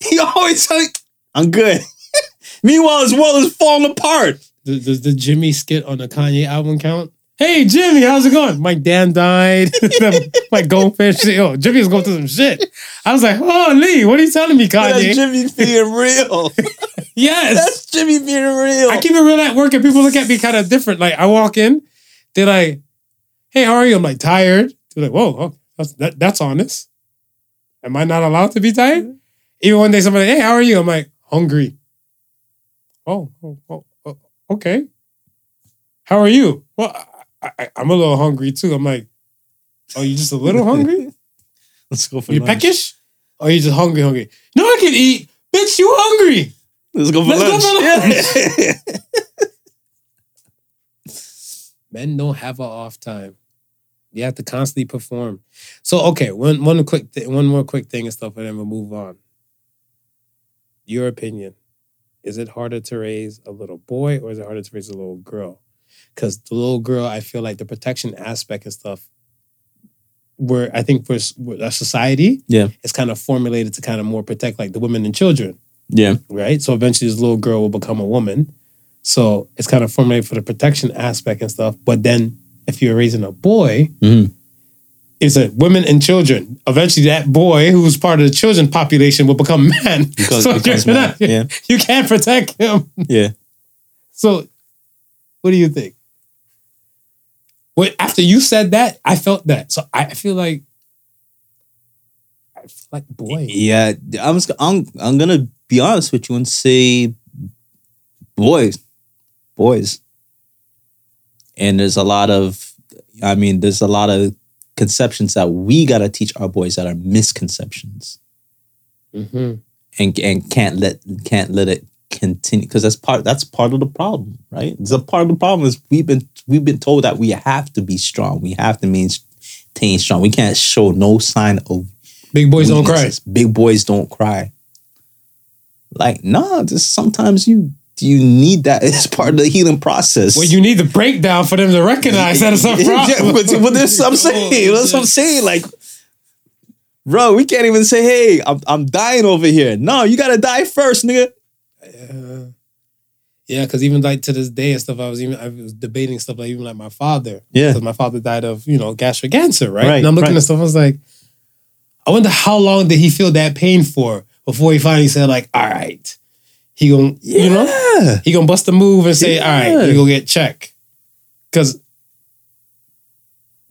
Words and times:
He 0.00 0.18
always 0.18 0.66
say, 0.66 0.86
"I'm 1.34 1.50
good." 1.50 1.80
Meanwhile, 2.62 3.02
his 3.02 3.14
world 3.14 3.44
is 3.44 3.56
falling 3.56 3.90
apart. 3.90 4.44
Does, 4.64 4.84
does 4.84 5.02
the 5.02 5.12
Jimmy 5.12 5.52
skit 5.52 5.84
on 5.84 5.98
the 5.98 6.08
Kanye 6.08 6.46
album 6.46 6.78
count? 6.78 7.12
Hey 7.36 7.64
Jimmy, 7.64 8.02
how's 8.02 8.24
it 8.26 8.32
going? 8.32 8.60
My 8.62 8.74
dad 8.74 9.12
died. 9.12 9.72
My 10.52 10.62
goldfish. 10.62 11.24
Yo, 11.24 11.56
Jimmy's 11.56 11.88
going 11.88 12.04
through 12.04 12.18
some 12.18 12.26
shit. 12.28 12.64
I 13.04 13.12
was 13.12 13.24
like, 13.24 13.40
oh 13.40 13.72
Lee, 13.76 14.04
what 14.04 14.20
are 14.20 14.22
you 14.22 14.30
telling 14.30 14.56
me, 14.56 14.66
That's 14.66 14.98
Kanye? 14.98 15.14
Jimmy 15.14 15.48
being 15.56 15.92
real. 15.92 16.52
yes. 17.16 17.54
That's 17.56 17.86
Jimmy 17.86 18.20
being 18.20 18.44
real. 18.44 18.88
I 18.88 19.00
keep 19.02 19.12
it 19.12 19.20
real 19.20 19.40
at 19.40 19.56
work 19.56 19.74
and 19.74 19.82
people 19.82 20.02
look 20.02 20.14
at 20.14 20.28
me 20.28 20.38
kind 20.38 20.56
of 20.56 20.68
different. 20.68 21.00
Like 21.00 21.14
I 21.14 21.26
walk 21.26 21.56
in, 21.56 21.82
they're 22.34 22.46
like, 22.46 22.82
hey, 23.50 23.64
how 23.64 23.74
are 23.74 23.86
you? 23.86 23.96
I'm 23.96 24.02
like, 24.02 24.18
tired. 24.18 24.72
They're 24.94 25.02
like, 25.02 25.12
whoa, 25.12 25.36
oh, 25.36 25.58
that's, 25.76 25.94
that, 25.94 26.16
that's 26.16 26.40
honest. 26.40 26.88
Am 27.82 27.96
I 27.96 28.04
not 28.04 28.22
allowed 28.22 28.52
to 28.52 28.60
be 28.60 28.70
tired? 28.70 29.18
Even 29.60 29.80
one 29.80 29.90
day 29.90 30.00
somebody, 30.00 30.26
hey, 30.26 30.38
how 30.38 30.52
are 30.52 30.62
you? 30.62 30.78
I'm 30.78 30.86
like, 30.86 31.10
hungry. 31.22 31.78
Oh, 33.08 33.32
oh, 33.42 33.58
oh, 33.68 33.84
oh, 34.06 34.18
okay. 34.50 34.86
How 36.04 36.18
are 36.18 36.28
you? 36.28 36.64
Well, 36.76 36.94
I, 37.58 37.68
I'm 37.76 37.90
a 37.90 37.94
little 37.94 38.16
hungry 38.16 38.52
too. 38.52 38.72
I'm 38.74 38.84
like, 38.84 39.06
oh, 39.96 40.02
you 40.02 40.16
just 40.16 40.32
a 40.32 40.36
little 40.36 40.64
hungry? 40.64 41.12
Let's 41.90 42.08
go 42.08 42.20
for 42.20 42.32
You 42.32 42.40
lunch. 42.40 42.62
peckish? 42.62 42.94
Or 43.38 43.50
you 43.50 43.60
just 43.60 43.74
hungry, 43.74 44.02
hungry? 44.02 44.30
No, 44.56 44.64
I 44.64 44.76
can 44.80 44.94
eat. 44.94 45.28
Bitch, 45.54 45.78
you 45.78 45.88
hungry. 45.96 46.52
Let's 46.94 47.10
go 47.10 47.22
for 47.22 47.30
Let's 47.30 47.42
go 47.42 47.50
lunch. 47.50 48.54
for 48.56 48.60
Yeah. 48.62 49.44
men 51.90 52.16
don't 52.16 52.36
have 52.36 52.58
an 52.60 52.66
off 52.66 52.98
time. 52.98 53.36
You 54.12 54.22
have 54.24 54.34
to 54.36 54.42
constantly 54.44 54.84
perform. 54.84 55.40
So 55.82 56.00
okay, 56.06 56.30
one 56.30 56.64
one 56.64 56.84
quick 56.84 57.10
th- 57.12 57.26
one 57.26 57.46
more 57.46 57.64
quick 57.64 57.86
thing 57.88 58.04
and 58.06 58.12
stuff, 58.12 58.36
and 58.36 58.46
then 58.46 58.56
we'll 58.56 58.66
move 58.66 58.92
on. 58.92 59.16
Your 60.84 61.08
opinion: 61.08 61.54
Is 62.22 62.38
it 62.38 62.48
harder 62.50 62.80
to 62.80 62.98
raise 62.98 63.40
a 63.44 63.50
little 63.50 63.78
boy 63.78 64.18
or 64.20 64.30
is 64.30 64.38
it 64.38 64.44
harder 64.44 64.62
to 64.62 64.70
raise 64.74 64.88
a 64.88 64.92
little 64.96 65.16
girl? 65.16 65.60
Because 66.14 66.38
the 66.38 66.54
little 66.54 66.78
girl, 66.78 67.04
I 67.06 67.20
feel 67.20 67.42
like 67.42 67.58
the 67.58 67.64
protection 67.64 68.14
aspect 68.14 68.64
and 68.64 68.72
stuff. 68.72 69.08
Where 70.36 70.68
I 70.74 70.82
think 70.82 71.06
for 71.06 71.14
our 71.62 71.70
society, 71.70 72.42
Yeah. 72.48 72.68
it's 72.82 72.92
kind 72.92 73.10
of 73.10 73.18
formulated 73.20 73.72
to 73.74 73.80
kind 73.80 74.00
of 74.00 74.06
more 74.06 74.22
protect 74.24 74.58
like 74.58 74.72
the 74.72 74.80
women 74.80 75.04
and 75.04 75.14
children 75.14 75.58
yeah. 75.88 76.16
right? 76.28 76.60
So 76.60 76.74
eventually 76.74 77.08
this 77.10 77.20
little 77.20 77.36
girl 77.36 77.60
will 77.60 77.68
become 77.80 78.00
a 78.00 78.04
woman. 78.04 78.52
So 79.02 79.46
it's 79.56 79.68
kind 79.68 79.84
of 79.84 79.92
formulated 79.92 80.26
for 80.28 80.34
the 80.34 80.42
protection 80.42 80.90
aspect 80.92 81.40
and 81.42 81.50
stuff. 81.50 81.76
But 81.84 82.02
then 82.02 82.36
if 82.66 82.82
you're 82.82 82.96
raising 82.96 83.22
a 83.22 83.30
boy, 83.30 83.90
Mhm. 84.00 84.32
it's 85.20 85.36
a 85.36 85.50
women 85.50 85.84
and 85.84 86.02
children. 86.02 86.58
Eventually 86.66 87.06
that 87.06 87.32
boy 87.32 87.70
who's 87.70 87.96
part 87.96 88.18
of 88.18 88.26
the 88.26 88.34
children 88.34 88.66
population 88.68 89.26
will 89.28 89.34
become 89.36 89.68
man. 89.84 90.04
Because- 90.16 90.42
so 90.42 90.56
you're 90.56 90.86
man, 90.86 90.94
not- 91.10 91.20
yeah. 91.20 91.44
you 91.68 91.78
can't 91.78 92.08
protect 92.08 92.56
him. 92.58 92.90
Yeah. 93.08 93.28
So 94.12 94.48
what 95.42 95.50
do 95.52 95.56
you 95.56 95.68
think? 95.68 95.94
Well, 97.76 97.90
after 97.98 98.22
you 98.22 98.40
said 98.40 98.70
that, 98.70 98.98
I 99.04 99.16
felt 99.16 99.46
that. 99.48 99.72
So 99.72 99.82
I 99.92 100.14
feel 100.14 100.34
like 100.34 100.62
I 102.56 102.60
feel 102.66 102.88
like 102.92 103.08
boy. 103.08 103.46
Yeah. 103.48 103.92
I'm, 104.20 104.36
just- 104.36 104.50
I'm, 104.58 104.86
I'm 105.00 105.18
going 105.18 105.28
to 105.30 105.48
be 105.68 105.80
honest 105.80 106.12
with 106.12 106.28
you 106.30 106.36
and 106.36 106.46
say 106.46 107.14
boys. 108.36 108.78
Boys. 109.56 110.00
And 111.56 111.78
there's 111.78 111.96
a 111.96 112.02
lot 112.04 112.30
of, 112.30 112.72
I 113.22 113.34
mean, 113.34 113.60
there's 113.60 113.80
a 113.80 113.86
lot 113.86 114.10
of 114.10 114.34
conceptions 114.76 115.34
that 115.34 115.50
we 115.50 115.86
got 115.86 115.98
to 115.98 116.08
teach 116.08 116.32
our 116.36 116.48
boys 116.48 116.74
that 116.76 116.86
are 116.86 116.94
misconceptions 116.96 118.18
Mhm. 119.14 119.60
and, 120.00 120.18
and 120.18 120.50
can't 120.50 120.76
let, 120.78 120.96
can't 121.24 121.50
let 121.50 121.68
it 121.68 121.86
continue 122.18 122.66
because 122.66 122.82
that's 122.82 122.96
part 122.96 123.24
that's 123.24 123.44
part 123.44 123.72
of 123.72 123.80
the 123.80 123.86
problem, 123.86 124.38
right? 124.50 124.76
It's 124.78 124.90
a 124.90 124.98
part 124.98 125.22
of 125.22 125.28
the 125.28 125.36
problem 125.36 125.66
is 125.66 125.80
we've 125.90 126.06
been 126.06 126.28
we've 126.46 126.64
been 126.64 126.78
told 126.78 127.04
that 127.04 127.18
we 127.18 127.30
have 127.30 127.72
to 127.74 127.82
be 127.82 127.98
strong. 127.98 128.40
We 128.40 128.52
have 128.52 128.80
to 128.80 128.86
maintain 128.86 129.98
strong. 129.98 130.20
We 130.20 130.30
can't 130.30 130.56
show 130.56 130.90
no 130.90 131.18
sign 131.18 131.58
of 131.70 131.86
Big 132.34 132.50
boys 132.50 132.68
don't 132.68 132.84
cry. 132.84 133.10
Big 133.32 133.54
boys 133.54 133.84
don't 133.84 134.10
cry. 134.10 134.50
Like, 135.92 136.24
nah, 136.24 136.64
just 136.64 136.92
sometimes 136.92 137.46
you 137.46 137.70
you 138.00 138.18
need 138.18 138.64
that 138.64 138.82
as 138.82 139.06
part 139.06 139.30
of 139.30 139.36
the 139.36 139.48
healing 139.48 139.78
process. 139.78 140.36
Well, 140.36 140.44
you 140.44 140.60
need 140.60 140.78
the 140.78 140.84
breakdown 140.84 141.44
for 141.44 141.56
them 141.56 141.70
to 141.70 141.80
recognize 141.80 142.40
that 142.40 142.52
it's 142.52 142.64
a 142.64 142.74
problem. 142.84 143.08
Yeah, 143.08 143.32
but, 143.32 143.62
but 143.62 143.72
that's 143.72 143.98
what 144.00 144.08
I'm 144.08 144.16
saying. 144.16 144.72
That's 144.74 144.92
what 144.92 144.98
I'm 145.00 145.06
saying. 145.06 145.44
Like, 145.44 145.64
bro, 147.06 147.34
we 147.34 147.44
can't 147.44 147.66
even 147.66 147.84
say, 147.84 148.02
hey, 148.02 148.42
I'm, 148.44 148.60
I'm 148.66 148.86
dying 148.86 149.24
over 149.24 149.46
here. 149.46 149.76
No, 149.76 150.02
you 150.02 150.16
gotta 150.16 150.36
die 150.36 150.64
first, 150.64 151.04
nigga. 151.04 151.32
Yeah, 153.46 153.66
because 153.66 153.84
even 153.84 154.00
like 154.00 154.22
to 154.22 154.32
this 154.32 154.48
day 154.48 154.72
and 154.72 154.80
stuff, 154.80 154.98
I 155.00 155.10
was 155.10 155.22
even 155.22 155.36
I 155.38 155.48
was 155.48 155.74
debating 155.74 156.18
stuff 156.18 156.38
like 156.38 156.48
even 156.48 156.64
like 156.64 156.76
my 156.76 156.88
father. 156.88 157.42
Yeah. 157.52 157.68
because 157.70 157.82
my 157.82 157.92
father 157.92 158.18
died 158.20 158.44
of 158.44 158.66
you 158.66 158.78
know 158.78 158.94
gastric 158.94 159.32
cancer, 159.32 159.70
right? 159.70 159.86
Right, 159.86 159.96
and 159.98 160.06
I'm 160.06 160.14
looking 160.14 160.30
right. 160.30 160.36
at 160.38 160.42
stuff. 160.44 160.58
I 160.58 160.62
was 160.62 160.74
like, 160.74 160.96
I 162.06 162.10
wonder 162.10 162.30
how 162.30 162.56
long 162.56 162.88
did 162.88 162.98
he 162.98 163.10
feel 163.10 163.30
that 163.32 163.54
pain 163.54 163.82
for 163.82 164.24
before 164.46 164.72
he 164.72 164.78
finally 164.78 165.08
said 165.08 165.28
like, 165.28 165.50
all 165.52 165.68
right, 165.68 166.16
he 166.74 166.88
gonna 166.90 167.16
you 167.20 167.50
know 167.50 168.16
he 168.24 168.32
gonna 168.32 168.46
bust 168.46 168.66
a 168.68 168.72
move 168.72 169.04
and 169.06 169.16
say, 169.16 169.38
all 169.38 169.46
Yeah. 169.46 169.76
right, 169.76 169.88
you 169.88 169.94
go 169.94 170.06
get 170.06 170.26
checked. 170.26 170.72
Because 171.50 171.78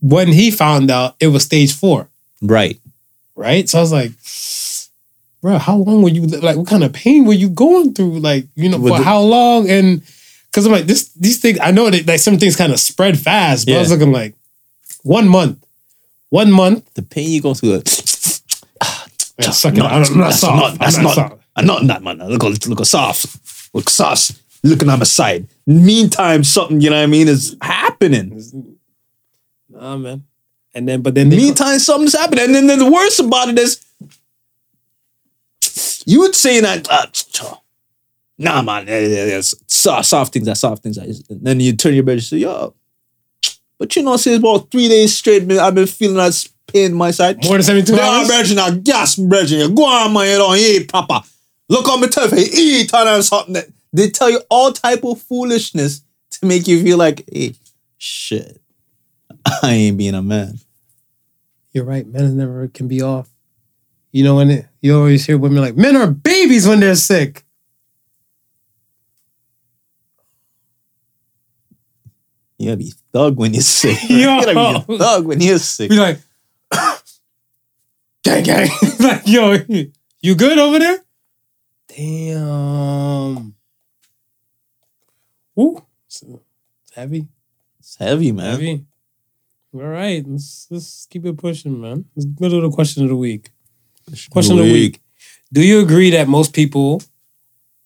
when 0.02 0.28
he 0.28 0.52
found 0.52 0.92
out, 0.92 1.16
it 1.20 1.28
was 1.28 1.44
stage 1.44 1.74
four, 1.74 2.10
Right. 2.42 2.80
right? 3.36 3.68
So 3.68 3.78
I 3.80 3.82
was 3.82 3.92
like, 3.92 4.12
bro, 5.44 5.58
how 5.60 5.76
long 5.76 6.02
were 6.02 6.10
you 6.10 6.26
like? 6.26 6.56
What 6.58 6.68
kind 6.68 6.84
of 6.84 6.94
pain 6.94 7.26
were 7.26 7.34
you 7.34 7.50
going 7.50 7.94
through? 7.94 8.20
Like, 8.20 8.48
you 8.56 8.70
know, 8.70 8.80
With 8.80 8.94
for 8.94 8.98
the- 9.00 9.04
how 9.06 9.20
long? 9.22 9.70
And 9.70 10.02
because 10.50 10.66
I'm 10.66 10.72
like, 10.72 10.86
this 10.86 11.10
these 11.10 11.40
things, 11.40 11.60
I 11.62 11.72
know 11.72 11.90
that 11.90 12.08
like 12.08 12.20
some 12.20 12.40
things 12.40 12.56
kind 12.56 12.72
of 12.74 12.80
spread 12.80 13.20
fast, 13.20 13.68
but 13.68 13.76
I 13.76 13.80
was 13.80 13.90
Yeah. 13.90 13.98
looking 13.98 14.14
like 14.14 14.34
one 15.04 15.28
month, 15.28 15.58
one 16.30 16.52
month. 16.52 16.92
The 16.96 17.04
pain 17.04 17.30
you 17.30 17.42
go 17.42 17.54
through. 17.54 17.84
Yeah, 19.40 19.50
suck 19.50 19.74
it. 19.74 19.80
up. 19.80 19.92
I'm 19.92 20.02
not 20.02 20.26
that's 20.30 20.40
soft. 20.40 20.56
not, 20.56 20.72
I'm 20.74 20.78
that's 20.78 20.98
not 20.98 21.04
not, 21.04 21.14
soft. 21.16 21.42
I'm 21.56 21.66
not 21.66 21.88
that 21.88 22.04
man. 22.04 22.20
Look, 22.20 22.44
look, 22.44 22.66
look, 22.68 22.86
soft. 22.86 23.26
Look, 23.74 23.90
sauce. 23.90 24.40
Looking 24.64 24.90
on 24.90 25.00
my 25.00 25.06
side. 25.06 25.48
Meantime, 25.66 26.44
something, 26.44 26.80
you 26.80 26.92
know 26.92 26.98
what 26.98 27.04
I 27.04 27.08
mean, 27.08 27.28
is 27.28 27.58
happening. 27.60 28.78
Nah, 29.70 29.98
man. 29.98 30.24
And 30.76 30.88
then, 30.88 31.02
but 31.02 31.16
then 31.16 31.30
they 31.30 31.36
Meantime, 31.38 31.80
something's 31.80 32.14
happening. 32.14 32.46
And 32.46 32.56
then, 32.56 32.68
then 32.68 32.78
the 32.80 32.90
worst 32.92 33.20
about 33.20 33.50
it 33.50 33.58
is, 33.58 33.84
you 36.06 36.20
would 36.20 36.36
say 36.36 36.60
that, 36.62 36.88
uh, 36.90 37.56
nah, 38.38 38.62
man, 38.62 38.88
yeah, 38.88 39.00
yeah, 39.00 39.26
yeah, 39.26 39.42
soft, 39.68 40.06
soft 40.08 40.34
things, 40.34 40.46
that 40.46 40.58
soft 40.58 40.84
things. 40.84 40.98
And 40.98 41.42
then 41.42 41.60
you 41.60 41.76
turn 41.76 41.94
your 41.94 42.04
bed 42.04 42.14
and 42.14 42.24
say, 42.24 42.38
yo, 42.38 42.74
but 43.78 43.96
you 43.96 44.04
know, 44.04 44.18
since 44.18 44.40
about 44.40 44.72
three 44.72 44.88
days 44.88 45.18
straight, 45.18 45.46
man, 45.46 45.60
I've 45.60 45.76
been 45.76 45.88
feeling 45.88 46.18
that 46.18 46.48
pain 46.68 46.92
in 46.92 46.94
my 46.94 47.12
side. 47.12 47.44
more 47.44 47.54
than 47.54 47.64
72 47.64 47.96
Yeah, 47.96 48.02
hours. 48.08 48.28
Virgin, 48.28 48.60
I 48.60 48.72
gas 48.72 49.16
Virgin. 49.16 49.60
You 49.60 49.70
go 49.70 49.86
on, 49.86 50.14
man, 50.14 50.30
you 50.30 50.38
don't 50.38 50.58
eat 50.58 50.90
proper. 50.90 51.22
Look 51.70 51.88
on 51.90 52.02
me 52.02 52.08
tough, 52.08 52.32
you 52.32 52.46
eat 52.52 52.94
and 52.94 53.24
something. 53.24 53.54
That 53.54 53.68
they 53.92 54.10
tell 54.10 54.30
you 54.30 54.42
all 54.50 54.72
type 54.72 55.04
of 55.04 55.22
foolishness 55.22 56.02
to 56.32 56.46
make 56.46 56.68
you 56.68 56.82
feel 56.82 56.98
like, 56.98 57.24
hey, 57.32 57.56
shit, 57.98 58.62
I 59.64 59.72
ain't 59.72 59.98
being 59.98 60.16
a 60.16 60.22
man. 60.22 60.60
You're 61.74 61.86
right. 61.86 62.06
Men 62.06 62.38
never 62.38 62.68
can 62.68 62.88
be 62.88 63.02
off. 63.02 63.30
You 64.12 64.24
know 64.24 64.36
when 64.36 64.52
it, 64.52 64.68
you 64.84 64.98
always 64.98 65.26
hear 65.26 65.38
women 65.38 65.62
like 65.62 65.78
men 65.78 65.96
are 65.96 66.12
babies 66.12 66.68
when 66.68 66.82
they're 66.82 66.96
sick. 66.96 67.46
You 72.60 72.68
gotta 72.68 72.78
be 72.78 72.94
thug 73.14 73.38
when 73.38 73.54
you're 73.54 73.62
sick. 73.64 73.98
Yo. 74.10 74.18
you 74.18 74.26
gotta 74.26 74.54
be 74.54 74.94
a 74.94 74.98
thug 74.98 75.26
when 75.26 75.40
you're 75.40 75.58
sick. 75.58 75.90
Be 75.90 75.98
like, 75.98 76.20
gang, 78.24 78.44
gang. 78.44 78.70
like, 79.00 79.22
yo, 79.26 79.58
you 80.22 80.36
good 80.36 80.58
over 80.58 80.80
there? 80.80 81.00
Damn. 81.88 83.56
Woo. 85.56 85.82
It's 86.08 86.24
heavy, 86.94 87.28
It's 87.80 87.96
heavy, 87.96 88.34
man. 88.34 88.52
heavy. 88.52 88.86
All 89.74 89.82
right, 89.82 90.24
let's, 90.28 90.68
let's 90.70 91.08
keep 91.10 91.26
it 91.26 91.38
pushing, 91.38 91.80
man. 91.80 92.06
Let's 92.16 92.26
go 92.26 92.50
to 92.50 92.62
the 92.62 92.70
question 92.70 93.04
of 93.04 93.10
the 93.10 93.16
week. 93.16 93.53
Question 94.32 94.60
of 94.60 94.66
the 94.66 94.72
week. 94.74 95.02
Do 95.52 95.62
you 95.66 95.82
agree 95.82 96.10
that 96.12 96.28
most 96.28 96.54
people 96.54 97.02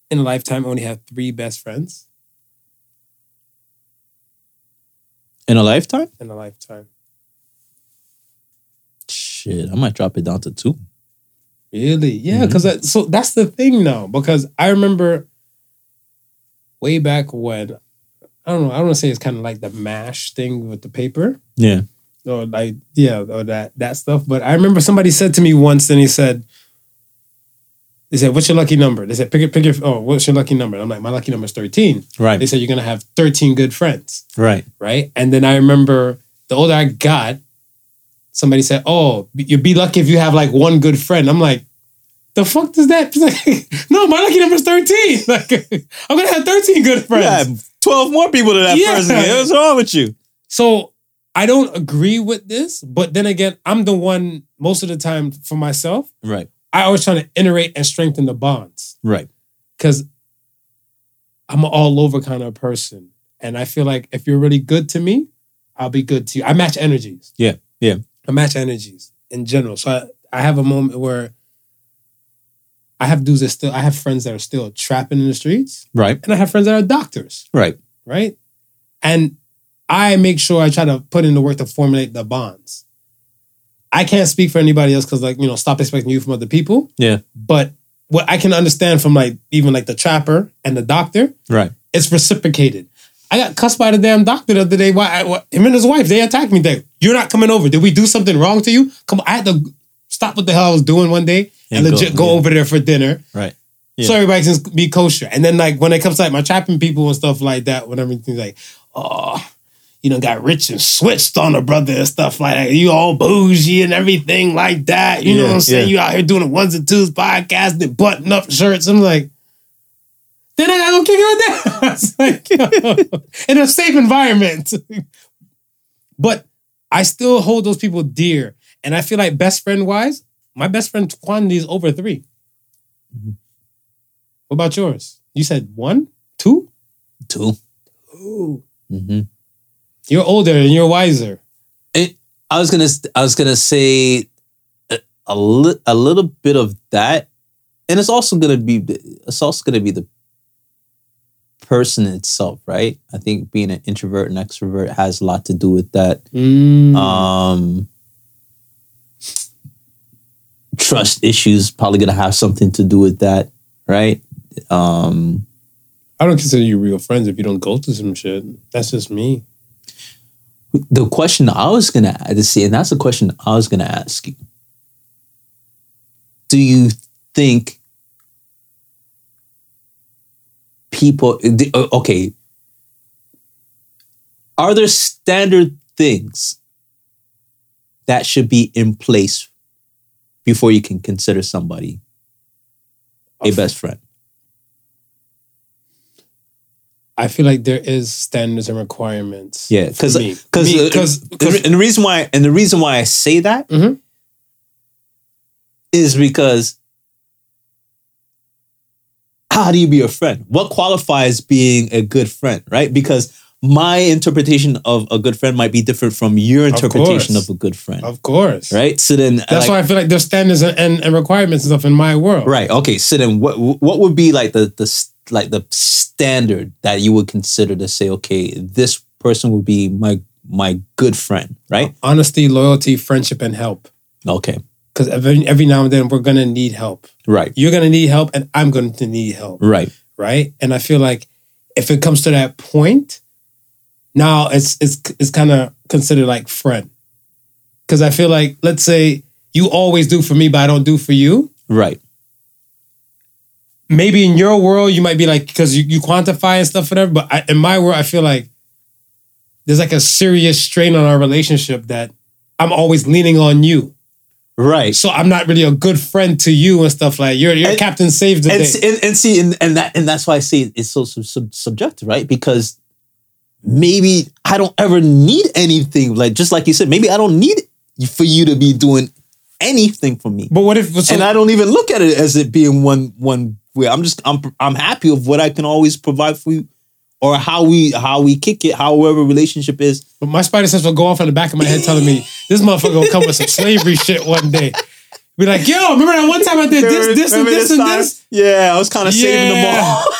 in 0.09 0.19
a 0.19 0.23
lifetime 0.23 0.65
only 0.65 0.83
have 0.83 0.99
three 1.07 1.31
best 1.31 1.59
friends 1.61 2.07
In 5.47 5.57
a 5.57 5.63
lifetime? 5.63 6.07
in 6.19 6.29
a 6.29 6.35
lifetime? 6.35 6.87
Shit, 9.09 9.69
I 9.71 9.75
might 9.75 9.93
drop 9.93 10.17
it 10.17 10.23
down 10.25 10.41
to 10.41 10.51
two. 10.51 10.77
Really? 11.71 12.11
Yeah, 12.11 12.35
mm-hmm. 12.35 12.45
because 12.47 12.63
that, 12.63 12.83
so 12.83 13.05
that's 13.05 13.33
the 13.33 13.45
thing 13.45 13.83
now. 13.83 14.07
Because 14.07 14.47
I 14.57 14.69
remember 14.69 15.27
way 16.81 16.99
back 16.99 17.33
when 17.33 17.77
I 18.45 18.51
don't 18.51 18.63
know. 18.63 18.71
I 18.71 18.77
don't 18.77 18.85
want 18.87 18.95
to 18.95 18.99
say 18.99 19.09
it's 19.09 19.19
kind 19.19 19.37
of 19.37 19.43
like 19.43 19.59
the 19.59 19.69
mash 19.69 20.33
thing 20.33 20.69
with 20.69 20.81
the 20.81 20.89
paper 20.89 21.39
Yeah. 21.57 21.81
Or 22.25 22.45
like 22.45 22.75
yeah 22.95 23.19
or 23.21 23.43
that 23.43 23.71
that 23.77 23.97
stuff. 23.97 24.23
But 24.27 24.41
I 24.43 24.53
remember 24.53 24.81
somebody 24.81 25.11
said 25.11 25.33
to 25.35 25.41
me 25.41 25.53
once, 25.53 25.89
and 25.89 25.99
he 25.99 26.07
said, 26.07 26.43
"They 28.09 28.17
said, 28.17 28.33
what's 28.33 28.47
your 28.49 28.55
lucky 28.57 28.75
number?" 28.75 29.05
They 29.05 29.13
said, 29.15 29.31
"Pick 29.31 29.41
it, 29.41 29.53
pick 29.53 29.65
your 29.65 29.75
oh, 29.83 29.99
what's 29.99 30.27
your 30.27 30.35
lucky 30.35 30.55
number?" 30.55 30.77
I'm 30.77 30.89
like, 30.89 31.01
"My 31.01 31.09
lucky 31.09 31.31
number 31.31 31.45
is 31.45 31.51
13." 31.51 32.03
Right. 32.19 32.37
They 32.39 32.45
said, 32.45 32.59
"You're 32.59 32.67
gonna 32.67 32.81
have 32.81 33.03
13 33.15 33.55
good 33.55 33.73
friends." 33.73 34.23
Right. 34.37 34.65
right? 34.79 35.11
And 35.15 35.31
then 35.33 35.43
I 35.43 35.55
remember 35.55 36.17
the 36.47 36.55
older 36.55 36.73
I 36.73 36.85
got, 36.85 37.37
somebody 38.31 38.61
said, 38.61 38.83
"Oh, 38.85 39.27
you'd 39.35 39.63
be 39.63 39.73
lucky 39.73 39.99
if 39.99 40.07
you 40.07 40.17
have 40.17 40.33
like 40.33 40.51
one 40.51 40.79
good 40.79 40.97
friend." 40.99 41.29
I'm 41.29 41.39
like, 41.39 41.63
"The 42.35 42.45
fuck 42.45 42.73
does 42.73 42.87
that?" 42.87 43.13
No, 43.89 44.05
my 44.07 44.21
lucky 44.21 44.39
number's 44.39 44.63
13. 44.63 45.19
Like, 45.27 45.51
I'm 46.09 46.17
gonna 46.17 46.33
have 46.33 46.45
13 46.45 46.83
good 46.83 47.05
friends. 47.05 47.49
Yeah, 47.49 47.55
12 47.81 48.11
more 48.11 48.31
people 48.31 48.53
to 48.53 48.59
that 48.59 48.77
Yeah. 48.77 48.95
person. 48.95 49.15
What's 49.15 49.51
wrong 49.51 49.75
with 49.77 49.93
you? 49.93 50.15
So 50.47 50.91
I 51.37 51.45
don't 51.45 51.75
agree 51.77 52.17
with 52.17 52.47
this, 52.47 52.81
but 52.81 53.13
then 53.13 53.27
again, 53.27 53.57
I'm 53.63 53.85
the 53.85 53.95
one 53.95 54.43
most 54.57 54.81
of 54.81 54.89
the 54.89 54.97
time 54.97 55.31
for 55.31 55.55
myself. 55.55 56.11
Right. 56.23 56.49
I 56.73 56.81
always 56.83 57.03
trying 57.03 57.21
to 57.23 57.29
iterate 57.35 57.73
and 57.75 57.85
strengthen 57.85 58.25
the 58.25 58.33
bonds 58.33 58.97
Right. 59.03 59.29
because 59.77 60.03
I'm 61.47 61.59
an 61.63 61.69
all 61.71 61.99
over 61.99 62.19
kind 62.21 62.41
of 62.43 62.55
person, 62.55 63.11
and 63.39 63.55
I 63.57 63.65
feel 63.65 63.85
like 63.85 64.09
if 64.11 64.25
you're 64.25 64.39
really 64.39 64.59
good 64.59 64.89
to 64.89 64.99
me, 64.99 65.27
I'll 65.75 65.91
be 65.91 66.01
good 66.03 66.25
to 66.29 66.39
you. 66.39 66.43
I 66.43 66.53
match 66.53 66.75
energies. 66.75 67.33
Yeah, 67.37 67.57
yeah. 67.79 67.97
I 68.27 68.31
match 68.31 68.55
energies 68.55 69.13
in 69.29 69.45
general. 69.45 69.77
So 69.77 69.91
I, 70.33 70.39
I 70.39 70.41
have 70.41 70.57
a 70.57 70.63
moment 70.63 70.99
where 70.99 71.33
I 72.99 73.05
have 73.05 73.23
dudes 73.23 73.41
that 73.41 73.49
still 73.49 73.71
I 73.71 73.79
have 73.79 73.95
friends 73.95 74.23
that 74.23 74.33
are 74.33 74.39
still 74.39 74.71
trapping 74.71 75.19
in 75.19 75.27
the 75.27 75.33
streets, 75.35 75.85
Right. 75.93 76.19
and 76.23 76.33
I 76.33 76.35
have 76.35 76.49
friends 76.49 76.65
that 76.65 76.83
are 76.83 76.85
doctors, 76.85 77.47
Right. 77.53 77.77
right? 78.05 78.37
And 79.03 79.37
I 79.89 80.15
make 80.17 80.39
sure 80.39 80.61
I 80.61 80.69
try 80.69 80.85
to 80.85 80.99
put 80.99 81.25
in 81.25 81.33
the 81.33 81.41
work 81.41 81.57
to 81.57 81.65
formulate 81.65 82.13
the 82.13 82.23
bonds. 82.23 82.85
I 83.91 84.03
can't 84.03 84.27
speak 84.27 84.51
for 84.51 84.59
anybody 84.59 84.93
else 84.93 85.05
because, 85.05 85.21
like, 85.23 85.39
you 85.39 85.47
know, 85.47 85.55
stop 85.55 85.79
expecting 85.79 86.11
you 86.11 86.19
from 86.19 86.33
other 86.33 86.45
people. 86.45 86.91
Yeah. 86.97 87.19
But 87.35 87.71
what 88.09 88.29
I 88.29 88.37
can 88.37 88.53
understand 88.53 89.01
from 89.01 89.13
like 89.13 89.37
even 89.51 89.73
like 89.73 89.85
the 89.85 89.95
trapper 89.95 90.51
and 90.65 90.75
the 90.75 90.81
doctor, 90.81 91.33
Right. 91.49 91.71
it's 91.93 92.11
reciprocated. 92.11 92.87
I 93.29 93.37
got 93.37 93.55
cussed 93.57 93.77
by 93.77 93.91
the 93.91 93.97
damn 93.97 94.23
doctor 94.23 94.53
the 94.53 94.61
other 94.61 94.77
day. 94.77 94.91
Why? 94.91 95.07
I, 95.09 95.23
why 95.23 95.43
him 95.51 95.65
and 95.65 95.73
his 95.75 95.85
wife 95.85 96.07
they 96.07 96.21
attacked 96.21 96.51
me. 96.51 96.59
They, 96.59 96.83
you're 97.01 97.13
not 97.13 97.29
coming 97.29 97.49
over. 97.49 97.67
Did 97.69 97.81
we 97.81 97.91
do 97.91 98.05
something 98.05 98.37
wrong 98.37 98.61
to 98.61 98.71
you? 98.71 98.91
Come 99.05 99.19
on. 99.19 99.25
I 99.27 99.31
had 99.37 99.45
to 99.45 99.73
stop 100.07 100.37
what 100.37 100.45
the 100.45 100.53
hell 100.53 100.69
I 100.69 100.71
was 100.71 100.83
doing 100.83 101.11
one 101.11 101.25
day 101.25 101.51
and, 101.71 101.85
And 101.85 101.87
go, 101.87 101.91
legit 101.91 102.15
go, 102.15 102.25
yeah. 102.27 102.31
over 102.31 102.49
there 102.49 102.65
for 102.65 102.79
dinner. 102.79 103.21
Right. 103.33 103.53
So 103.99 104.13
everybody 104.13 104.43
can 104.43 104.75
be 104.75 104.89
kosher. 104.89 105.27
And 105.31 105.43
then 105.43 105.57
like 105.57 105.79
when 105.81 105.91
it 105.91 106.03
comes 106.03 106.17
to 106.17 106.21
like 106.23 106.31
my 106.31 106.43
trapping 106.43 106.79
people 106.79 107.07
and 107.07 107.15
stuff 107.15 107.41
like 107.41 107.65
that, 107.65 107.87
when 107.87 107.97
everything's 107.99 108.37
like, 108.37 108.55
oh, 108.93 109.43
you 110.07 110.13
know, 110.13 110.21
got 110.21 110.41
rich 110.41 110.69
and 110.69 110.81
switched 110.81 111.37
on 111.37 111.53
a 111.53 111.61
brother 111.61 111.91
and 111.91 112.07
stuff 112.07 112.39
like 112.39 112.55
that. 112.55 112.71
You 112.71 112.91
all 112.91 113.17
bougie 113.17 113.81
and 113.81 113.91
everything 113.91 114.55
like 114.55 114.85
that. 114.85 115.25
You 115.25 115.35
know 115.35 115.43
what 115.47 115.53
I'm 115.55 115.59
saying? 115.59 115.89
yeah. 115.89 115.91
You 115.91 115.99
out 115.99 116.13
here 116.13 116.23
doing 116.23 116.43
the 116.43 116.47
ones 116.47 116.75
and 116.75 116.87
twos 116.87 117.11
podcast 117.11 117.83
and 117.83 117.97
button 117.97 118.31
up 118.31 118.49
shirts. 118.49 118.87
I'm 118.87 119.01
like, 119.01 119.29
then 120.55 120.71
I 120.71 120.77
gotta 120.77 120.91
go 120.91 121.03
kick 121.03 121.19
that. 121.19 121.93
It's 121.93 122.19
like, 123.37 123.49
in 123.49 123.57
a 123.57 123.67
safe 123.67 123.97
environment. 123.97 124.73
but 126.17 126.45
I 126.89 127.03
still 127.03 127.41
hold 127.41 127.65
those 127.65 127.75
people 127.75 128.01
dear. 128.01 128.55
And 128.85 128.95
I 128.95 129.01
feel 129.01 129.17
like 129.17 129.37
best 129.37 129.61
friend 129.61 129.85
wise, 129.85 130.23
my 130.55 130.69
best 130.69 130.89
friend 130.89 131.13
quantity 131.19 131.57
is 131.57 131.65
over 131.67 131.91
3 131.91 132.23
Mm-hmm. 133.13 133.31
What 134.47 134.55
about 134.55 134.77
yours? 134.77 135.19
You 135.33 135.43
said 135.43 135.67
one, 135.75 136.07
two? 136.37 136.71
Two. 137.27 137.57
Ooh. 138.15 138.63
Mm-hmm. 138.89 139.21
You're 140.09 140.25
older 140.25 140.51
and 140.53 140.71
you're 140.71 140.87
wiser. 140.87 141.39
I 142.49 142.59
was 142.59 142.71
gonna 142.71 142.87
I 143.15 143.21
was 143.21 143.35
gonna 143.35 143.55
say 143.55 144.29
a, 144.89 144.99
a, 145.25 145.35
li- 145.35 145.79
a 145.85 145.93
little 145.93 146.23
bit 146.23 146.55
of 146.55 146.75
that, 146.91 147.27
and 147.89 147.99
it's 147.99 148.09
also 148.09 148.37
gonna 148.37 148.57
be 148.57 148.77
it's 149.27 149.41
also 149.41 149.63
gonna 149.63 149.83
be 149.83 149.91
the 149.91 150.07
person 151.61 152.05
itself, 152.05 152.61
right? 152.65 152.97
I 153.13 153.17
think 153.17 153.51
being 153.51 153.69
an 153.69 153.81
introvert 153.85 154.29
and 154.29 154.37
extrovert 154.37 154.95
has 154.95 155.19
a 155.19 155.25
lot 155.25 155.45
to 155.45 155.53
do 155.53 155.69
with 155.69 155.91
that. 155.91 156.23
Mm. 156.31 156.95
Um, 156.95 157.87
trust 160.77 161.23
issues 161.23 161.69
probably 161.69 161.99
gonna 161.99 162.13
have 162.13 162.33
something 162.33 162.71
to 162.73 162.83
do 162.83 162.99
with 162.99 163.19
that, 163.19 163.49
right? 163.87 164.21
Um, 164.69 165.45
I 166.17 166.25
don't 166.25 166.37
consider 166.37 166.63
you 166.63 166.79
real 166.79 166.97
friends 166.97 167.27
if 167.27 167.37
you 167.37 167.43
don't 167.43 167.59
go 167.59 167.77
through 167.77 167.95
some 167.95 168.15
shit. 168.15 168.71
That's 168.71 168.91
just 168.91 169.11
me. 169.11 169.43
The 170.89 171.07
question 171.07 171.49
I 171.49 171.69
was 171.69 171.89
gonna 171.91 172.17
to 172.27 172.43
see, 172.43 172.63
and 172.63 172.73
that's 172.73 172.89
the 172.89 172.95
question 172.95 173.31
I 173.45 173.55
was 173.55 173.67
gonna 173.67 173.83
ask 173.83 174.27
you. 174.27 174.35
Do 176.49 176.57
you 176.57 176.89
think 177.33 177.79
people? 180.91 181.39
Okay, 181.93 182.33
are 184.57 184.73
there 184.73 184.87
standard 184.87 185.77
things 185.97 186.59
that 188.05 188.25
should 188.25 188.49
be 188.49 188.71
in 188.73 188.95
place 188.95 189.49
before 190.45 190.71
you 190.71 190.81
can 190.81 190.99
consider 190.99 191.41
somebody 191.41 191.99
a 193.43 193.51
best 193.51 193.77
friend? 193.77 193.99
I 197.19 197.27
feel 197.29 197.45
like 197.47 197.63
there 197.63 197.79
is 197.79 198.13
standards 198.13 198.69
and 198.69 198.77
requirements. 198.77 199.71
Yeah, 199.71 199.87
because 199.89 200.17
because 200.17 200.91
'cause- 200.93 201.23
'cause- 201.39 201.61
and 201.63 201.73
the 201.73 201.77
reason 201.77 202.03
why 202.03 202.29
and 202.33 202.45
the 202.45 202.51
reason 202.51 202.79
why 202.79 202.97
I 202.97 203.03
say 203.05 203.39
that 203.39 203.65
is 205.91 206.15
Mhm. 206.15 206.19
because 206.19 206.75
how 209.51 209.71
do 209.71 209.79
you 209.79 209.87
be 209.87 210.01
a 210.01 210.07
friend? 210.07 210.45
What 210.47 210.69
qualifies 210.69 211.41
being 211.41 211.89
a 211.91 212.01
good 212.01 212.29
friend, 212.29 212.61
right? 212.69 212.93
Because 212.93 213.33
my 213.63 213.97
interpretation 213.97 214.77
of 214.85 215.07
a 215.09 215.17
good 215.17 215.37
friend 215.39 215.57
might 215.57 215.71
be 215.71 215.81
different 215.81 216.13
from 216.13 216.37
your 216.37 216.67
interpretation 216.67 217.33
course. 217.33 217.49
of, 217.49 217.55
a 217.55 217.57
good 217.57 217.75
friend, 217.75 218.03
of 218.03 218.21
course, 218.21 218.71
right? 218.71 218.99
So 218.99 219.15
then, 219.15 219.37
That's 219.37 219.51
like- 219.51 219.69
why 219.69 219.79
I 219.79 219.83
feel 219.83 219.95
like 219.97 220.09
there's 220.09 220.25
standards 220.25 220.61
and, 220.61 220.77
and, 220.77 221.03
and 221.03 221.15
requirements 221.15 221.65
and 221.65 221.71
stuff 221.71 221.83
in 221.85 221.93
my 221.93 222.15
world. 222.15 222.45
right? 222.45 222.69
Okay, 222.69 222.99
so 222.99 223.17
then 223.17 223.39
what 223.39 223.57
what 223.57 223.99
would 223.99 224.15
be 224.15 224.31
like 224.31 224.51
the 224.51 224.71
the 224.77 224.87
like 225.31 225.49
the 225.49 225.65
standard 226.17 226.73
that 226.81 226.99
you 227.01 227.13
would 227.13 227.27
consider 227.27 227.75
to 227.75 227.87
say, 227.87 228.09
okay, 228.09 228.51
this 228.57 229.01
person 229.19 229.51
would 229.51 229.65
be 229.65 229.87
my 229.89 230.19
my 230.49 230.79
good 230.95 231.15
friend, 231.15 231.55
right? 231.69 231.93
Honesty, 232.01 232.47
loyalty, 232.47 232.95
friendship, 232.95 233.41
and 233.41 233.53
help. 233.55 233.87
Okay, 234.25 234.57
Because 234.93 235.07
every, 235.09 235.45
every 235.45 235.65
now 235.65 235.83
and 235.83 235.91
then 235.91 236.07
we're 236.07 236.19
gonna 236.19 236.45
need 236.45 236.71
help. 236.73 237.07
right, 237.27 237.51
You're 237.55 237.71
gonna 237.71 237.89
need 237.89 238.07
help, 238.07 238.31
and 238.33 238.49
I'm 238.53 238.71
going 238.71 238.93
to 238.93 239.05
need 239.07 239.35
help. 239.35 239.59
right. 239.61 239.91
right? 240.17 240.53
And 240.59 240.73
I 240.73 240.79
feel 240.79 240.99
like 240.99 241.27
if 241.75 241.91
it 241.91 242.01
comes 242.01 242.23
to 242.23 242.31
that 242.31 242.57
point, 242.57 243.19
now 244.15 244.47
it's 244.49 244.77
it's 244.81 245.01
it's 245.19 245.29
kind 245.29 245.51
of 245.51 245.73
considered 245.89 246.25
like 246.25 246.47
friend. 246.47 246.89
Because 247.85 248.01
I 248.01 248.09
feel 248.09 248.29
like, 248.29 248.57
let's 248.63 248.83
say 248.83 249.23
you 249.53 249.67
always 249.69 250.07
do 250.07 250.21
for 250.21 250.33
me, 250.35 250.49
but 250.49 250.59
I 250.59 250.67
don't 250.67 250.83
do 250.83 250.97
for 250.97 251.13
you. 251.13 251.51
Right. 251.69 252.01
Maybe 253.89 254.25
in 254.25 254.37
your 254.37 254.59
world 254.61 254.91
you 254.91 255.01
might 255.01 255.17
be 255.17 255.25
like 255.25 255.47
because 255.47 255.75
you, 255.77 255.83
you 255.83 255.99
quantify 256.01 256.57
and 256.57 256.67
stuff, 256.67 256.91
whatever. 256.91 257.11
But 257.13 257.31
I, 257.31 257.43
in 257.47 257.57
my 257.57 257.79
world, 257.79 257.95
I 257.95 258.03
feel 258.03 258.21
like 258.21 258.49
there's 259.65 259.79
like 259.79 259.93
a 259.93 259.99
serious 259.99 260.59
strain 260.61 260.95
on 260.95 261.05
our 261.05 261.17
relationship 261.17 261.83
that 261.87 262.11
I'm 262.59 262.71
always 262.73 263.07
leaning 263.07 263.37
on 263.37 263.63
you. 263.63 263.93
Right. 264.57 264.95
So 264.95 265.09
I'm 265.09 265.29
not 265.29 265.47
really 265.47 265.61
a 265.63 265.71
good 265.71 265.99
friend 265.99 266.39
to 266.41 266.51
you 266.51 266.81
and 266.83 266.91
stuff 266.91 267.19
like 267.19 267.37
you're 267.37 267.53
you're 267.53 267.69
And- 267.69 267.77
Captain 267.79 268.09
Save 268.09 268.43
the 268.43 268.51
And, 268.51 268.63
Day. 268.63 268.87
and, 268.89 269.03
and 269.03 269.17
see, 269.17 269.39
and, 269.39 269.55
and 269.61 269.77
that 269.77 269.95
and 269.95 270.07
that's 270.07 270.25
why 270.25 270.35
I 270.35 270.39
say 270.39 270.71
it's 270.75 270.89
so 270.89 271.05
sub, 271.05 271.25
sub, 271.25 271.53
subjective, 271.53 272.07
right? 272.07 272.27
Because 272.27 272.79
maybe 273.63 274.27
I 274.43 274.57
don't 274.57 274.73
ever 274.77 274.99
need 274.99 275.45
anything, 275.55 276.15
like 276.15 276.33
just 276.33 276.51
like 276.51 276.67
you 276.67 276.73
said, 276.73 276.89
maybe 276.89 277.09
I 277.09 277.17
don't 277.17 277.39
need 277.39 277.61
for 278.09 278.23
you 278.23 278.45
to 278.45 278.55
be 278.55 278.73
doing 278.73 279.09
anything 279.61 280.15
for 280.17 280.29
me, 280.29 280.47
but 280.51 280.61
what 280.61 280.77
if 280.77 280.89
so, 280.89 281.13
and 281.13 281.23
I 281.23 281.33
don't 281.33 281.49
even 281.49 281.69
look 281.69 281.89
at 281.91 282.01
it 282.01 282.17
as 282.17 282.35
it 282.35 282.51
being 282.51 282.83
one 282.83 283.13
one 283.17 283.57
I'm 283.85 284.01
just 284.01 284.21
I'm 284.25 284.41
I'm 284.59 284.73
happy 284.75 285.09
of 285.11 285.27
what 285.27 285.39
I 285.39 285.49
can 285.51 285.65
always 285.65 285.95
provide 285.97 286.37
for 286.39 286.51
you, 286.53 286.67
or 287.21 287.37
how 287.37 287.63
we 287.63 287.91
how 287.91 288.21
we 288.21 288.37
kick 288.37 288.65
it, 288.65 288.73
however 288.73 289.21
relationship 289.23 289.79
is. 289.81 290.03
But 290.19 290.27
my 290.29 290.41
spider 290.41 290.67
sense 290.67 290.83
will 290.85 290.93
go 290.93 291.05
off 291.05 291.19
in 291.19 291.27
the 291.27 291.31
back 291.33 291.51
of 291.53 291.59
my 291.59 291.65
head 291.65 291.83
telling 291.83 292.05
me 292.05 292.25
this 292.49 292.61
motherfucker 292.61 292.95
will 292.95 293.11
come 293.11 293.25
with 293.27 293.35
some 293.35 293.47
slavery 293.47 293.95
shit 293.95 294.25
one 294.25 294.49
day. 294.49 294.71
Be 295.37 295.45
like, 295.45 295.67
yo, 295.67 295.91
remember 295.91 296.13
that 296.13 296.27
one 296.27 296.43
time 296.43 296.57
I 296.57 296.65
did 296.65 296.83
this, 296.83 297.15
this, 297.15 297.33
and 297.33 297.45
this, 297.47 297.69
and 297.69 297.79
time? 297.79 297.99
this? 297.99 298.25
Yeah, 298.31 298.71
I 298.73 298.79
was 298.79 298.89
kind 298.89 299.07
of 299.07 299.13
saving 299.13 299.49
the 299.49 299.55
Yeah. 299.55 299.81
ball. 299.81 300.03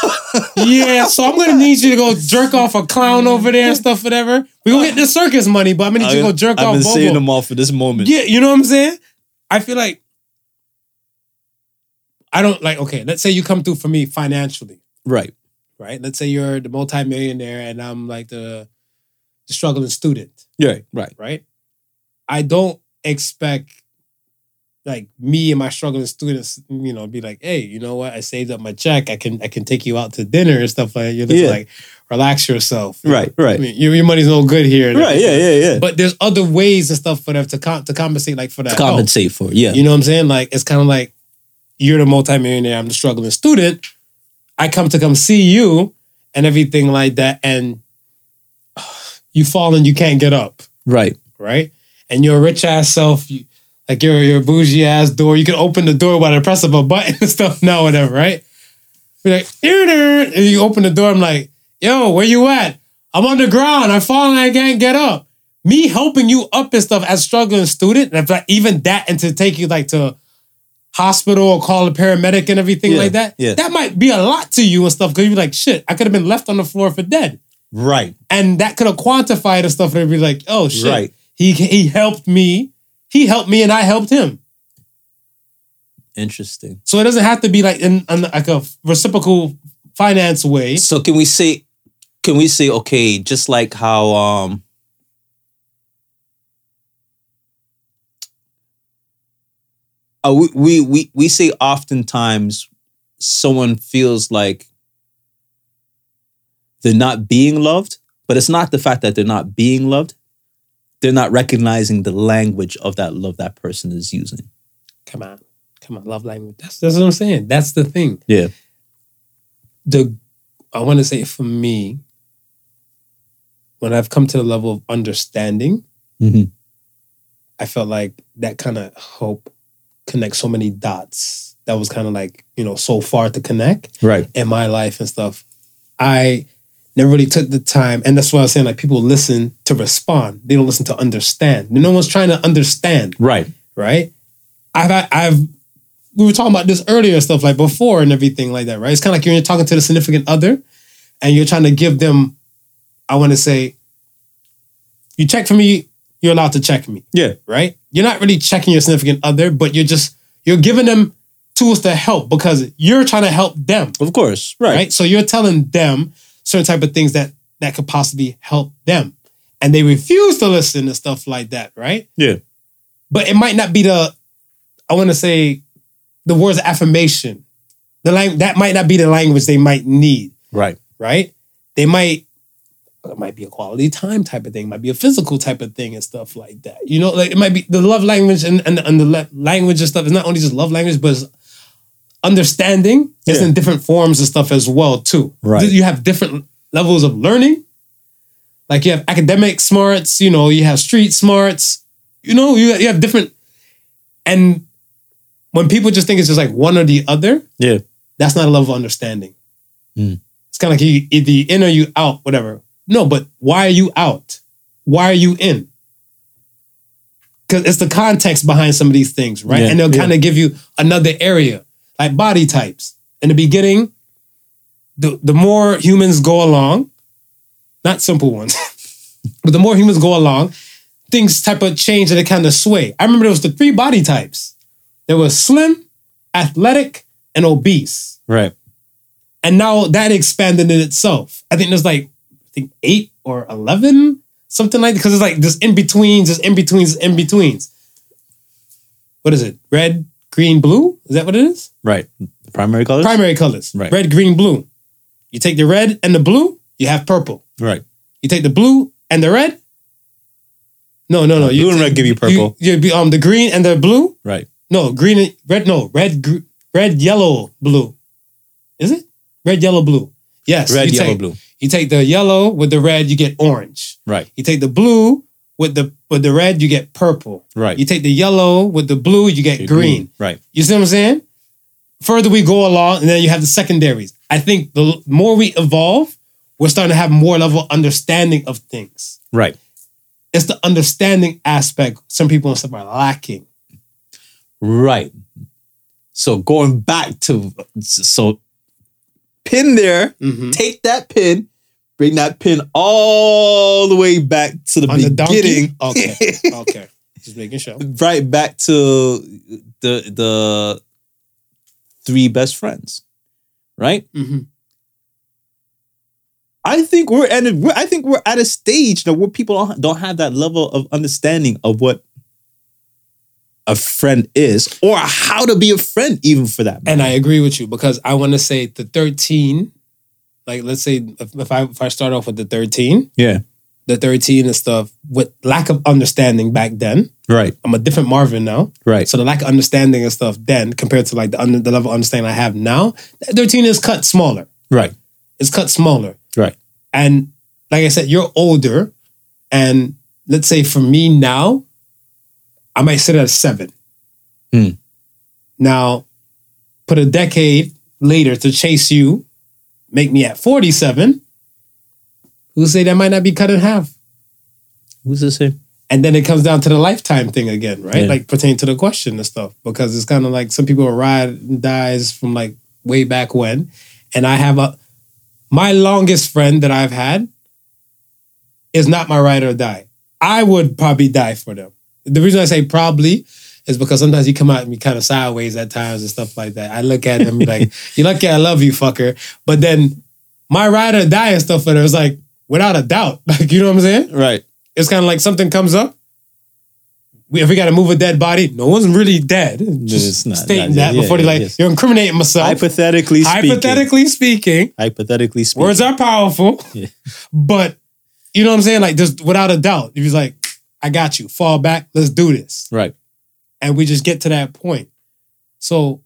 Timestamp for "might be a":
73.72-74.18, 183.17-183.49, 184.69-184.93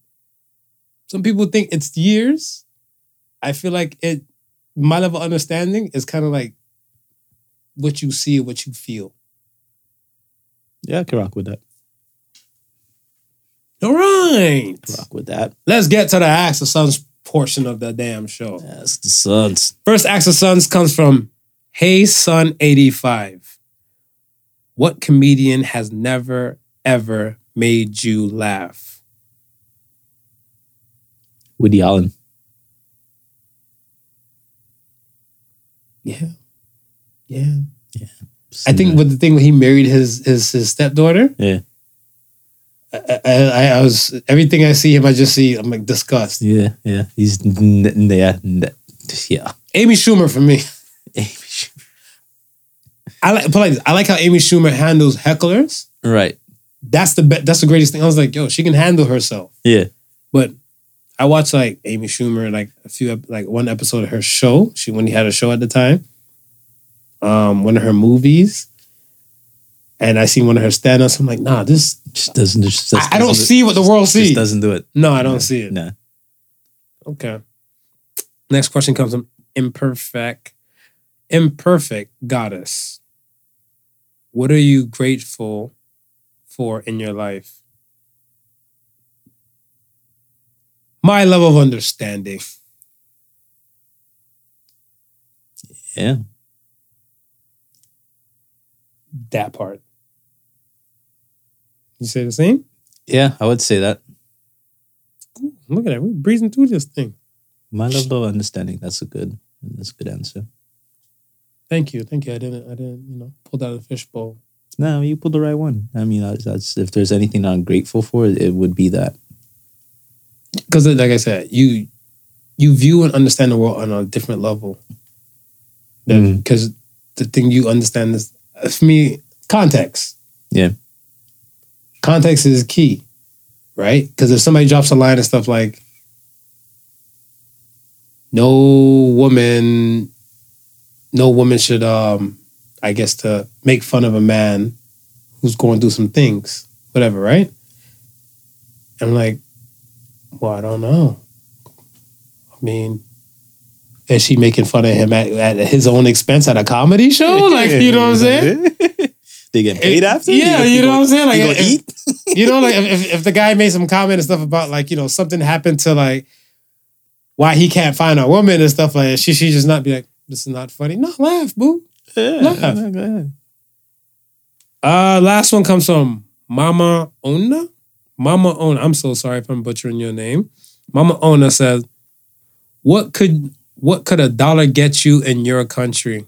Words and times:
some 1.08 1.24
people 1.24 1.46
think 1.46 1.70
it's 1.72 1.96
years. 1.98 2.64
I 3.42 3.52
feel 3.52 3.72
like 3.74 3.98
it, 4.02 4.24
my 4.76 5.00
level 5.00 5.18
of 5.18 5.24
understanding 5.24 5.90
is 5.94 6.06
kind 6.06 6.24
of 6.24 6.32
like 6.32 6.54
what 7.76 8.02
you 8.02 8.12
see, 8.12 8.40
what 8.40 8.66
you 8.66 8.72
feel. 8.74 9.14
yeah, 10.84 11.00
I 11.00 11.04
can 11.04 11.20
rock 11.20 11.36
with 11.36 11.48
that. 11.48 11.60
All 13.84 13.94
right. 13.94 14.78
Rock 14.98 15.14
with 15.14 15.26
that. 15.26 15.54
Let's 15.66 15.88
get 15.88 16.10
to 16.10 16.20
the 16.20 16.26
Axe 16.26 16.62
of 16.62 16.68
Sons 16.68 17.04
portion 17.24 17.66
of 17.66 17.80
the 17.80 17.92
damn 17.94 18.28
show. 18.28 18.60
That's 18.60 18.98
the 18.98 19.10
Suns. 19.10 19.76
First 19.86 20.06
Axe 20.06 20.28
of 20.28 20.36
Sons 20.36 20.68
comes 20.68 20.96
from 20.96 21.32
Hey 21.72 22.06
Sun 22.06 22.56
85. 22.60 23.41
What 24.82 25.00
comedian 25.00 25.62
has 25.62 25.92
never, 25.92 26.58
ever 26.84 27.38
made 27.56 28.02
you 28.02 28.28
laugh? 28.28 29.04
Woody 31.60 31.84
Allen. 31.84 32.14
Yeah, 36.04 36.34
yeah, 37.28 37.58
yeah. 37.94 38.08
I 38.66 38.74
think 38.74 38.98
with 38.98 39.12
the 39.12 39.18
thing 39.18 39.36
when 39.36 39.44
he 39.44 39.52
married 39.52 39.86
his 39.86 40.26
his 40.26 40.52
his 40.52 40.72
stepdaughter, 40.72 41.30
Yeah. 41.38 41.60
I, 42.92 43.20
I, 43.24 43.66
I 43.78 43.82
was 43.84 44.20
everything 44.28 44.66
I 44.66 44.72
see 44.72 44.96
him, 44.96 45.06
I 45.06 45.14
just 45.14 45.36
see 45.36 45.58
I'm 45.58 45.70
like 45.70 45.86
disgust. 45.86 46.42
Yeah, 46.42 46.70
yeah. 46.84 47.04
He's 47.16 47.40
n- 47.46 47.86
n- 47.86 48.10
yeah, 48.10 48.40
n- 48.44 48.74
yeah. 49.30 49.52
Amy 49.76 49.94
Schumer 49.94 50.28
for 50.28 50.42
me. 50.42 50.64
I 53.24 53.32
like, 53.34 53.54
like, 53.54 53.74
I 53.86 53.94
like 53.94 54.08
how 54.08 54.16
Amy 54.16 54.40
Schumer 54.40 54.72
handles 54.72 55.18
hecklers. 55.18 55.88
right. 56.04 56.38
That's 56.84 57.14
the 57.14 57.22
be- 57.22 57.42
that's 57.42 57.62
the 57.62 57.68
greatest 57.68 57.92
thing. 57.94 58.02
I 58.02 58.08
was 58.08 58.18
like, 58.18 58.34
yo, 58.34 58.50
she 58.50 58.64
can 58.64 58.74
handle 58.74 59.06
herself. 59.06 59.52
Yeah. 59.64 59.86
But 60.32 60.50
I 61.20 61.26
watched 61.26 61.54
like 61.54 61.78
Amy 61.86 62.08
Schumer 62.08 62.52
like 62.52 62.72
a 62.84 62.90
few 62.90 63.22
like 63.28 63.48
one 63.48 63.68
episode 63.68 64.04
of 64.04 64.10
her 64.10 64.22
show. 64.24 64.72
She 64.74 64.90
when 64.90 65.06
he 65.06 65.14
had 65.14 65.28
a 65.28 65.32
show 65.32 65.52
at 65.52 65.60
the 65.60 65.68
time. 65.68 66.06
Um, 67.22 67.64
one 67.64 67.78
of 67.78 67.84
her 67.84 67.94
movies, 67.94 68.66
and 70.00 70.18
I 70.18 70.26
seen 70.26 70.48
one 70.48 70.58
of 70.58 70.64
her 70.64 70.72
stand-ups. 70.72 71.20
I'm 71.20 71.28
like, 71.28 71.38
nah, 71.40 71.64
this. 71.64 72.02
Just 72.14 72.34
doesn't. 72.34 72.64
Just, 72.64 72.96
I, 72.96 73.18
I 73.18 73.20
don't 73.20 73.36
see 73.36 73.62
what 73.62 73.76
the 73.76 73.84
world 73.84 74.06
Just 74.06 74.14
sees. 74.14 74.34
doesn't 74.36 74.62
do 74.62 74.72
it. 74.72 74.88
No, 74.96 75.14
I 75.14 75.22
don't 75.22 75.40
see 75.40 75.62
it. 75.62 75.72
No. 75.72 75.92
Okay. 77.06 77.40
Next 78.50 78.70
question 78.70 78.96
comes 78.96 79.12
from 79.12 79.28
imperfect, 79.56 80.54
imperfect 81.30 82.12
goddess. 82.26 83.01
What 84.32 84.52
are 84.52 84.58
you 84.58 84.86
grateful 84.86 85.76
for 86.46 86.82
in 86.82 87.00
your 87.00 87.14
life? 87.14 87.62
My 91.04 91.26
level 91.26 91.50
of 91.50 91.58
understanding. 91.58 92.40
Yeah. 95.96 96.18
That 99.32 99.54
part. 99.54 99.82
You 102.00 102.08
say 102.08 102.24
the 102.24 102.32
same? 102.32 102.66
Yeah, 103.06 103.36
I 103.40 103.46
would 103.46 103.62
say 103.62 103.80
that. 103.80 104.02
Look 105.68 105.86
at 105.86 105.92
that. 105.92 106.02
We're 106.02 106.14
breezing 106.14 106.52
through 106.52 106.68
this 106.68 106.86
thing. 106.86 107.16
My 107.72 107.88
level 107.88 108.24
of 108.24 108.30
understanding. 108.30 108.78
That's 108.82 109.02
a 109.02 109.06
good. 109.06 109.38
That's 109.62 109.92
a 109.92 109.96
good 109.96 110.08
answer. 110.08 110.46
Thank 111.72 111.94
you. 111.94 112.04
Thank 112.04 112.26
you. 112.26 112.34
I 112.34 112.38
didn't 112.38 112.70
I 112.70 112.76
didn't, 112.76 113.06
you 113.08 113.16
know, 113.16 113.32
pull 113.46 113.64
out 113.64 113.72
of 113.72 113.80
the 113.80 113.88
fishbowl. 113.88 114.38
No, 114.78 115.00
you 115.00 115.16
pulled 115.16 115.34
the 115.34 115.40
right 115.40 115.54
one. 115.54 115.88
I 115.96 116.04
mean, 116.04 116.22
that's, 116.22 116.44
that's 116.44 116.78
if 116.78 116.92
there's 116.92 117.14
anything 117.14 117.46
I'm 117.46 117.64
grateful 117.64 118.02
for, 118.02 118.26
it 118.26 118.54
would 118.54 118.76
be 118.76 118.90
that. 118.90 119.16
because 120.52 120.86
like 120.86 121.12
I 121.12 121.16
said, 121.16 121.48
you 121.50 121.88
you 122.58 122.76
view 122.76 123.04
and 123.04 123.14
understand 123.14 123.54
the 123.54 123.58
world 123.58 123.82
on 123.82 123.90
a 123.90 124.04
different 124.04 124.42
level. 124.42 124.80
Because 126.06 126.70
mm-hmm. 126.70 126.76
the 127.16 127.24
thing 127.24 127.52
you 127.52 127.70
understand 127.70 128.16
is 128.16 128.34
uh, 128.62 128.68
for 128.68 128.84
me 128.84 129.22
context. 129.48 130.18
Yeah. 130.50 130.72
Context 132.02 132.46
is 132.46 132.64
key, 132.64 133.02
right? 133.78 134.10
Because 134.10 134.30
if 134.32 134.42
somebody 134.42 134.68
drops 134.68 134.92
a 134.92 134.96
line 134.96 135.18
and 135.18 135.26
stuff 135.26 135.48
like, 135.48 135.82
"No 138.34 138.50
woman, 139.16 140.12
no 141.14 141.30
woman 141.30 141.58
should," 141.58 141.84
um, 141.84 142.38
I 142.82 142.94
guess 142.94 143.16
to 143.16 143.48
make 143.64 143.84
fun 143.84 144.04
of 144.04 144.16
a 144.16 144.22
man 144.22 144.74
who's 145.42 145.56
going 145.56 145.80
through 145.80 145.92
some 145.92 146.10
things, 146.10 146.68
whatever, 146.92 147.20
right? 147.20 147.52
I'm 149.02 149.14
like, 149.14 149.40
well, 150.40 150.54
I 150.54 150.62
don't 150.62 150.82
know. 150.82 151.20
I 151.68 152.66
mean, 152.66 153.04
is 154.08 154.24
she 154.24 154.36
making 154.36 154.66
fun 154.66 154.86
of 154.86 154.92
him 154.92 155.12
at, 155.14 155.28
at 155.28 155.68
his 155.68 155.88
own 155.88 156.06
expense 156.06 156.48
at 156.48 156.58
a 156.58 156.64
comedy 156.64 157.10
show? 157.10 157.48
Like, 157.52 157.72
you 157.72 157.92
know 157.92 158.02
what 158.02 158.10
I'm 158.10 158.16
saying? 158.18 158.64
they 159.54 159.64
get 159.64 159.82
paid 159.82 160.04
after. 160.04 160.32
Yeah, 160.32 160.64
you, 160.64 160.82
know 160.82 160.90
what 160.90 161.00
I'm 161.00 161.08
saying? 161.08 161.28
Like, 161.28 161.38
you 161.38 161.50
if- 161.50 161.62
eat? 161.62 162.38
you 162.38 162.48
know, 162.48 162.60
like 162.60 162.76
if, 162.78 163.14
if 163.14 163.24
the 163.24 163.32
guy 163.32 163.54
made 163.54 163.72
some 163.72 163.88
comment 163.88 164.14
and 164.14 164.24
stuff 164.24 164.42
about 164.42 164.70
like, 164.70 164.92
you 164.92 164.98
know, 164.98 165.08
something 165.08 165.40
happened 165.40 165.80
to 165.82 165.94
like 165.94 166.26
why 167.36 167.56
he 167.56 167.70
can't 167.70 167.96
find 167.96 168.20
a 168.20 168.28
woman 168.28 168.62
and 168.62 168.70
stuff 168.70 168.96
like 168.96 169.10
that, 169.12 169.20
she 169.20 169.34
she 169.34 169.50
just 169.52 169.68
not 169.68 169.84
be 169.84 169.96
like, 169.96 170.06
this 170.32 170.48
is 170.48 170.54
not 170.54 170.72
funny. 170.72 170.96
No, 170.96 171.12
laugh, 171.20 171.54
boo. 171.56 171.84
Yeah, 172.16 172.40
Laugh. 172.42 172.60
go 172.94 173.04
ahead. 173.04 173.34
Uh 174.82 175.20
last 175.22 175.52
one 175.54 175.64
comes 175.64 175.86
from 175.86 176.26
Mama 176.48 177.12
Ona. 177.24 177.68
Mama 178.18 178.58
Ona. 178.58 178.80
I'm 178.82 178.94
so 178.94 179.14
sorry 179.14 179.40
if 179.40 179.50
I'm 179.50 179.62
butchering 179.62 180.00
your 180.00 180.14
name. 180.14 180.50
Mama 180.92 181.20
Ona 181.22 181.52
says, 181.52 181.86
What 182.82 183.14
could 183.14 183.54
what 183.76 184.06
could 184.06 184.20
a 184.20 184.30
dollar 184.30 184.66
get 184.66 185.06
you 185.06 185.22
in 185.22 185.46
your 185.46 185.66
country? 185.66 186.26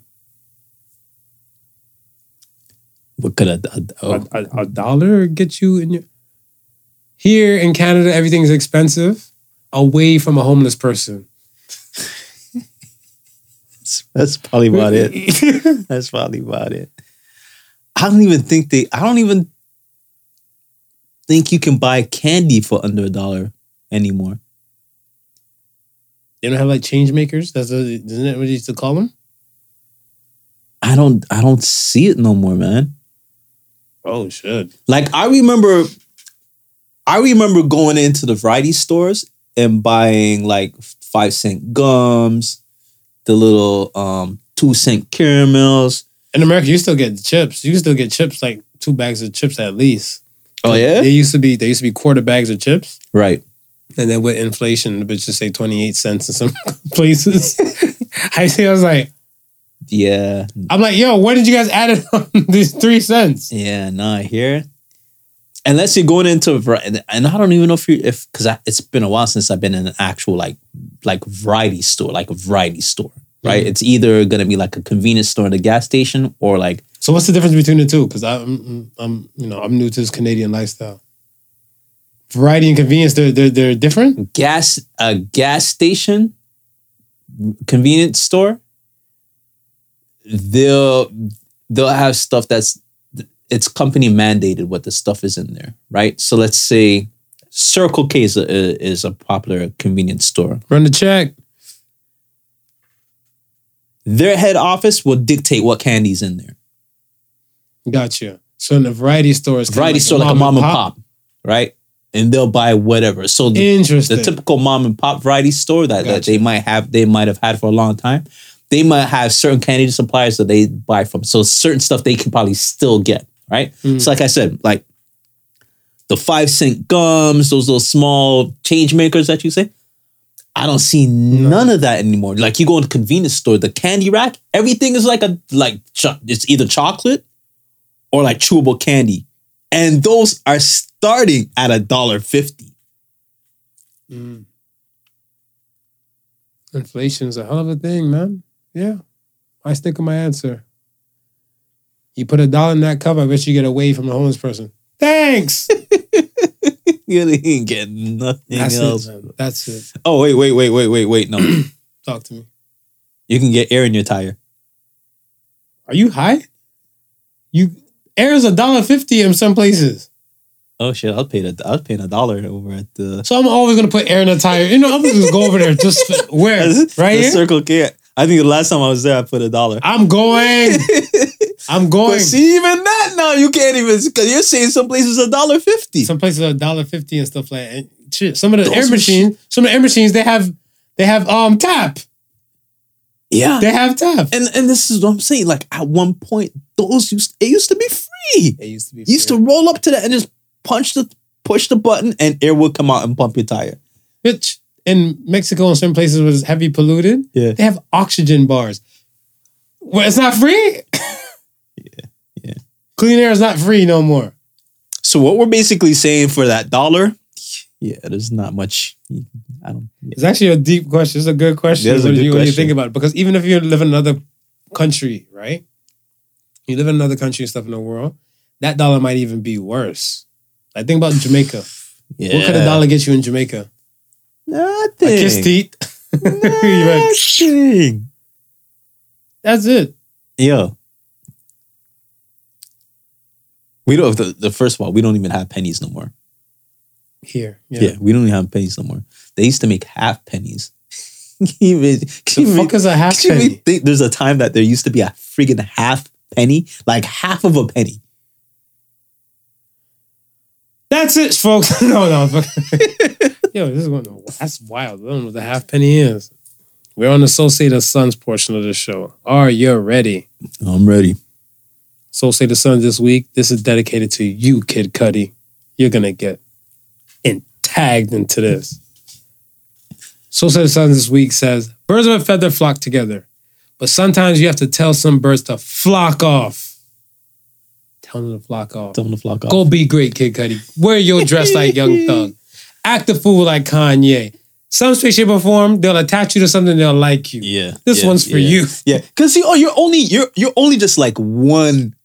What 3.16 3.36
could? 3.36 3.66
Oh, 4.02 4.28
A, 4.32 4.40
a, 4.40 4.62
a 4.62 4.66
dollar 4.66 5.26
get 5.28 5.62
you 5.62 5.78
in 5.78 5.90
your 5.92 6.04
here 7.16 7.58
in 7.58 7.74
Canada, 7.74 8.14
everything's 8.14 8.50
expensive. 8.50 9.30
Away 9.72 10.20
from 10.20 10.38
a 10.38 10.44
homeless 10.44 10.76
person. 10.76 11.26
That's 14.14 14.38
probably 14.38 14.68
about 14.68 14.94
it. 14.94 15.88
That's 15.88 16.10
probably 16.10 16.40
about 16.40 16.72
it. 16.72 16.90
I 17.96 18.10
don't 18.10 18.22
even 18.22 18.42
think 18.42 18.70
they. 18.70 18.88
I 18.92 19.00
don't 19.02 19.18
even 19.20 19.50
think 21.28 21.52
you 21.52 21.60
can 21.60 21.78
buy 21.78 22.04
candy 22.04 22.62
for 22.62 22.84
under 22.84 23.06
a 23.06 23.10
dollar 23.10 23.52
anymore. 23.92 24.40
They 26.42 26.50
don't 26.50 26.58
have 26.58 26.68
like 26.68 26.84
change 26.84 27.12
makers. 27.12 27.54
That's 27.54 27.72
a, 27.72 27.78
isn't 27.78 28.26
that 28.26 28.38
what 28.38 28.48
you 28.48 28.54
used 28.54 28.66
to 28.66 28.74
call 28.74 28.96
them? 28.96 29.14
I 30.82 30.96
don't. 30.96 31.26
I 31.32 31.42
don't 31.42 31.64
see 31.64 32.08
it 32.08 32.18
no 32.18 32.34
more, 32.34 32.56
man. 32.56 32.96
Oh, 34.06 34.30
should. 34.30 34.74
Like 34.88 35.14
I 35.14 35.28
remember, 35.28 35.84
I 37.08 37.20
remember 37.20 37.64
going 37.64 37.98
into 37.98 38.26
the 38.26 38.36
variety 38.36 38.74
stores 38.74 39.30
and 39.56 39.82
buying 39.82 40.46
like 40.46 40.76
five 40.82 41.34
cent 41.34 41.74
gums, 41.74 42.63
the 43.26 43.34
little 43.34 43.92
um 43.96 44.40
two 44.56 44.74
cent 44.74 45.10
caramels. 45.12 46.06
In 46.34 46.42
America, 46.42 46.68
you 46.68 46.78
still 46.78 46.96
get 46.96 47.22
chips. 47.24 47.64
You 47.64 47.72
can 47.72 47.80
still 47.80 47.94
get 47.94 48.12
chips 48.12 48.42
like 48.42 48.62
two 48.80 48.94
bags 48.94 49.22
of 49.22 49.34
chips 49.34 49.60
at 49.60 49.76
least. 49.76 50.24
Oh 50.64 50.74
yeah, 50.74 51.02
They 51.02 51.10
used 51.10 51.32
to 51.34 51.38
be 51.40 51.56
they 51.56 51.68
used 51.68 51.80
to 51.82 51.84
be 51.84 51.92
quarter 51.92 52.22
bags 52.22 52.50
of 52.50 52.60
chips. 52.60 53.00
right. 53.14 53.44
And 53.98 54.10
then 54.10 54.24
with 54.24 54.38
inflation, 54.38 55.00
the 55.00 55.06
bitch 55.06 55.26
just 55.26 55.38
say 55.38 55.52
28 55.52 55.96
cents 55.96 56.28
in 56.28 56.34
some 56.34 56.52
places. 56.94 57.56
I 58.36 58.48
see, 58.48 58.66
I 58.66 58.72
was 58.72 58.82
like, 58.82 59.12
Yeah, 59.88 60.48
I'm 60.72 60.82
like, 60.82 60.96
yo, 60.98 61.18
when 61.18 61.36
did 61.36 61.46
you 61.48 61.54
guys 61.54 61.70
add 61.70 61.92
it 61.92 62.06
on 62.12 62.28
these 62.50 62.74
three 62.74 63.00
cents? 63.00 63.52
yeah. 63.52 63.90
Nah, 63.92 64.18
here. 64.20 64.64
Unless 65.66 65.96
you're 65.96 66.06
going 66.08 66.26
into 66.26 66.56
a 66.56 66.80
and 67.10 67.28
I 67.28 67.38
don't 67.38 67.52
even 67.54 67.68
know 67.68 67.76
if 67.76 67.88
you 67.88 68.00
if 68.04 68.26
because 68.32 68.48
it's 68.66 68.82
been 68.82 69.04
a 69.04 69.10
while 69.10 69.28
since 69.28 69.52
I've 69.52 69.62
been 69.62 69.76
in 69.76 69.88
an 69.88 69.94
actual 70.00 70.36
like 70.36 70.58
like 71.06 71.24
variety 71.26 71.82
store, 71.82 72.12
like 72.12 72.30
a 72.30 72.34
variety 72.36 72.82
store, 72.82 73.12
right? 73.44 73.64
Mhm. 73.64 73.70
It's 73.70 73.84
either 73.84 74.26
gonna 74.26 74.46
be 74.46 74.56
like 74.56 74.76
a 74.78 74.82
convenience 74.82 75.30
store 75.30 75.46
and 75.46 75.54
a 75.54 75.60
gas 75.60 75.86
station, 75.86 76.36
or 76.40 76.58
like 76.58 76.84
So 77.00 77.12
what's 77.14 77.28
the 77.28 77.34
difference 77.34 77.56
between 77.56 77.78
the 77.80 77.86
two? 77.86 78.08
Because 78.08 78.24
I'm, 78.24 78.92
I'm, 78.98 79.30
you 79.36 79.48
know, 79.48 79.60
I'm 79.62 79.78
new 79.78 79.90
to 79.90 80.00
this 80.00 80.10
Canadian 80.10 80.52
lifestyle. 80.52 81.02
Variety 82.32 82.70
and 82.70 82.78
convenience, 82.78 83.14
they're 83.14 83.32
they're, 83.32 83.50
they're 83.50 83.76
different. 83.76 84.34
gas 84.34 84.80
a 85.00 85.16
gas 85.16 85.66
station 85.68 86.34
convenience 87.68 88.20
store 88.20 88.60
they'll 90.26 91.12
they'll 91.70 91.88
have 91.90 92.16
stuff 92.16 92.48
that's 92.48 92.80
it's 93.50 93.68
company 93.68 94.10
mandated 94.10 94.66
what 94.66 94.84
the 94.84 94.92
stuff 94.92 95.24
is 95.24 95.38
in 95.38 95.54
there 95.54 95.74
right 95.90 96.20
so 96.20 96.36
let's 96.36 96.58
say 96.58 97.08
circle 97.56 98.08
k 98.08 98.24
is 98.24 98.36
a, 98.36 98.84
is 98.84 99.04
a 99.06 99.12
popular 99.12 99.70
convenience 99.78 100.26
store 100.26 100.60
Run 100.70 100.84
the 100.86 100.90
check. 100.90 101.34
their 104.06 104.36
head 104.38 104.56
office 104.56 105.06
will 105.06 105.16
dictate 105.16 105.64
what 105.64 105.80
candy's 105.80 106.22
in 106.22 106.38
there 106.38 106.58
Gotcha. 107.92 108.40
So 108.56 108.78
in 108.78 108.84
the 108.84 108.92
variety 108.94 109.34
store, 109.34 109.60
it's 109.60 109.70
kinda 109.70 109.82
variety 109.82 110.00
store 110.00 110.20
like 110.20 110.32
a 110.32 110.36
mom 110.36 110.56
and 110.56 110.64
pop 110.64 110.98
right 111.44 111.76
and 112.14 112.32
they'll 112.32 112.50
buy 112.50 112.74
whatever 112.74 113.28
so 113.28 113.50
the, 113.50 113.76
Interesting. 113.76 114.18
the 114.18 114.24
typical 114.24 114.58
mom 114.58 114.86
and 114.86 114.98
pop 114.98 115.22
variety 115.22 115.52
store 115.52 115.86
that, 115.88 116.06
that 116.06 116.24
they 116.26 116.38
might 116.38 116.60
have 116.60 116.92
they 116.92 117.04
might 117.06 117.28
have 117.28 117.40
had 117.44 117.60
for 117.60 117.68
a 117.68 117.72
long 117.72 117.96
time 117.98 118.24
they 118.70 118.82
might 118.82 119.06
have 119.06 119.34
certain 119.34 119.60
candy 119.60 119.90
suppliers 119.92 120.38
that 120.38 120.48
they 120.48 120.68
buy 120.68 121.04
from 121.04 121.24
so 121.24 121.44
certain 121.44 121.80
stuff 121.82 122.04
they 122.06 122.16
can 122.16 122.32
probably 122.32 122.54
still 122.54 123.00
get 123.00 123.28
right 123.52 123.74
Mm. 123.84 124.02
so 124.02 124.10
like 124.10 124.22
i 124.22 124.28
said 124.28 124.58
like 124.64 124.86
the 126.14 126.22
five 126.22 126.50
cent 126.50 126.88
gums 126.88 127.50
those 127.50 127.68
little 127.68 127.80
small 127.80 128.56
change 128.64 128.94
makers 128.94 129.28
that 129.28 129.44
you 129.44 129.52
say 129.52 129.70
i 130.56 130.66
don't 130.66 130.80
see 130.80 131.08
none 131.08 131.70
of 131.70 131.82
that 131.82 132.00
anymore 132.00 132.36
like 132.36 132.60
you 132.60 132.66
go 132.66 132.78
in 132.78 132.84
the 132.84 132.90
convenience 132.90 133.34
store 133.34 133.58
the 133.58 133.70
candy 133.72 134.10
rack 134.10 134.38
everything 134.54 134.96
is 134.96 135.06
like 135.06 135.24
a 135.24 135.38
like 135.52 135.80
cho- 135.94 136.20
it's 136.28 136.50
either 136.50 136.68
chocolate 136.68 137.26
or 138.12 138.24
like 138.24 138.38
chewable 138.40 138.80
candy 138.80 139.26
and 139.72 140.04
those 140.04 140.42
are 140.46 140.60
starting 140.60 141.50
at 141.58 141.72
a 141.72 141.80
dollar 141.80 142.20
fifty 142.20 142.70
Mm. 144.12 144.46
Inflation's 146.74 147.38
a 147.38 147.46
hell 147.46 147.60
of 147.60 147.70
a 147.70 147.76
thing, 147.76 148.12
man. 148.12 148.44
Yeah. 148.74 148.98
I 149.66 149.74
stick 149.74 149.98
with 149.98 150.06
my 150.06 150.16
answer. 150.16 150.64
You 152.16 152.26
put 152.26 152.40
a 152.40 152.48
dollar 152.48 152.74
in 152.74 152.82
that 152.82 153.00
cup, 153.00 153.18
I 153.18 153.26
bet 153.26 153.48
you 153.48 153.54
get 153.54 153.66
away 153.66 153.94
from 153.94 154.06
the 154.06 154.12
homeless 154.12 154.38
person. 154.38 154.72
Thanks. 155.00 155.68
You 157.14 157.40
ain't 157.44 157.68
getting 157.68 158.18
nothing 158.18 158.58
That's 158.58 158.78
else. 158.80 159.08
it. 159.08 159.38
That's 159.38 159.68
it. 159.68 159.94
Oh 160.06 160.22
wait, 160.22 160.34
wait, 160.34 160.52
wait, 160.52 160.70
wait, 160.70 160.88
wait, 160.88 161.06
wait. 161.06 161.30
No, 161.30 161.40
Talk 162.06 162.24
to 162.24 162.34
me. 162.34 162.46
you 163.28 163.40
can 163.40 163.52
get 163.52 163.72
air 163.72 163.86
in 163.86 163.94
your 163.94 164.04
tire. 164.04 164.38
Are 165.88 165.96
you 165.96 166.10
high? 166.12 166.42
You 167.52 167.72
air 168.18 168.34
is 168.34 168.46
a 168.46 168.52
dollar 168.52 168.82
fifty 168.84 169.22
in 169.22 169.34
some 169.34 169.54
places. 169.56 170.10
Oh 170.80 170.92
shit! 170.92 171.14
I'll 171.16 171.26
pay. 171.26 171.46
I 171.66 171.72
was 171.72 171.82
paying 171.82 172.02
a 172.02 172.08
dollar 172.08 172.44
over 172.46 172.74
at 172.74 172.94
the. 172.96 173.24
So 173.24 173.38
I'm 173.40 173.48
always 173.48 173.76
gonna 173.76 173.88
put 173.90 174.10
air 174.10 174.22
in 174.22 174.28
the 174.28 174.38
tire. 174.38 174.66
You 174.66 174.80
know, 174.80 174.94
I'm 174.94 175.02
gonna 175.02 175.14
just 175.14 175.32
go 175.32 175.44
over 175.46 175.60
there. 175.60 175.74
Just 175.76 176.06
for- 176.08 176.36
where? 176.36 176.68
Right 176.98 177.16
the 177.16 177.22
here. 177.22 177.32
Circle 177.32 177.62
K. 177.62 177.90
I 178.16 178.28
think 178.28 178.42
the 178.42 178.48
last 178.48 178.70
time 178.70 178.82
I 178.82 178.90
was 178.90 179.04
there, 179.04 179.18
I 179.18 179.22
put 179.24 179.42
a 179.42 179.50
dollar. 179.50 179.80
I'm 179.84 180.08
going. 180.08 180.72
I'm 181.70 181.90
going. 181.90 182.12
But 182.14 182.22
see, 182.22 182.56
even 182.56 182.84
that 182.84 183.14
now 183.16 183.34
you 183.34 183.50
can't 183.50 183.76
even 183.78 184.00
because 184.06 184.32
you're 184.32 184.42
saying 184.42 184.70
some 184.70 184.88
places 184.88 185.18
a 185.18 185.30
dollar 185.30 185.60
fifty. 185.60 186.04
some 186.04 186.18
places 186.20 186.42
are 186.42 186.50
a 186.50 186.54
dollar 186.54 186.84
fifty 186.84 187.18
and 187.18 187.28
stuff 187.28 187.52
like 187.52 187.62
that. 187.70 187.74
And 187.78 187.90
shit. 188.14 188.38
Some 188.38 188.54
of 188.54 188.60
the 188.60 188.66
Those 188.66 188.78
air 188.78 188.84
are 188.86 188.90
machines, 188.90 189.38
some 189.50 189.64
of 189.66 189.70
the 189.70 189.74
air 189.76 189.80
machines, 189.82 190.12
they 190.14 190.24
have 190.24 190.54
they 190.98 191.06
have 191.06 191.28
um 191.30 191.58
tap. 191.58 192.00
Yeah, 193.30 193.60
They 193.60 193.72
have 193.72 193.96
tap. 193.96 194.28
and 194.32 194.48
and 194.56 194.70
this 194.70 194.92
is 194.92 195.02
what 195.04 195.10
I'm 195.12 195.20
saying. 195.20 195.48
Like 195.48 195.66
at 195.72 195.88
one 195.88 196.14
point, 196.14 196.52
those 196.76 197.12
used 197.12 197.36
it 197.40 197.48
used 197.48 197.70
to 197.70 197.76
be 197.76 197.88
free. 197.88 198.56
It 198.60 198.68
used 198.68 198.90
to 198.90 198.96
be. 198.96 199.04
You 199.08 199.14
used 199.14 199.28
to 199.30 199.38
roll 199.38 199.70
up 199.70 199.82
to 199.82 199.92
that 199.92 200.04
and 200.04 200.14
just 200.14 200.30
punch 200.64 200.94
the 200.94 201.10
push 201.44 201.68
the 201.68 201.76
button, 201.76 202.14
and 202.20 202.42
air 202.44 202.54
would 202.54 202.74
come 202.76 202.92
out 202.92 203.04
and 203.04 203.18
pump 203.18 203.36
your 203.36 203.46
tire. 203.46 203.80
Bitch, 204.24 204.60
in 204.86 205.18
Mexico 205.26 205.68
and 205.70 205.78
certain 205.78 205.96
places 205.96 206.22
was 206.22 206.44
heavy 206.44 206.70
polluted. 206.70 207.26
Yeah. 207.34 207.54
They 207.54 207.64
have 207.64 207.80
oxygen 207.92 208.46
bars. 208.46 208.82
Well, 209.80 210.08
it's 210.08 210.16
not 210.18 210.36
free. 210.36 210.82
Yeah, 213.04 213.10
yeah. 213.10 213.16
Clean 213.16 213.26
air 213.26 213.32
is 213.32 213.40
not 213.40 213.58
free 213.58 213.86
no 213.86 214.02
more. 214.02 214.34
So 215.04 215.20
what 215.22 215.38
we're 215.38 215.46
basically 215.46 215.94
saying 215.94 216.30
for 216.30 216.48
that 216.48 216.70
dollar, 216.70 217.16
yeah, 217.80 217.98
there's 218.04 218.32
not 218.32 218.54
much. 218.54 218.98
I 219.64 219.72
don't. 219.74 219.90
Yeah. 220.02 220.14
It's 220.14 220.24
actually 220.24 220.48
a 220.48 220.58
deep 220.58 220.90
question. 220.90 221.20
It's 221.20 221.28
a 221.28 221.34
good 221.34 221.58
question 221.58 221.90
Yeah, 221.90 221.96
it's 221.96 222.06
a 222.06 222.08
when, 222.08 222.16
good 222.16 222.24
you, 222.24 222.34
when 222.34 222.46
you 222.46 222.52
think 222.52 222.72
about 222.72 222.88
it. 222.88 222.94
Because 222.94 223.14
even 223.16 223.36
if 223.36 223.46
you 223.46 223.60
live 223.60 223.82
in 223.82 223.90
another 223.90 224.22
country, 224.74 225.28
right? 225.32 225.66
You 226.66 226.78
live 226.78 226.88
in 226.88 226.96
another 226.96 227.18
country 227.18 227.44
and 227.44 227.50
stuff 227.50 227.66
in 227.66 227.72
the 227.72 227.80
world, 227.80 228.16
that 228.62 228.78
dollar 228.78 229.00
might 229.02 229.18
even 229.18 229.42
be 229.42 229.58
worse. 229.58 230.26
Like 230.76 230.88
think 230.88 230.98
about 230.98 231.14
Jamaica. 231.14 231.64
Yeah. 232.18 232.36
What 232.38 232.46
could 232.46 232.56
a 232.56 232.66
dollar 232.66 232.88
get 232.88 233.06
you 233.06 233.14
in 233.14 233.22
Jamaica? 233.22 233.70
Nothing. 234.48 235.10
A 235.10 235.18
kiss 235.18 235.44
teeth. 235.44 235.76
Nothing. 236.14 238.08
That's 239.42 239.66
it. 239.66 239.94
Yeah. 240.38 240.70
We 243.86 243.96
don't. 243.96 244.16
The, 244.18 244.36
the 244.38 244.52
first 244.52 244.76
of 244.76 244.82
all, 244.82 244.94
we 244.94 245.02
don't 245.02 245.16
even 245.16 245.32
have 245.32 245.50
pennies 245.50 245.82
no 245.82 245.90
more. 245.90 246.12
Here. 247.22 247.60
Yeah. 247.70 247.82
Yeah. 247.82 247.96
we 248.00 248.12
don't 248.12 248.24
even 248.24 248.34
have 248.34 248.52
pennies 248.52 248.78
no 248.78 248.84
more. 248.84 249.04
They 249.36 249.44
used 249.44 249.62
to 249.62 249.68
make 249.68 249.84
half 249.86 250.24
pennies. 250.26 250.72
Even, 251.60 252.00
The 252.00 252.06
fuck 252.06 252.38
even- 252.38 252.76
is 252.76 252.86
a 252.86 252.96
half 252.96 253.22
penny? 253.22 253.50
think 253.66 253.84
there's 253.84 254.02
a 254.02 254.10
time 254.10 254.38
that 254.38 254.54
there 254.54 254.64
used 254.64 254.84
to 254.86 254.90
be 254.92 255.02
a 255.02 255.08
friggin' 255.18 255.60
half 255.60 256.10
penny, 256.36 256.68
like 256.86 257.04
half 257.06 257.44
of 257.44 257.56
a 257.58 257.66
penny. 257.68 258.02
That's 260.90 261.18
it, 261.18 261.34
folks. 261.34 261.82
no, 261.82 262.08
no. 262.10 262.26
Yo, 263.54 263.68
this 263.68 263.80
is 263.80 263.88
going 263.90 264.04
to, 264.04 264.24
that's 264.40 264.62
wild. 264.62 265.02
I 265.02 265.04
don't 265.06 265.20
know 265.20 265.26
what 265.26 265.34
the 265.34 265.42
half 265.42 265.68
penny 265.68 265.98
is. 266.00 266.32
We're 266.96 267.10
on 267.10 267.22
the 267.22 267.26
Associated 267.26 267.82
Sons 267.82 268.16
portion 268.16 268.56
of 268.56 268.64
the 268.64 268.74
show. 268.74 269.14
Are 269.26 269.50
you 269.50 269.76
ready? 269.78 270.30
I'm 270.66 270.88
ready. 270.88 271.16
Associated 272.14 272.56
Sons 272.56 272.84
this 272.84 273.00
week. 273.00 273.26
This 273.34 273.50
is 273.50 273.64
dedicated 273.64 274.12
to 274.14 274.24
you, 274.24 274.62
Kid 274.62 274.94
Cudi. 274.94 275.34
You're 275.78 275.90
gonna 275.90 276.12
get 276.12 276.40
in 277.24 277.44
tagged 277.64 278.14
into 278.14 278.40
this. 278.40 278.80
Associated 280.30 280.70
Sons 280.70 280.96
this 280.96 281.10
week 281.10 281.32
says 281.32 281.70
birds 281.88 282.06
of 282.06 282.22
a 282.22 282.24
feather 282.24 282.52
flock 282.52 282.78
together, 282.78 283.28
but 283.80 283.90
sometimes 283.90 284.40
you 284.40 284.46
have 284.46 284.56
to 284.58 284.68
tell 284.68 284.94
some 284.94 285.20
birds 285.20 285.42
to 285.44 285.58
flock 285.58 286.22
off. 286.22 286.78
Tell 288.04 288.22
them 288.22 288.40
to 288.40 288.46
flock 288.46 288.76
off. 288.76 288.94
Tell 288.94 289.06
them 289.06 289.14
to 289.14 289.20
flock 289.20 289.46
off. 289.46 289.52
Go 289.52 289.66
be 289.66 289.86
great, 289.88 290.14
Kid 290.14 290.36
Cudi. 290.36 290.60
Wear 290.78 291.00
your 291.00 291.26
dress 291.26 291.52
like 291.56 291.74
Young 291.74 291.98
Thug. 292.08 292.36
Act 292.86 293.10
a 293.10 293.16
fool 293.16 293.46
like 293.46 293.64
Kanye. 293.64 294.36
Some 294.70 294.96
way, 295.04 295.12
shape, 295.12 295.30
or 295.30 295.40
form, 295.40 295.82
they'll 295.82 295.98
attach 295.98 296.36
you 296.36 296.42
to 296.42 296.48
something. 296.48 296.78
They'll 296.78 296.94
like 296.94 297.34
you. 297.34 297.42
Yeah. 297.42 297.74
This 297.86 298.02
yeah, 298.02 298.08
one's 298.08 298.30
for 298.30 298.38
yeah. 298.38 298.50
you. 298.50 298.66
Yeah, 298.86 298.98
because 299.00 299.36
you, 299.36 299.44
oh, 299.46 299.56
you're 299.56 299.74
only 299.76 300.00
you're 300.00 300.28
you're 300.36 300.54
only 300.56 300.78
just 300.78 300.98
like 300.98 301.18
one 301.18 301.96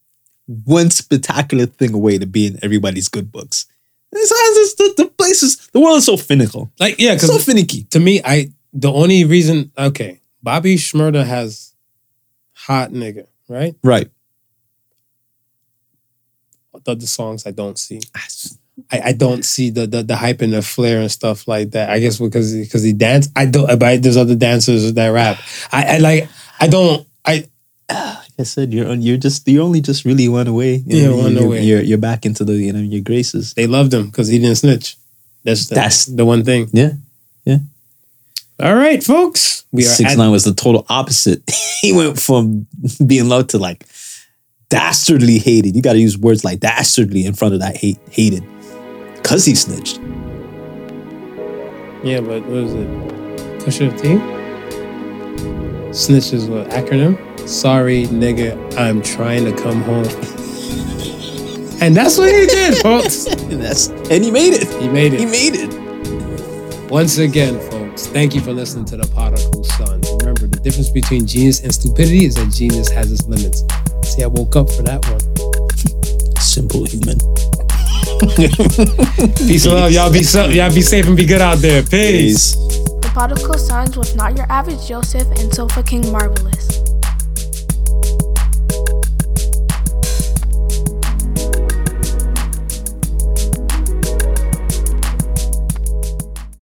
one 0.48 0.90
spectacular 0.90 1.66
thing 1.66 1.92
away 1.94 2.18
to 2.18 2.26
be 2.26 2.46
in 2.48 2.58
everybody's 2.62 3.08
good 3.08 3.30
books. 3.30 3.66
It's, 4.10 4.32
it's, 4.32 4.74
the, 4.74 5.04
the 5.04 5.10
place 5.10 5.42
is 5.42 5.68
the 5.72 5.80
world 5.80 5.98
is 5.98 6.06
so 6.06 6.16
finical, 6.16 6.70
Like, 6.80 6.98
yeah, 6.98 7.16
so 7.18 7.38
finicky. 7.38 7.84
to 7.90 8.00
me, 8.00 8.20
I 8.24 8.50
the 8.72 8.90
only 8.90 9.24
reason 9.24 9.70
okay, 9.76 10.20
Bobby 10.42 10.76
Shmurda 10.76 11.26
has 11.26 11.74
hot 12.54 12.90
nigga, 12.90 13.26
right? 13.48 13.74
Right. 13.84 14.10
The 16.84 16.92
other 16.92 17.06
songs 17.06 17.46
I 17.46 17.50
don't 17.50 17.78
see. 17.78 18.00
I, 18.90 19.00
I 19.06 19.12
don't 19.12 19.44
see 19.44 19.70
the, 19.70 19.86
the 19.86 20.02
the 20.02 20.16
hype 20.16 20.40
and 20.40 20.52
the 20.52 20.62
flair 20.62 21.00
and 21.00 21.10
stuff 21.10 21.48
like 21.48 21.72
that. 21.72 21.90
I 21.90 21.98
guess 21.98 22.18
because 22.18 22.54
because 22.54 22.82
he 22.82 22.92
dance. 22.92 23.28
I 23.36 23.46
don't. 23.46 23.78
But 23.78 24.02
there's 24.02 24.16
other 24.16 24.36
dancers 24.36 24.92
that 24.94 25.08
rap. 25.08 25.38
I, 25.72 25.96
I 25.96 25.98
like. 25.98 26.28
I 26.60 26.68
don't. 26.68 27.06
I 27.26 27.48
I 28.38 28.44
said, 28.44 28.72
you're 28.72 28.88
on- 28.88 29.02
you're 29.02 29.16
just 29.16 29.46
you're 29.48 29.64
only 29.64 29.80
just 29.80 30.04
really 30.04 30.28
one 30.28 30.46
away. 30.46 30.76
You 30.86 30.96
Yeah, 30.96 31.06
know, 31.08 31.16
one 31.16 31.32
you're, 31.34 31.44
away. 31.44 31.62
You're 31.64 31.82
you're 31.82 31.98
back 31.98 32.24
into 32.24 32.44
the 32.44 32.54
you 32.54 32.72
know 32.72 32.78
your 32.80 33.00
graces. 33.02 33.52
they 33.54 33.66
loved 33.66 33.92
him 33.92 34.06
because 34.06 34.28
he 34.28 34.38
didn't 34.38 34.56
snitch. 34.56 34.96
That's 35.44 35.66
the, 35.68 35.74
That's- 35.74 36.04
the 36.06 36.24
one 36.24 36.44
thing. 36.44 36.68
Yeah. 36.72 36.92
Yeah. 37.44 37.58
All 38.60 38.74
right, 38.74 39.02
folks. 39.02 39.64
We 39.72 39.82
are 39.84 39.88
Six 39.88 40.12
at, 40.12 40.18
nine 40.18 40.30
was 40.30 40.44
the 40.44 40.54
total 40.54 40.84
opposite. 40.88 41.42
he 41.82 41.92
went 41.92 42.20
from 42.20 42.66
being 43.04 43.28
loved 43.28 43.50
to 43.50 43.58
like 43.58 43.86
dastardly 44.68 45.38
hated. 45.38 45.74
You 45.76 45.82
got 45.82 45.92
to 45.94 45.98
use 46.00 46.16
words 46.18 46.44
like 46.44 46.60
dastardly 46.60 47.24
in 47.26 47.34
front 47.34 47.54
of 47.54 47.60
that 47.60 47.76
hate 47.76 47.98
hated 48.10 48.44
because 49.16 49.44
he 49.44 49.54
snitched. 49.54 49.98
yeah, 52.04 52.20
but 52.20 52.42
what 52.46 52.58
is 52.64 52.74
it? 52.74 52.88
Pusha 53.62 53.90
T. 54.00 54.18
Snitch 55.92 56.32
is 56.32 56.46
what 56.46 56.68
acronym? 56.70 57.16
Sorry, 57.48 58.04
nigga, 58.04 58.76
I'm 58.76 59.00
trying 59.00 59.46
to 59.46 59.52
come 59.52 59.80
home. 59.80 60.04
And 61.80 61.96
that's 61.96 62.18
what 62.18 62.28
he 62.28 62.44
did, 62.44 62.76
folks. 62.82 63.24
And 63.24 63.62
that's 63.62 63.88
and 63.88 64.22
he 64.22 64.30
made 64.30 64.52
it. 64.52 64.68
He 64.82 64.86
made 64.86 65.14
it. 65.14 65.20
He 65.20 65.24
made 65.24 65.54
it. 65.54 66.90
Once 66.90 67.16
again, 67.16 67.58
folks, 67.70 68.06
thank 68.06 68.34
you 68.34 68.42
for 68.42 68.52
listening 68.52 68.84
to 68.84 68.98
the 68.98 69.06
Particle 69.14 69.64
Sun. 69.64 70.02
Remember, 70.18 70.46
the 70.46 70.60
difference 70.62 70.90
between 70.90 71.26
genius 71.26 71.62
and 71.62 71.72
stupidity 71.72 72.26
is 72.26 72.34
that 72.34 72.52
genius 72.52 72.90
has 72.90 73.10
its 73.10 73.26
limits. 73.26 73.64
See, 74.02 74.22
I 74.22 74.26
woke 74.26 74.54
up 74.54 74.68
for 74.68 74.82
that 74.82 75.00
one. 75.08 76.36
Simple 76.36 76.84
human. 76.84 77.16
Peace 79.48 79.64
and 79.64 79.74
love. 79.74 79.90
Y'all 79.90 80.12
be 80.12 80.22
so, 80.22 80.48
y'all 80.48 80.74
be 80.74 80.82
safe 80.82 81.06
and 81.06 81.16
be 81.16 81.24
good 81.24 81.40
out 81.40 81.58
there. 81.58 81.82
Peace. 81.82 82.56
The 82.56 83.10
Particle 83.14 83.56
Sons 83.56 83.96
was 83.96 84.14
not 84.14 84.36
your 84.36 84.44
average 84.52 84.86
Joseph 84.86 85.26
and 85.40 85.54
Sofa 85.54 85.82
King 85.82 86.12
Marvelous. 86.12 86.87